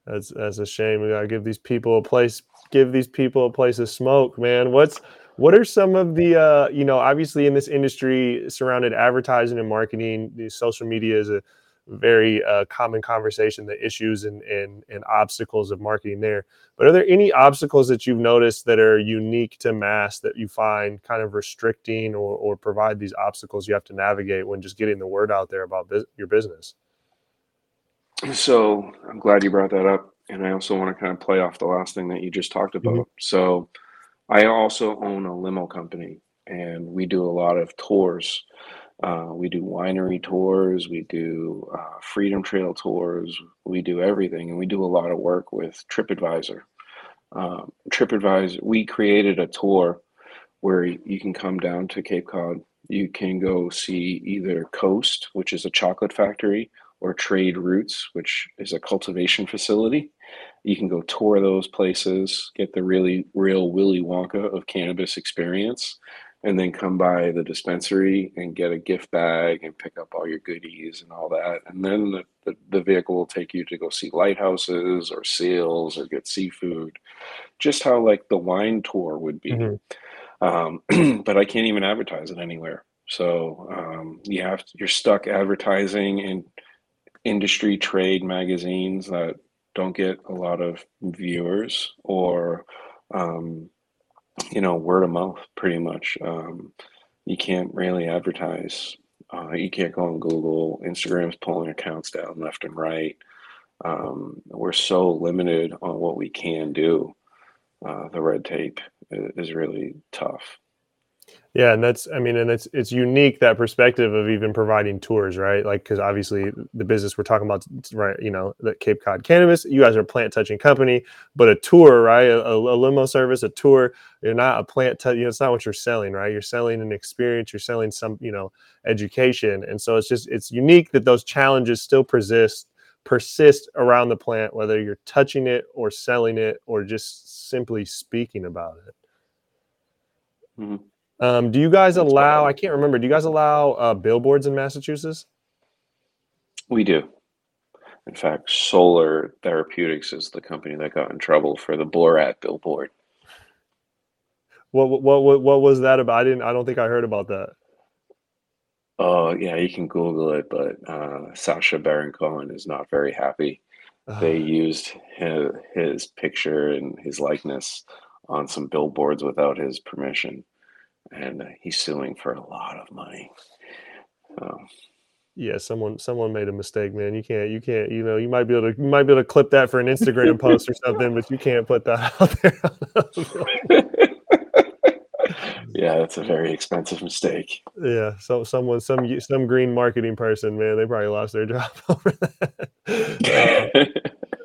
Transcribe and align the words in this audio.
That's 0.06 0.30
that's 0.30 0.60
a 0.60 0.66
shame. 0.66 1.02
We 1.02 1.10
gotta 1.10 1.28
give 1.28 1.44
these 1.44 1.58
people 1.58 1.98
a 1.98 2.02
place. 2.02 2.42
Give 2.72 2.92
these 2.92 3.08
people 3.08 3.48
a 3.48 3.52
place 3.52 3.78
to 3.78 3.88
smoke, 3.88 4.38
man. 4.38 4.72
What's 4.72 5.02
what 5.40 5.56
are 5.56 5.64
some 5.64 5.96
of 5.96 6.16
the, 6.16 6.36
uh, 6.36 6.68
you 6.68 6.84
know, 6.84 7.00
obviously 7.00 7.48
in 7.48 7.54
this 7.54 7.70
industry 7.70 8.44
surrounded 8.50 8.94
advertising 8.94 9.58
and 9.58 9.70
marketing, 9.70 10.32
the 10.36 10.50
social 10.50 10.86
media 10.86 11.18
is 11.18 11.30
a 11.30 11.42
very 11.90 12.44
uh, 12.44 12.66
common 12.66 13.02
conversation, 13.02 13.66
the 13.66 13.84
issues 13.84 14.24
and, 14.24 14.42
and, 14.44 14.84
and 14.90 15.04
obstacles 15.06 15.72
of 15.72 15.82
marketing 15.82 16.20
there. 16.20 16.46
But 16.78 16.88
are 16.88 16.92
there 16.92 17.08
any 17.08 17.32
obstacles 17.32 17.88
that 17.90 18.08
you've 18.08 18.20
noticed 18.20 18.66
that 18.66 18.80
are 18.80 19.00
unique 19.00 19.58
to 19.60 19.74
mass 19.74 20.20
that 20.20 20.38
you 20.38 20.48
find 20.48 21.02
kind 21.04 21.22
of 21.22 21.34
restricting 21.34 22.16
or, 22.16 22.38
or 22.38 22.56
provide 22.56 23.00
these 23.00 23.14
obstacles 23.14 23.68
you 23.68 23.74
have 23.74 23.84
to 23.86 23.96
navigate 23.96 24.48
when 24.48 24.62
just 24.62 24.78
getting 24.78 25.00
the 25.00 25.08
word 25.08 25.32
out 25.32 25.50
there 25.50 25.64
about 25.64 25.90
bu- 25.90 26.06
your 26.16 26.28
business? 26.28 26.76
So 28.34 28.92
I'm 29.10 29.20
glad 29.20 29.44
you 29.44 29.50
brought 29.50 29.72
that 29.72 29.86
up. 29.86 30.14
And 30.30 30.46
I 30.46 30.52
also 30.52 30.78
want 30.78 30.96
to 30.96 31.00
kind 31.00 31.12
of 31.12 31.20
play 31.20 31.40
off 31.40 31.58
the 31.58 31.66
last 31.66 31.96
thing 31.96 32.08
that 32.10 32.22
you 32.22 32.30
just 32.30 32.52
talked 32.52 32.76
about. 32.76 32.94
Mm-hmm. 32.94 33.10
So 33.20 33.70
I 34.30 34.46
also 34.46 35.00
own 35.00 35.26
a 35.26 35.36
limo 35.36 35.66
company, 35.66 36.22
and 36.46 36.86
we 36.86 37.08
do 37.08 37.24
a 37.24 37.32
lot 37.32 37.58
of 37.58 37.76
tours. 37.78 38.46
Uh, 39.02 39.30
we 39.32 39.48
do 39.48 39.62
winery 39.62 40.22
tours, 40.22 40.90
we 40.90 41.06
do 41.10 41.70
uh, 41.74 42.00
Freedom 42.02 42.44
Trail 42.44 42.74
tours, 42.74 43.38
we 43.64 43.82
do 43.82 44.02
everything, 44.02 44.50
and 44.50 44.58
we 44.58 44.66
do 44.66 44.84
a 44.84 44.88
lot 44.88 45.12
of 45.12 45.20
work 45.20 45.54
with 45.54 45.84
TripAdvisor. 45.90 46.62
Um, 47.32 47.72
TripAdvisor, 47.92 48.62
we 48.62 48.86
created 48.86 49.40
a 49.40 49.48
tour 49.48 50.02
where 50.62 50.84
you 50.84 51.20
can 51.20 51.34
come 51.34 51.60
down 51.60 51.88
to 51.90 52.02
Cape 52.02 52.28
Cod. 52.28 52.58
You 52.90 53.08
can 53.08 53.40
go 53.40 53.70
see 53.70 54.22
either 54.26 54.66
Coast, 54.66 55.30
which 55.34 55.54
is 55.54 55.66
a 55.66 55.70
chocolate 55.70 56.12
factory, 56.12 56.70
or 57.02 57.14
Trade 57.14 57.58
Roots, 57.58 58.10
which 58.12 58.48
is 58.58 58.74
a 58.74 58.80
cultivation 58.80 59.48
facility. 59.48 60.12
You 60.64 60.76
can 60.76 60.90
go 60.90 61.02
tour 61.04 61.40
those 61.40 61.68
places, 61.68 62.52
get 62.56 62.74
the 62.74 62.84
really 62.84 63.26
real 63.34 63.72
Willy 63.72 64.02
Wonka 64.02 64.54
of 64.54 64.68
cannabis 64.68 65.16
experience, 65.16 65.98
and 66.44 66.58
then 66.58 66.72
come 66.72 66.98
by 66.98 67.32
the 67.32 67.44
dispensary 67.44 68.32
and 68.38 68.56
get 68.56 68.72
a 68.72 68.78
gift 68.78 69.12
bag 69.12 69.64
and 69.64 69.78
pick 69.78 69.98
up 70.00 70.14
all 70.14 70.28
your 70.28 70.40
goodies 70.40 71.02
and 71.02 71.12
all 71.12 71.28
that. 71.28 71.60
And 71.68 71.84
then 71.84 72.12
the, 72.12 72.24
the, 72.46 72.56
the 72.70 72.82
vehicle 72.82 73.16
will 73.16 73.26
take 73.26 73.54
you 73.54 73.66
to 73.66 73.78
go 73.78 73.90
see 73.90 74.10
lighthouses 74.14 75.12
or 75.12 75.24
seals 75.26 75.98
or 75.98 76.06
get 76.06 76.28
seafood, 76.28 76.98
just 77.60 77.84
how 77.84 78.00
like 78.06 78.30
the 78.30 78.38
wine 78.38 78.82
tour 78.82 79.18
would 79.18 79.42
be. 79.42 79.52
Mm-hmm. 79.52 79.76
Um, 80.42 81.24
but 81.26 81.38
I 81.38 81.44
can't 81.44 81.68
even 81.68 81.84
advertise 81.84 82.32
it 82.32 82.38
anywhere. 82.38 82.86
So 83.10 83.68
um, 83.76 84.22
you 84.24 84.42
have 84.44 84.64
to, 84.64 84.72
you're 84.76 84.88
stuck 84.88 85.28
advertising 85.28 86.20
in 86.20 86.46
industry 87.26 87.78
trade 87.78 88.24
magazines 88.24 89.08
that 89.08 89.36
don't 89.76 89.96
get 89.96 90.20
a 90.30 90.34
lot 90.34 90.62
of 90.62 90.86
viewers 91.02 91.94
or 92.04 92.66
um, 93.14 93.70
you 94.52 94.62
know 94.62 94.76
word 94.76 95.04
of 95.04 95.10
mouth 95.10 95.40
pretty 95.56 95.80
much 95.80 96.18
um, 96.22 96.72
you 97.26 97.38
can't 97.38 97.74
really 97.74 98.08
advertise 98.08 98.98
uh, 99.34 99.52
you 99.52 99.70
can't 99.70 99.94
go 99.94 100.06
on 100.06 100.20
google 100.20 100.82
instagram's 100.86 101.36
pulling 101.38 101.70
accounts 101.70 102.12
down 102.12 102.40
left 102.40 102.64
and 102.64 102.76
right. 102.76 103.18
Um, 103.84 104.42
we're 104.48 104.74
so 104.74 105.12
limited 105.12 105.74
on 105.82 105.96
what 106.00 106.18
we 106.18 106.30
can 106.30 106.74
do. 106.74 107.16
Uh, 107.86 108.10
the 108.10 108.22
red 108.22 108.44
tape 108.44 108.82
is 109.10 109.54
really 109.54 109.96
tough 110.12 110.60
yeah, 111.56 111.74
and 111.74 111.84
that's 111.84 112.08
I 112.14 112.20
mean, 112.20 112.38
and 112.38 112.52
it's 112.52 112.68
it's 112.74 112.92
unique 112.92 113.40
that 113.40 113.58
perspective 113.58 114.14
of 114.14 114.30
even 114.30 114.54
providing 114.54 115.00
tours, 115.00 115.36
right? 115.36 115.66
Like 115.66 115.84
because 115.84 115.98
obviously 115.98 116.52
the 116.76 116.86
business 116.86 117.18
we're 117.18 117.24
talking 117.24 117.48
about, 117.48 117.66
right? 117.92 118.16
You 118.22 118.30
know, 118.30 118.54
the 118.60 118.76
Cape 118.76 119.04
Cod 119.04 119.24
Cannabis, 119.24 119.66
you 119.66 119.82
guys 119.82 119.96
are 119.96 120.02
a 120.02 120.06
plant 120.06 120.32
touching 120.32 120.60
company, 120.60 121.04
but 121.36 121.50
a 121.50 121.56
tour, 121.56 122.04
right? 122.04 122.28
A, 122.30 122.54
a, 122.54 122.76
limo 122.76 123.08
service, 123.08 123.42
a 123.42 123.50
tour, 123.50 123.94
you're 124.22 124.36
not 124.36 124.60
a 124.60 124.64
plant. 124.64 125.00
T- 125.00 125.10
you 125.10 125.24
know, 125.24 125.30
it's 125.30 125.40
not 125.40 125.50
what 125.50 125.66
you're 125.66 125.74
selling, 125.74 126.14
right? 126.14 126.32
You're 126.32 126.44
selling 126.44 126.82
an 126.82 126.92
experience, 126.92 127.52
you're 127.52 127.60
selling 127.60 127.90
some, 127.90 128.20
you 128.22 128.32
know, 128.32 128.52
education, 128.86 129.64
and 129.68 129.82
so 129.82 129.98
it's 129.98 130.08
just 130.08 130.28
it's 130.30 130.52
unique 130.52 130.92
that 130.92 131.04
those 131.04 131.24
challenges 131.24 131.82
still 131.82 132.04
persist 132.04 132.68
persist 133.06 133.70
around 133.76 134.10
the 134.10 134.18
plant, 134.18 134.54
whether 134.54 134.80
you're 134.80 135.00
touching 135.06 135.48
it 135.48 135.66
or 135.74 135.90
selling 135.90 136.38
it 136.38 136.58
or 136.68 136.84
just 136.84 137.50
simply 137.50 137.86
speaking 137.86 138.46
about 138.46 138.76
it. 138.88 138.94
Mm-hmm. 140.62 140.76
Um, 141.20 141.52
do 141.52 141.60
you 141.60 141.70
guys 141.70 141.98
allow? 141.98 142.46
I 142.46 142.54
can't 142.54 142.74
remember. 142.74 142.98
Do 142.98 143.06
you 143.06 143.14
guys 143.14 143.26
allow 143.26 143.72
uh, 143.72 143.94
billboards 143.94 144.48
in 144.48 144.56
Massachusetts? 144.56 145.26
We 146.70 146.84
do. 146.84 147.10
In 148.08 148.16
fact, 148.16 148.50
Solar 148.50 149.36
Therapeutics 149.44 150.14
is 150.14 150.30
the 150.30 150.42
company 150.42 150.76
that 150.76 150.94
got 150.94 151.12
in 151.12 151.20
trouble 151.20 151.58
for 151.58 151.76
the 151.76 151.86
Borat 151.86 152.40
billboard. 152.42 152.92
What 154.72 155.02
what 155.02 155.24
what 155.24 155.42
what 155.42 155.62
was 155.62 155.82
that 155.82 156.00
about? 156.00 156.22
I 156.22 156.24
didn't. 156.24 156.44
I 156.44 156.54
don't 156.54 156.66
think 156.66 156.78
I 156.78 156.88
heard 156.88 157.04
about 157.04 157.28
that. 157.28 157.50
Oh 158.98 159.34
yeah, 159.34 159.56
you 159.56 159.70
can 159.70 159.88
Google 159.88 160.32
it, 160.34 160.48
but 160.50 160.78
uh, 160.90 161.34
Sacha 161.34 161.80
Baron 161.80 162.12
Cohen 162.12 162.52
is 162.52 162.68
not 162.68 162.90
very 162.90 163.12
happy. 163.14 163.62
They 164.20 164.38
used 164.38 164.94
his, 165.16 165.52
his 165.76 166.08
picture 166.08 166.70
and 166.70 166.98
his 167.00 167.20
likeness 167.20 167.86
on 168.28 168.48
some 168.48 168.66
billboards 168.66 169.24
without 169.24 169.56
his 169.56 169.80
permission 169.80 170.44
and 171.12 171.42
uh, 171.42 171.46
he's 171.62 171.78
suing 171.78 172.16
for 172.16 172.34
a 172.34 172.42
lot 172.42 172.78
of 172.78 172.92
money. 172.92 173.32
Um, 174.42 174.68
yeah, 175.36 175.58
someone 175.58 175.98
someone 175.98 176.34
made 176.34 176.50
a 176.50 176.52
mistake, 176.52 176.94
man. 176.94 177.14
You 177.14 177.24
can't 177.24 177.50
you 177.50 177.62
can't 177.62 177.92
you 177.92 178.04
know 178.04 178.18
you 178.18 178.28
might 178.28 178.44
be 178.44 178.56
able 178.56 178.74
to 178.74 178.82
you 178.82 178.88
might 178.88 179.04
be 179.04 179.14
able 179.14 179.22
to 179.22 179.28
clip 179.28 179.50
that 179.52 179.70
for 179.70 179.80
an 179.80 179.88
Instagram 179.88 180.40
post 180.42 180.70
or 180.70 180.74
something, 180.86 181.16
but 181.16 181.30
you 181.32 181.38
can't 181.38 181.68
put 181.68 181.86
that 181.86 182.14
out 182.20 182.30
there. 182.42 182.60
yeah, 185.74 185.98
that's 185.98 186.18
a 186.18 186.24
very 186.24 186.52
expensive 186.52 187.02
mistake. 187.02 187.62
Yeah, 187.82 188.14
so 188.20 188.44
someone 188.44 188.82
some 188.82 189.20
some 189.22 189.48
green 189.48 189.74
marketing 189.74 190.16
person, 190.16 190.58
man, 190.58 190.78
they 190.78 190.86
probably 190.86 191.08
lost 191.08 191.34
their 191.34 191.46
job 191.46 191.72
over 191.88 192.12
that. 192.12 192.54
Uh, 192.88 193.86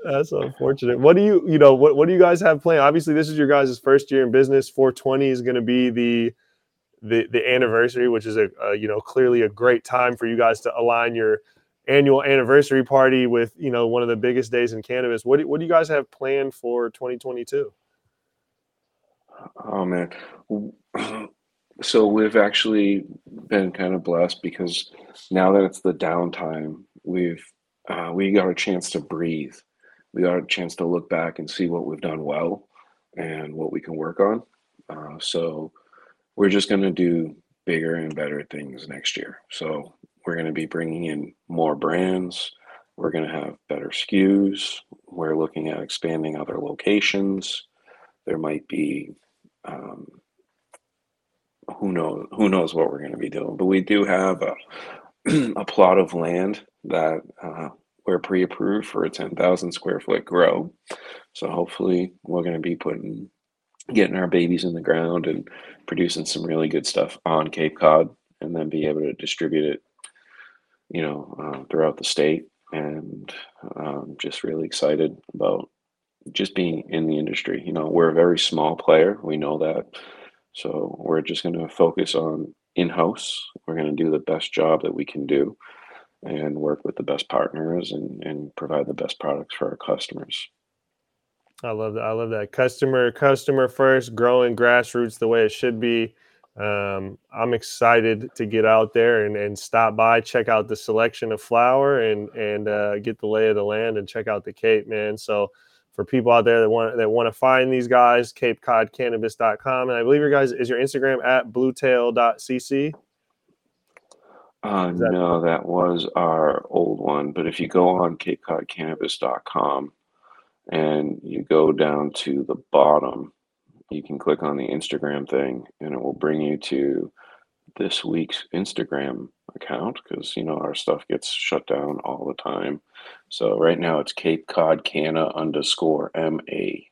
that's 0.05 0.33
unfortunate. 0.33 0.99
What 0.99 1.17
do 1.17 1.25
you, 1.25 1.43
you 1.49 1.59
know, 1.59 1.75
what, 1.75 1.97
what 1.97 2.07
do 2.07 2.12
you 2.12 2.21
guys 2.21 2.41
have 2.43 2.62
planned? 2.62 2.81
Obviously, 2.81 3.15
this 3.15 3.29
is 3.29 3.39
your 3.39 3.49
guys' 3.49 3.79
first 3.79 4.11
year 4.11 4.23
in 4.23 4.31
business. 4.31 4.69
420 4.69 5.29
is 5.29 5.43
going 5.43 5.55
to 5.55 5.62
be 5.62 5.91
the 5.91 6.33
the 7.05 7.27
the 7.31 7.49
anniversary, 7.49 8.09
which 8.09 8.27
is 8.27 8.37
a, 8.37 8.49
a, 8.61 8.75
you 8.75 8.89
know 8.89 9.01
clearly 9.01 9.43
a 9.43 9.49
great 9.49 9.85
time 9.85 10.17
for 10.17 10.27
you 10.27 10.37
guys 10.37 10.61
to 10.63 10.77
align 10.77 11.15
your 11.15 11.41
annual 11.87 12.25
anniversary 12.25 12.83
party 12.83 13.27
with 13.27 13.53
you 13.57 13.71
know 13.71 13.87
one 13.87 14.03
of 14.03 14.09
the 14.09 14.17
biggest 14.17 14.51
days 14.51 14.73
in 14.73 14.83
cannabis. 14.83 15.25
What 15.25 15.39
do, 15.39 15.47
what 15.47 15.61
do 15.61 15.67
you 15.67 15.73
guys 15.73 15.89
have 15.89 16.11
planned 16.11 16.55
for 16.55 16.91
2022? 16.91 17.73
Oh 19.65 19.85
man. 19.85 20.11
So 21.83 22.07
we've 22.07 22.37
actually 22.37 23.05
been 23.49 23.73
kind 23.73 23.95
of 23.95 24.05
blessed 24.05 24.43
because 24.43 24.93
now 25.33 25.51
that 25.53 25.65
it's 25.65 25.81
the 25.81 25.93
downtime, 25.93 26.85
we've 27.03 27.45
uh, 27.89 28.11
we 28.15 28.31
got 28.31 28.49
a 28.49 28.55
chance 28.55 28.91
to 28.91 29.01
breathe. 29.01 29.57
We 30.13 30.23
got 30.23 30.39
a 30.39 30.47
chance 30.47 30.77
to 30.77 30.87
look 30.87 31.11
back 31.11 31.41
and 31.41 31.51
see 31.51 31.67
what 31.67 31.85
we've 31.85 32.01
done 32.01 32.23
well 32.23 32.69
and 33.17 33.53
what 33.53 33.73
we 33.73 33.81
can 33.81 33.97
work 33.97 34.21
on. 34.21 34.43
Uh, 34.89 35.19
so 35.19 35.73
we're 36.37 36.49
just 36.49 36.68
going 36.68 36.82
to 36.82 36.91
do 36.91 37.37
bigger 37.66 37.95
and 37.95 38.14
better 38.14 38.47
things 38.51 38.89
next 38.89 39.16
year. 39.16 39.39
So 39.51 39.95
we're 40.26 40.35
going 40.35 40.47
to 40.47 40.53
be 40.53 40.66
bringing 40.66 41.05
in 41.05 41.35
more 41.49 41.74
brands. 41.74 42.51
We're 42.97 43.11
going 43.11 43.26
to 43.26 43.35
have 43.35 43.57
better 43.68 43.89
SKUs. 43.89 44.76
We're 45.07 45.37
looking 45.37 45.68
at 45.68 45.80
expanding 45.80 46.37
other 46.37 46.59
locations. 46.59 47.66
There 48.26 48.39
might 48.39 48.66
be, 48.68 49.11
um, 49.64 50.07
who 51.78 51.93
knows, 51.93 52.26
who 52.32 52.49
knows 52.49 52.74
what 52.74 52.91
we're 52.91 53.01
going 53.01 53.12
to 53.12 53.18
be 53.18 53.30
doing. 53.30 53.57
But 53.57 53.66
we 53.66 53.80
do 53.80 54.05
have 54.05 54.43
a, 54.43 54.55
a 55.57 55.64
plot 55.64 55.99
of 55.99 56.14
land 56.14 56.62
that 56.85 57.20
uh, 57.43 57.68
we're 58.07 58.18
pre-approved 58.18 58.87
for 58.87 59.05
a 59.05 59.11
10,000 59.11 59.72
square 59.72 60.01
foot 60.01 60.24
grow. 60.24 60.72
So 61.32 61.49
hopefully 61.49 62.12
we're 62.22 62.43
going 62.43 62.55
to 62.55 62.61
be 62.61 62.76
putting, 62.76 63.30
getting 63.93 64.16
our 64.16 64.26
babies 64.26 64.64
in 64.64 64.74
the 64.74 64.80
ground 64.80 65.26
and 65.26 65.49
producing 65.87 66.24
some 66.24 66.45
really 66.45 66.68
good 66.68 66.87
stuff 66.87 67.18
on 67.26 67.49
Cape 67.49 67.76
Cod, 67.78 68.09
and 68.41 68.55
then 68.55 68.68
be 68.68 68.87
able 68.87 69.03
to 69.03 69.12
distribute 69.14 69.64
it, 69.64 69.82
you 70.91 71.03
know, 71.03 71.37
uh, 71.39 71.64
throughout 71.70 71.97
the 71.97 72.05
state. 72.05 72.47
And 72.72 73.32
um, 73.76 74.16
just 74.18 74.43
really 74.43 74.66
excited 74.66 75.16
about 75.32 75.70
just 76.32 76.55
being 76.55 76.85
in 76.89 77.07
the 77.07 77.18
industry. 77.18 77.62
You 77.64 77.72
know, 77.72 77.89
we're 77.89 78.11
a 78.11 78.14
very 78.14 78.39
small 78.39 78.76
player. 78.76 79.18
We 79.22 79.37
know 79.37 79.59
that. 79.59 79.87
So 80.55 80.97
we're 80.99 81.20
just 81.20 81.43
going 81.43 81.59
to 81.59 81.68
focus 81.68 82.14
on 82.14 82.55
in 82.74 82.89
house. 82.89 83.41
We're 83.66 83.76
going 83.76 83.95
to 83.95 84.03
do 84.03 84.11
the 84.11 84.18
best 84.18 84.53
job 84.53 84.82
that 84.82 84.95
we 84.95 85.05
can 85.05 85.26
do 85.26 85.57
and 86.22 86.57
work 86.57 86.85
with 86.85 86.97
the 86.97 87.03
best 87.03 87.28
partners 87.28 87.93
and, 87.93 88.24
and 88.24 88.57
provide 88.57 88.87
the 88.87 88.95
best 88.95 89.20
products 89.20 89.55
for 89.55 89.70
our 89.70 89.76
customers. 89.76 90.49
I 91.65 91.71
love 91.71 91.95
that. 91.95 92.03
I 92.03 92.12
love 92.12 92.31
that. 92.31 92.53
Customer, 92.53 93.11
customer 93.11 93.69
first, 93.69 94.15
growing 94.15 94.55
grassroots 94.55 95.19
the 95.19 95.29
way 95.29 95.45
it 95.45 95.53
should 95.53 95.81
be. 95.81 96.15
Um, 96.57 97.19
I'm 97.35 97.53
excited 97.53 98.31
to 98.37 98.47
get 98.47 98.65
out 98.65 98.93
there 98.93 99.25
and, 99.27 99.37
and 99.37 99.59
stop 99.59 99.97
by, 99.97 100.21
check 100.21 100.49
out 100.49 100.69
the 100.69 100.77
selection 100.77 101.33
of 101.33 101.41
flower 101.41 102.03
and 102.03 102.29
and 102.31 102.69
uh, 102.69 102.99
get 103.01 103.19
the 103.19 103.27
lay 103.27 103.49
of 103.49 103.57
the 103.57 103.65
land 103.65 103.99
and 103.99 104.07
check 104.07 104.29
out 104.29 104.45
the 104.45 104.53
Cape, 104.53 104.87
man. 104.87 105.19
So 105.19 105.51
for 105.95 106.05
people 106.05 106.31
out 106.31 106.45
there 106.45 106.61
that 106.61 106.71
want 106.71 106.97
that 106.97 107.11
want 107.11 107.27
to 107.27 107.33
find 107.33 107.73
these 107.73 107.89
guys, 107.89 108.33
CapeCodCannabis.com. 108.33 109.89
And 109.89 109.99
I 109.99 110.03
believe 110.03 110.21
your 110.21 110.31
guys 110.31 110.53
is 110.53 110.69
your 110.69 110.79
Instagram 110.79 111.25
at 111.25 111.53
bluetail.cc. 111.53 112.93
Uh, 114.62 114.93
that- 114.93 115.12
no, 115.12 115.41
that 115.41 115.67
was 115.67 116.07
our 116.15 116.65
old 116.71 117.01
one. 117.01 117.33
But 117.33 117.47
if 117.49 117.59
you 117.59 117.67
go 117.67 117.89
on 117.89 118.17
CapeCodCannabis.com 118.17 119.93
and 120.71 121.21
you 121.23 121.45
go 121.45 121.73
down 121.73 122.11
to 122.15 122.45
the 122.47 122.57
bottom, 122.71 123.33
you 123.91 124.03
can 124.03 124.19
click 124.19 124.43
on 124.43 124.57
the 124.57 124.69
Instagram 124.69 125.29
thing 125.29 125.65
and 125.81 125.93
it 125.95 126.01
will 126.01 126.15
bring 126.15 126.41
you 126.41 126.57
to 126.57 127.12
this 127.77 128.05
week's 128.05 128.45
Instagram 128.55 129.29
account 129.55 129.99
because 130.03 130.37
you 130.37 130.45
know 130.45 130.57
our 130.57 130.75
stuff 130.75 131.07
gets 131.09 131.33
shut 131.33 131.67
down 131.67 131.99
all 132.05 132.27
the 132.27 132.43
time. 132.43 132.81
So 133.29 133.59
right 133.59 133.79
now 133.79 134.01
it's 134.01 134.12
Cape 134.12 134.47
Cod 134.47 134.85
Canna 134.85 135.29
underscore 135.35 136.11
M 136.15 136.41
A. 136.49 136.87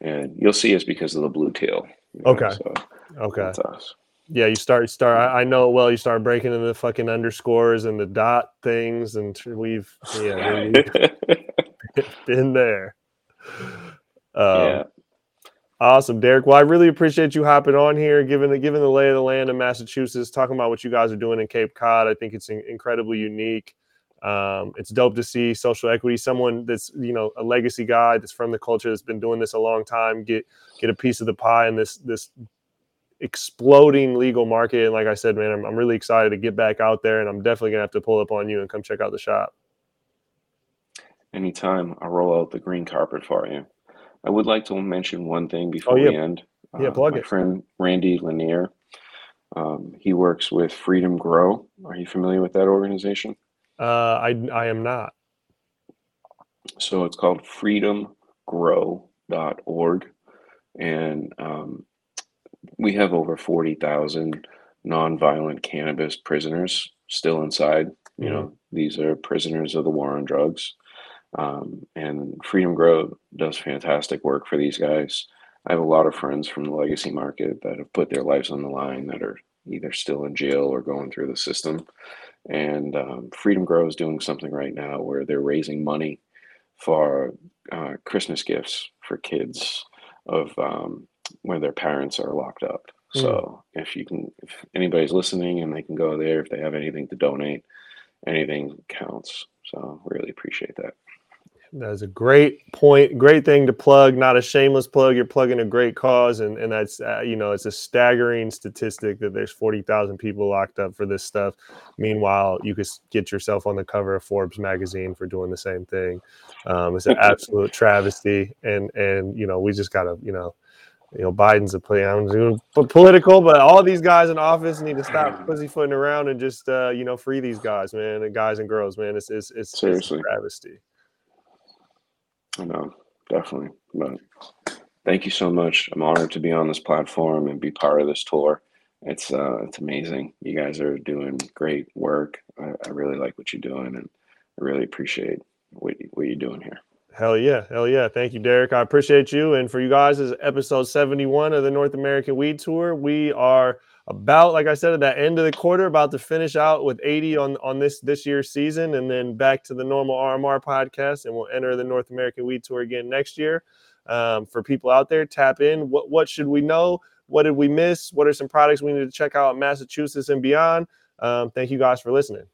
And 0.00 0.34
you'll 0.36 0.52
see 0.52 0.74
us 0.74 0.84
because 0.84 1.14
of 1.14 1.22
the 1.22 1.28
blue 1.28 1.52
tail. 1.52 1.86
You 2.12 2.22
know, 2.22 2.32
okay. 2.32 2.50
So 2.50 2.74
okay. 3.18 3.42
That's 3.42 3.58
us. 3.60 3.94
Yeah, 4.28 4.46
you 4.46 4.56
start 4.56 4.90
start. 4.90 5.16
I, 5.18 5.40
I 5.40 5.44
know 5.44 5.70
well. 5.70 5.90
You 5.90 5.96
start 5.96 6.24
breaking 6.24 6.52
into 6.52 6.66
the 6.66 6.74
fucking 6.74 7.08
underscores 7.08 7.84
and 7.84 7.98
the 7.98 8.06
dot 8.06 8.50
things, 8.62 9.14
and 9.14 9.40
we've 9.46 9.90
yeah 10.20 10.64
we've 10.64 11.10
been 12.26 12.52
there. 12.52 12.94
Um, 14.34 14.68
yeah. 14.68 14.82
Awesome, 15.78 16.20
Derek. 16.20 16.46
Well, 16.46 16.56
I 16.56 16.60
really 16.60 16.88
appreciate 16.88 17.34
you 17.34 17.44
hopping 17.44 17.74
on 17.74 17.96
here, 17.96 18.24
giving 18.24 18.50
the 18.50 18.58
giving 18.58 18.80
the 18.80 18.90
lay 18.90 19.08
of 19.08 19.14
the 19.14 19.22
land 19.22 19.50
in 19.50 19.58
Massachusetts, 19.58 20.30
talking 20.30 20.54
about 20.56 20.70
what 20.70 20.82
you 20.82 20.90
guys 20.90 21.12
are 21.12 21.16
doing 21.16 21.38
in 21.38 21.46
Cape 21.46 21.74
Cod. 21.74 22.06
I 22.06 22.14
think 22.14 22.32
it's 22.32 22.48
incredibly 22.48 23.18
unique. 23.18 23.74
Um, 24.22 24.72
it's 24.76 24.88
dope 24.88 25.14
to 25.16 25.22
see 25.22 25.52
social 25.52 25.90
equity, 25.90 26.16
someone 26.16 26.64
that's 26.64 26.90
you 26.98 27.12
know 27.12 27.30
a 27.36 27.42
legacy 27.42 27.84
guy 27.84 28.16
that's 28.16 28.32
from 28.32 28.50
the 28.50 28.58
culture 28.58 28.88
that's 28.88 29.02
been 29.02 29.20
doing 29.20 29.38
this 29.38 29.52
a 29.52 29.58
long 29.58 29.84
time, 29.84 30.24
get 30.24 30.46
get 30.80 30.88
a 30.88 30.94
piece 30.94 31.20
of 31.20 31.26
the 31.26 31.34
pie 31.34 31.68
in 31.68 31.76
this 31.76 31.98
this 31.98 32.30
exploding 33.20 34.14
legal 34.14 34.46
market. 34.46 34.84
And 34.84 34.94
like 34.94 35.06
I 35.06 35.14
said, 35.14 35.36
man, 35.36 35.50
I'm, 35.50 35.66
I'm 35.66 35.76
really 35.76 35.96
excited 35.96 36.30
to 36.30 36.38
get 36.38 36.56
back 36.56 36.80
out 36.80 37.02
there, 37.02 37.20
and 37.20 37.28
I'm 37.28 37.42
definitely 37.42 37.72
gonna 37.72 37.82
have 37.82 37.90
to 37.90 38.00
pull 38.00 38.18
up 38.18 38.32
on 38.32 38.48
you 38.48 38.62
and 38.62 38.70
come 38.70 38.82
check 38.82 39.02
out 39.02 39.12
the 39.12 39.18
shop. 39.18 39.54
Anytime, 41.36 41.94
I'll 42.00 42.08
roll 42.08 42.40
out 42.40 42.50
the 42.50 42.58
green 42.58 42.86
carpet 42.86 43.22
for 43.22 43.46
you. 43.46 43.66
I 44.24 44.30
would 44.30 44.46
like 44.46 44.64
to 44.66 44.80
mention 44.80 45.26
one 45.26 45.50
thing 45.50 45.70
before 45.70 45.98
oh, 45.98 46.02
yeah. 46.02 46.08
we 46.08 46.16
end. 46.16 46.42
Yeah, 46.80 46.88
uh, 46.88 46.92
plug 46.92 47.12
my 47.12 47.18
it. 47.18 47.26
friend 47.26 47.62
Randy 47.78 48.18
Lanier. 48.18 48.70
Um, 49.54 49.92
he 50.00 50.14
works 50.14 50.50
with 50.50 50.72
Freedom 50.72 51.18
Grow. 51.18 51.68
Are 51.84 51.94
you 51.94 52.06
familiar 52.06 52.40
with 52.40 52.54
that 52.54 52.68
organization? 52.68 53.36
Uh, 53.78 53.84
I 53.84 54.30
I 54.52 54.68
am 54.68 54.82
not. 54.82 55.12
So 56.78 57.04
it's 57.04 57.16
called 57.16 57.44
freedomgrow.org, 57.44 60.06
and 60.78 61.32
um, 61.38 61.84
we 62.78 62.94
have 62.94 63.12
over 63.12 63.36
forty 63.36 63.74
thousand 63.74 64.46
nonviolent 64.86 65.62
cannabis 65.62 66.16
prisoners 66.16 66.90
still 67.08 67.42
inside. 67.42 67.88
You 68.16 68.24
mm-hmm. 68.24 68.34
know, 68.34 68.56
these 68.72 68.98
are 68.98 69.16
prisoners 69.16 69.74
of 69.74 69.84
the 69.84 69.90
war 69.90 70.16
on 70.16 70.24
drugs. 70.24 70.74
Um, 71.36 71.86
and 71.94 72.40
Freedom 72.44 72.74
Grow 72.74 73.16
does 73.36 73.58
fantastic 73.58 74.24
work 74.24 74.46
for 74.46 74.56
these 74.56 74.78
guys. 74.78 75.26
I 75.66 75.72
have 75.72 75.80
a 75.80 75.84
lot 75.84 76.06
of 76.06 76.14
friends 76.14 76.48
from 76.48 76.64
the 76.64 76.70
legacy 76.70 77.10
market 77.10 77.60
that 77.62 77.78
have 77.78 77.92
put 77.92 78.10
their 78.10 78.22
lives 78.22 78.50
on 78.50 78.62
the 78.62 78.68
line 78.68 79.06
that 79.08 79.22
are 79.22 79.38
either 79.70 79.92
still 79.92 80.24
in 80.24 80.34
jail 80.34 80.64
or 80.64 80.80
going 80.80 81.10
through 81.10 81.26
the 81.26 81.36
system. 81.36 81.86
And 82.48 82.94
um, 82.94 83.30
Freedom 83.36 83.64
Grow 83.64 83.86
is 83.86 83.96
doing 83.96 84.20
something 84.20 84.50
right 84.50 84.74
now 84.74 85.02
where 85.02 85.24
they're 85.24 85.40
raising 85.40 85.84
money 85.84 86.20
for 86.76 87.34
uh, 87.72 87.94
Christmas 88.04 88.42
gifts 88.42 88.88
for 89.00 89.16
kids 89.16 89.84
of 90.26 90.56
um, 90.58 91.08
where 91.42 91.58
their 91.58 91.72
parents 91.72 92.20
are 92.20 92.32
locked 92.32 92.62
up. 92.62 92.86
Mm. 93.14 93.20
So 93.22 93.64
if 93.74 93.96
you 93.96 94.04
can, 94.04 94.30
if 94.42 94.64
anybody's 94.74 95.12
listening 95.12 95.62
and 95.62 95.74
they 95.74 95.82
can 95.82 95.96
go 95.96 96.16
there, 96.16 96.40
if 96.40 96.48
they 96.48 96.60
have 96.60 96.74
anything 96.74 97.08
to 97.08 97.16
donate, 97.16 97.64
anything 98.26 98.76
counts. 98.88 99.46
So 99.64 100.00
really 100.04 100.30
appreciate 100.30 100.76
that. 100.76 100.94
That's 101.78 102.00
a 102.00 102.06
great 102.06 102.72
point, 102.72 103.18
great 103.18 103.44
thing 103.44 103.66
to 103.66 103.72
plug. 103.72 104.16
Not 104.16 104.36
a 104.36 104.42
shameless 104.42 104.86
plug. 104.86 105.14
You're 105.14 105.26
plugging 105.26 105.60
a 105.60 105.64
great 105.64 105.94
cause, 105.94 106.40
and 106.40 106.56
and 106.56 106.72
that's 106.72 107.00
uh, 107.00 107.20
you 107.20 107.36
know 107.36 107.52
it's 107.52 107.66
a 107.66 107.70
staggering 107.70 108.50
statistic 108.50 109.18
that 109.18 109.34
there's 109.34 109.50
forty 109.50 109.82
thousand 109.82 110.16
people 110.16 110.48
locked 110.48 110.78
up 110.78 110.94
for 110.94 111.04
this 111.04 111.22
stuff. 111.22 111.54
Meanwhile, 111.98 112.60
you 112.62 112.74
could 112.74 112.88
get 113.10 113.30
yourself 113.30 113.66
on 113.66 113.76
the 113.76 113.84
cover 113.84 114.14
of 114.14 114.24
Forbes 114.24 114.58
magazine 114.58 115.14
for 115.14 115.26
doing 115.26 115.50
the 115.50 115.56
same 115.56 115.84
thing. 115.84 116.20
Um, 116.64 116.96
it's 116.96 117.06
an 117.06 117.18
absolute 117.20 117.72
travesty, 117.72 118.54
and 118.62 118.90
and 118.94 119.36
you 119.36 119.46
know 119.46 119.60
we 119.60 119.72
just 119.72 119.90
gotta 119.90 120.16
you 120.22 120.32
know 120.32 120.54
you 121.16 121.22
know, 121.22 121.32
Biden's 121.32 121.74
a 121.74 121.80
play. 121.80 122.04
I'm 122.04 122.26
doing 122.26 122.60
political, 122.88 123.40
but 123.40 123.60
all 123.60 123.82
these 123.82 124.00
guys 124.00 124.28
in 124.28 124.38
office 124.38 124.80
need 124.80 124.96
to 124.96 125.04
stop 125.04 125.46
pussyfooting 125.46 125.92
around 125.92 126.28
and 126.28 126.38
just, 126.38 126.68
uh, 126.68 126.90
you 126.90 127.04
know, 127.04 127.16
free 127.16 127.40
these 127.40 127.58
guys, 127.58 127.94
man, 127.94 128.24
and 128.24 128.34
guys 128.34 128.58
and 128.58 128.68
girls, 128.68 128.98
man. 128.98 129.16
It's 129.16 129.30
it's 129.30 129.50
it's, 129.52 129.78
Seriously. 129.78 130.18
it's 130.18 130.26
a 130.26 130.28
travesty. 130.28 130.78
I 132.58 132.64
know, 132.64 132.94
definitely. 133.28 133.70
But 133.94 134.18
thank 135.04 135.24
you 135.24 135.30
so 135.30 135.50
much. 135.50 135.88
I'm 135.92 136.02
honored 136.02 136.32
to 136.32 136.40
be 136.40 136.52
on 136.52 136.68
this 136.68 136.80
platform 136.80 137.48
and 137.48 137.60
be 137.60 137.70
part 137.70 138.00
of 138.00 138.06
this 138.06 138.24
tour. 138.24 138.62
It's 139.02 139.32
uh, 139.32 139.58
it's 139.64 139.78
amazing. 139.78 140.32
You 140.40 140.56
guys 140.58 140.80
are 140.80 140.98
doing 140.98 141.38
great 141.54 141.88
work. 141.94 142.42
I, 142.58 142.72
I 142.84 142.88
really 142.88 143.16
like 143.16 143.36
what 143.38 143.52
you're 143.52 143.60
doing, 143.60 143.94
and 143.94 144.08
I 144.60 144.64
really 144.64 144.84
appreciate 144.84 145.40
what 145.70 145.94
what 146.12 146.26
you're 146.26 146.36
doing 146.36 146.60
here. 146.60 146.80
Hell 147.16 147.36
yeah, 147.36 147.64
hell 147.68 147.86
yeah! 147.86 148.08
Thank 148.08 148.32
you, 148.32 148.40
Derek. 148.40 148.72
I 148.72 148.80
appreciate 148.80 149.32
you. 149.32 149.54
And 149.54 149.70
for 149.70 149.80
you 149.80 149.88
guys, 149.88 150.18
this 150.18 150.30
is 150.30 150.36
episode 150.42 150.84
71 150.84 151.52
of 151.52 151.62
the 151.62 151.70
North 151.70 151.94
American 151.94 152.36
Weed 152.36 152.58
Tour. 152.58 152.94
We 152.94 153.32
are 153.32 153.78
about 154.08 154.52
like 154.52 154.66
I 154.66 154.74
said 154.74 154.92
at 154.92 155.00
that 155.00 155.18
end 155.18 155.38
of 155.38 155.44
the 155.44 155.52
quarter, 155.52 155.86
about 155.86 156.10
to 156.12 156.18
finish 156.18 156.56
out 156.56 156.84
with 156.84 157.00
80 157.02 157.36
on 157.36 157.56
on 157.58 157.78
this 157.78 158.00
this 158.00 158.24
year's 158.24 158.50
season, 158.50 158.94
and 158.94 159.10
then 159.10 159.36
back 159.36 159.64
to 159.64 159.74
the 159.74 159.84
normal 159.84 160.14
RMR 160.14 160.62
podcast, 160.62 161.24
and 161.24 161.34
we'll 161.34 161.48
enter 161.52 161.74
the 161.76 161.84
North 161.84 162.10
American 162.10 162.46
Weed 162.46 162.62
Tour 162.64 162.80
again 162.80 163.08
next 163.08 163.36
year. 163.36 163.64
Um, 164.06 164.46
for 164.46 164.62
people 164.62 164.90
out 164.90 165.08
there, 165.08 165.26
tap 165.26 165.60
in. 165.60 165.90
What 165.90 166.10
what 166.10 166.28
should 166.28 166.46
we 166.46 166.60
know? 166.60 167.00
What 167.26 167.42
did 167.42 167.52
we 167.52 167.66
miss? 167.66 168.12
What 168.12 168.28
are 168.28 168.32
some 168.32 168.48
products 168.48 168.82
we 168.82 168.92
need 168.92 169.04
to 169.04 169.10
check 169.10 169.34
out 169.34 169.54
in 169.54 169.58
Massachusetts 169.58 170.28
and 170.28 170.40
beyond? 170.40 170.86
Um, 171.18 171.50
thank 171.50 171.70
you 171.70 171.78
guys 171.78 172.00
for 172.00 172.12
listening. 172.12 172.46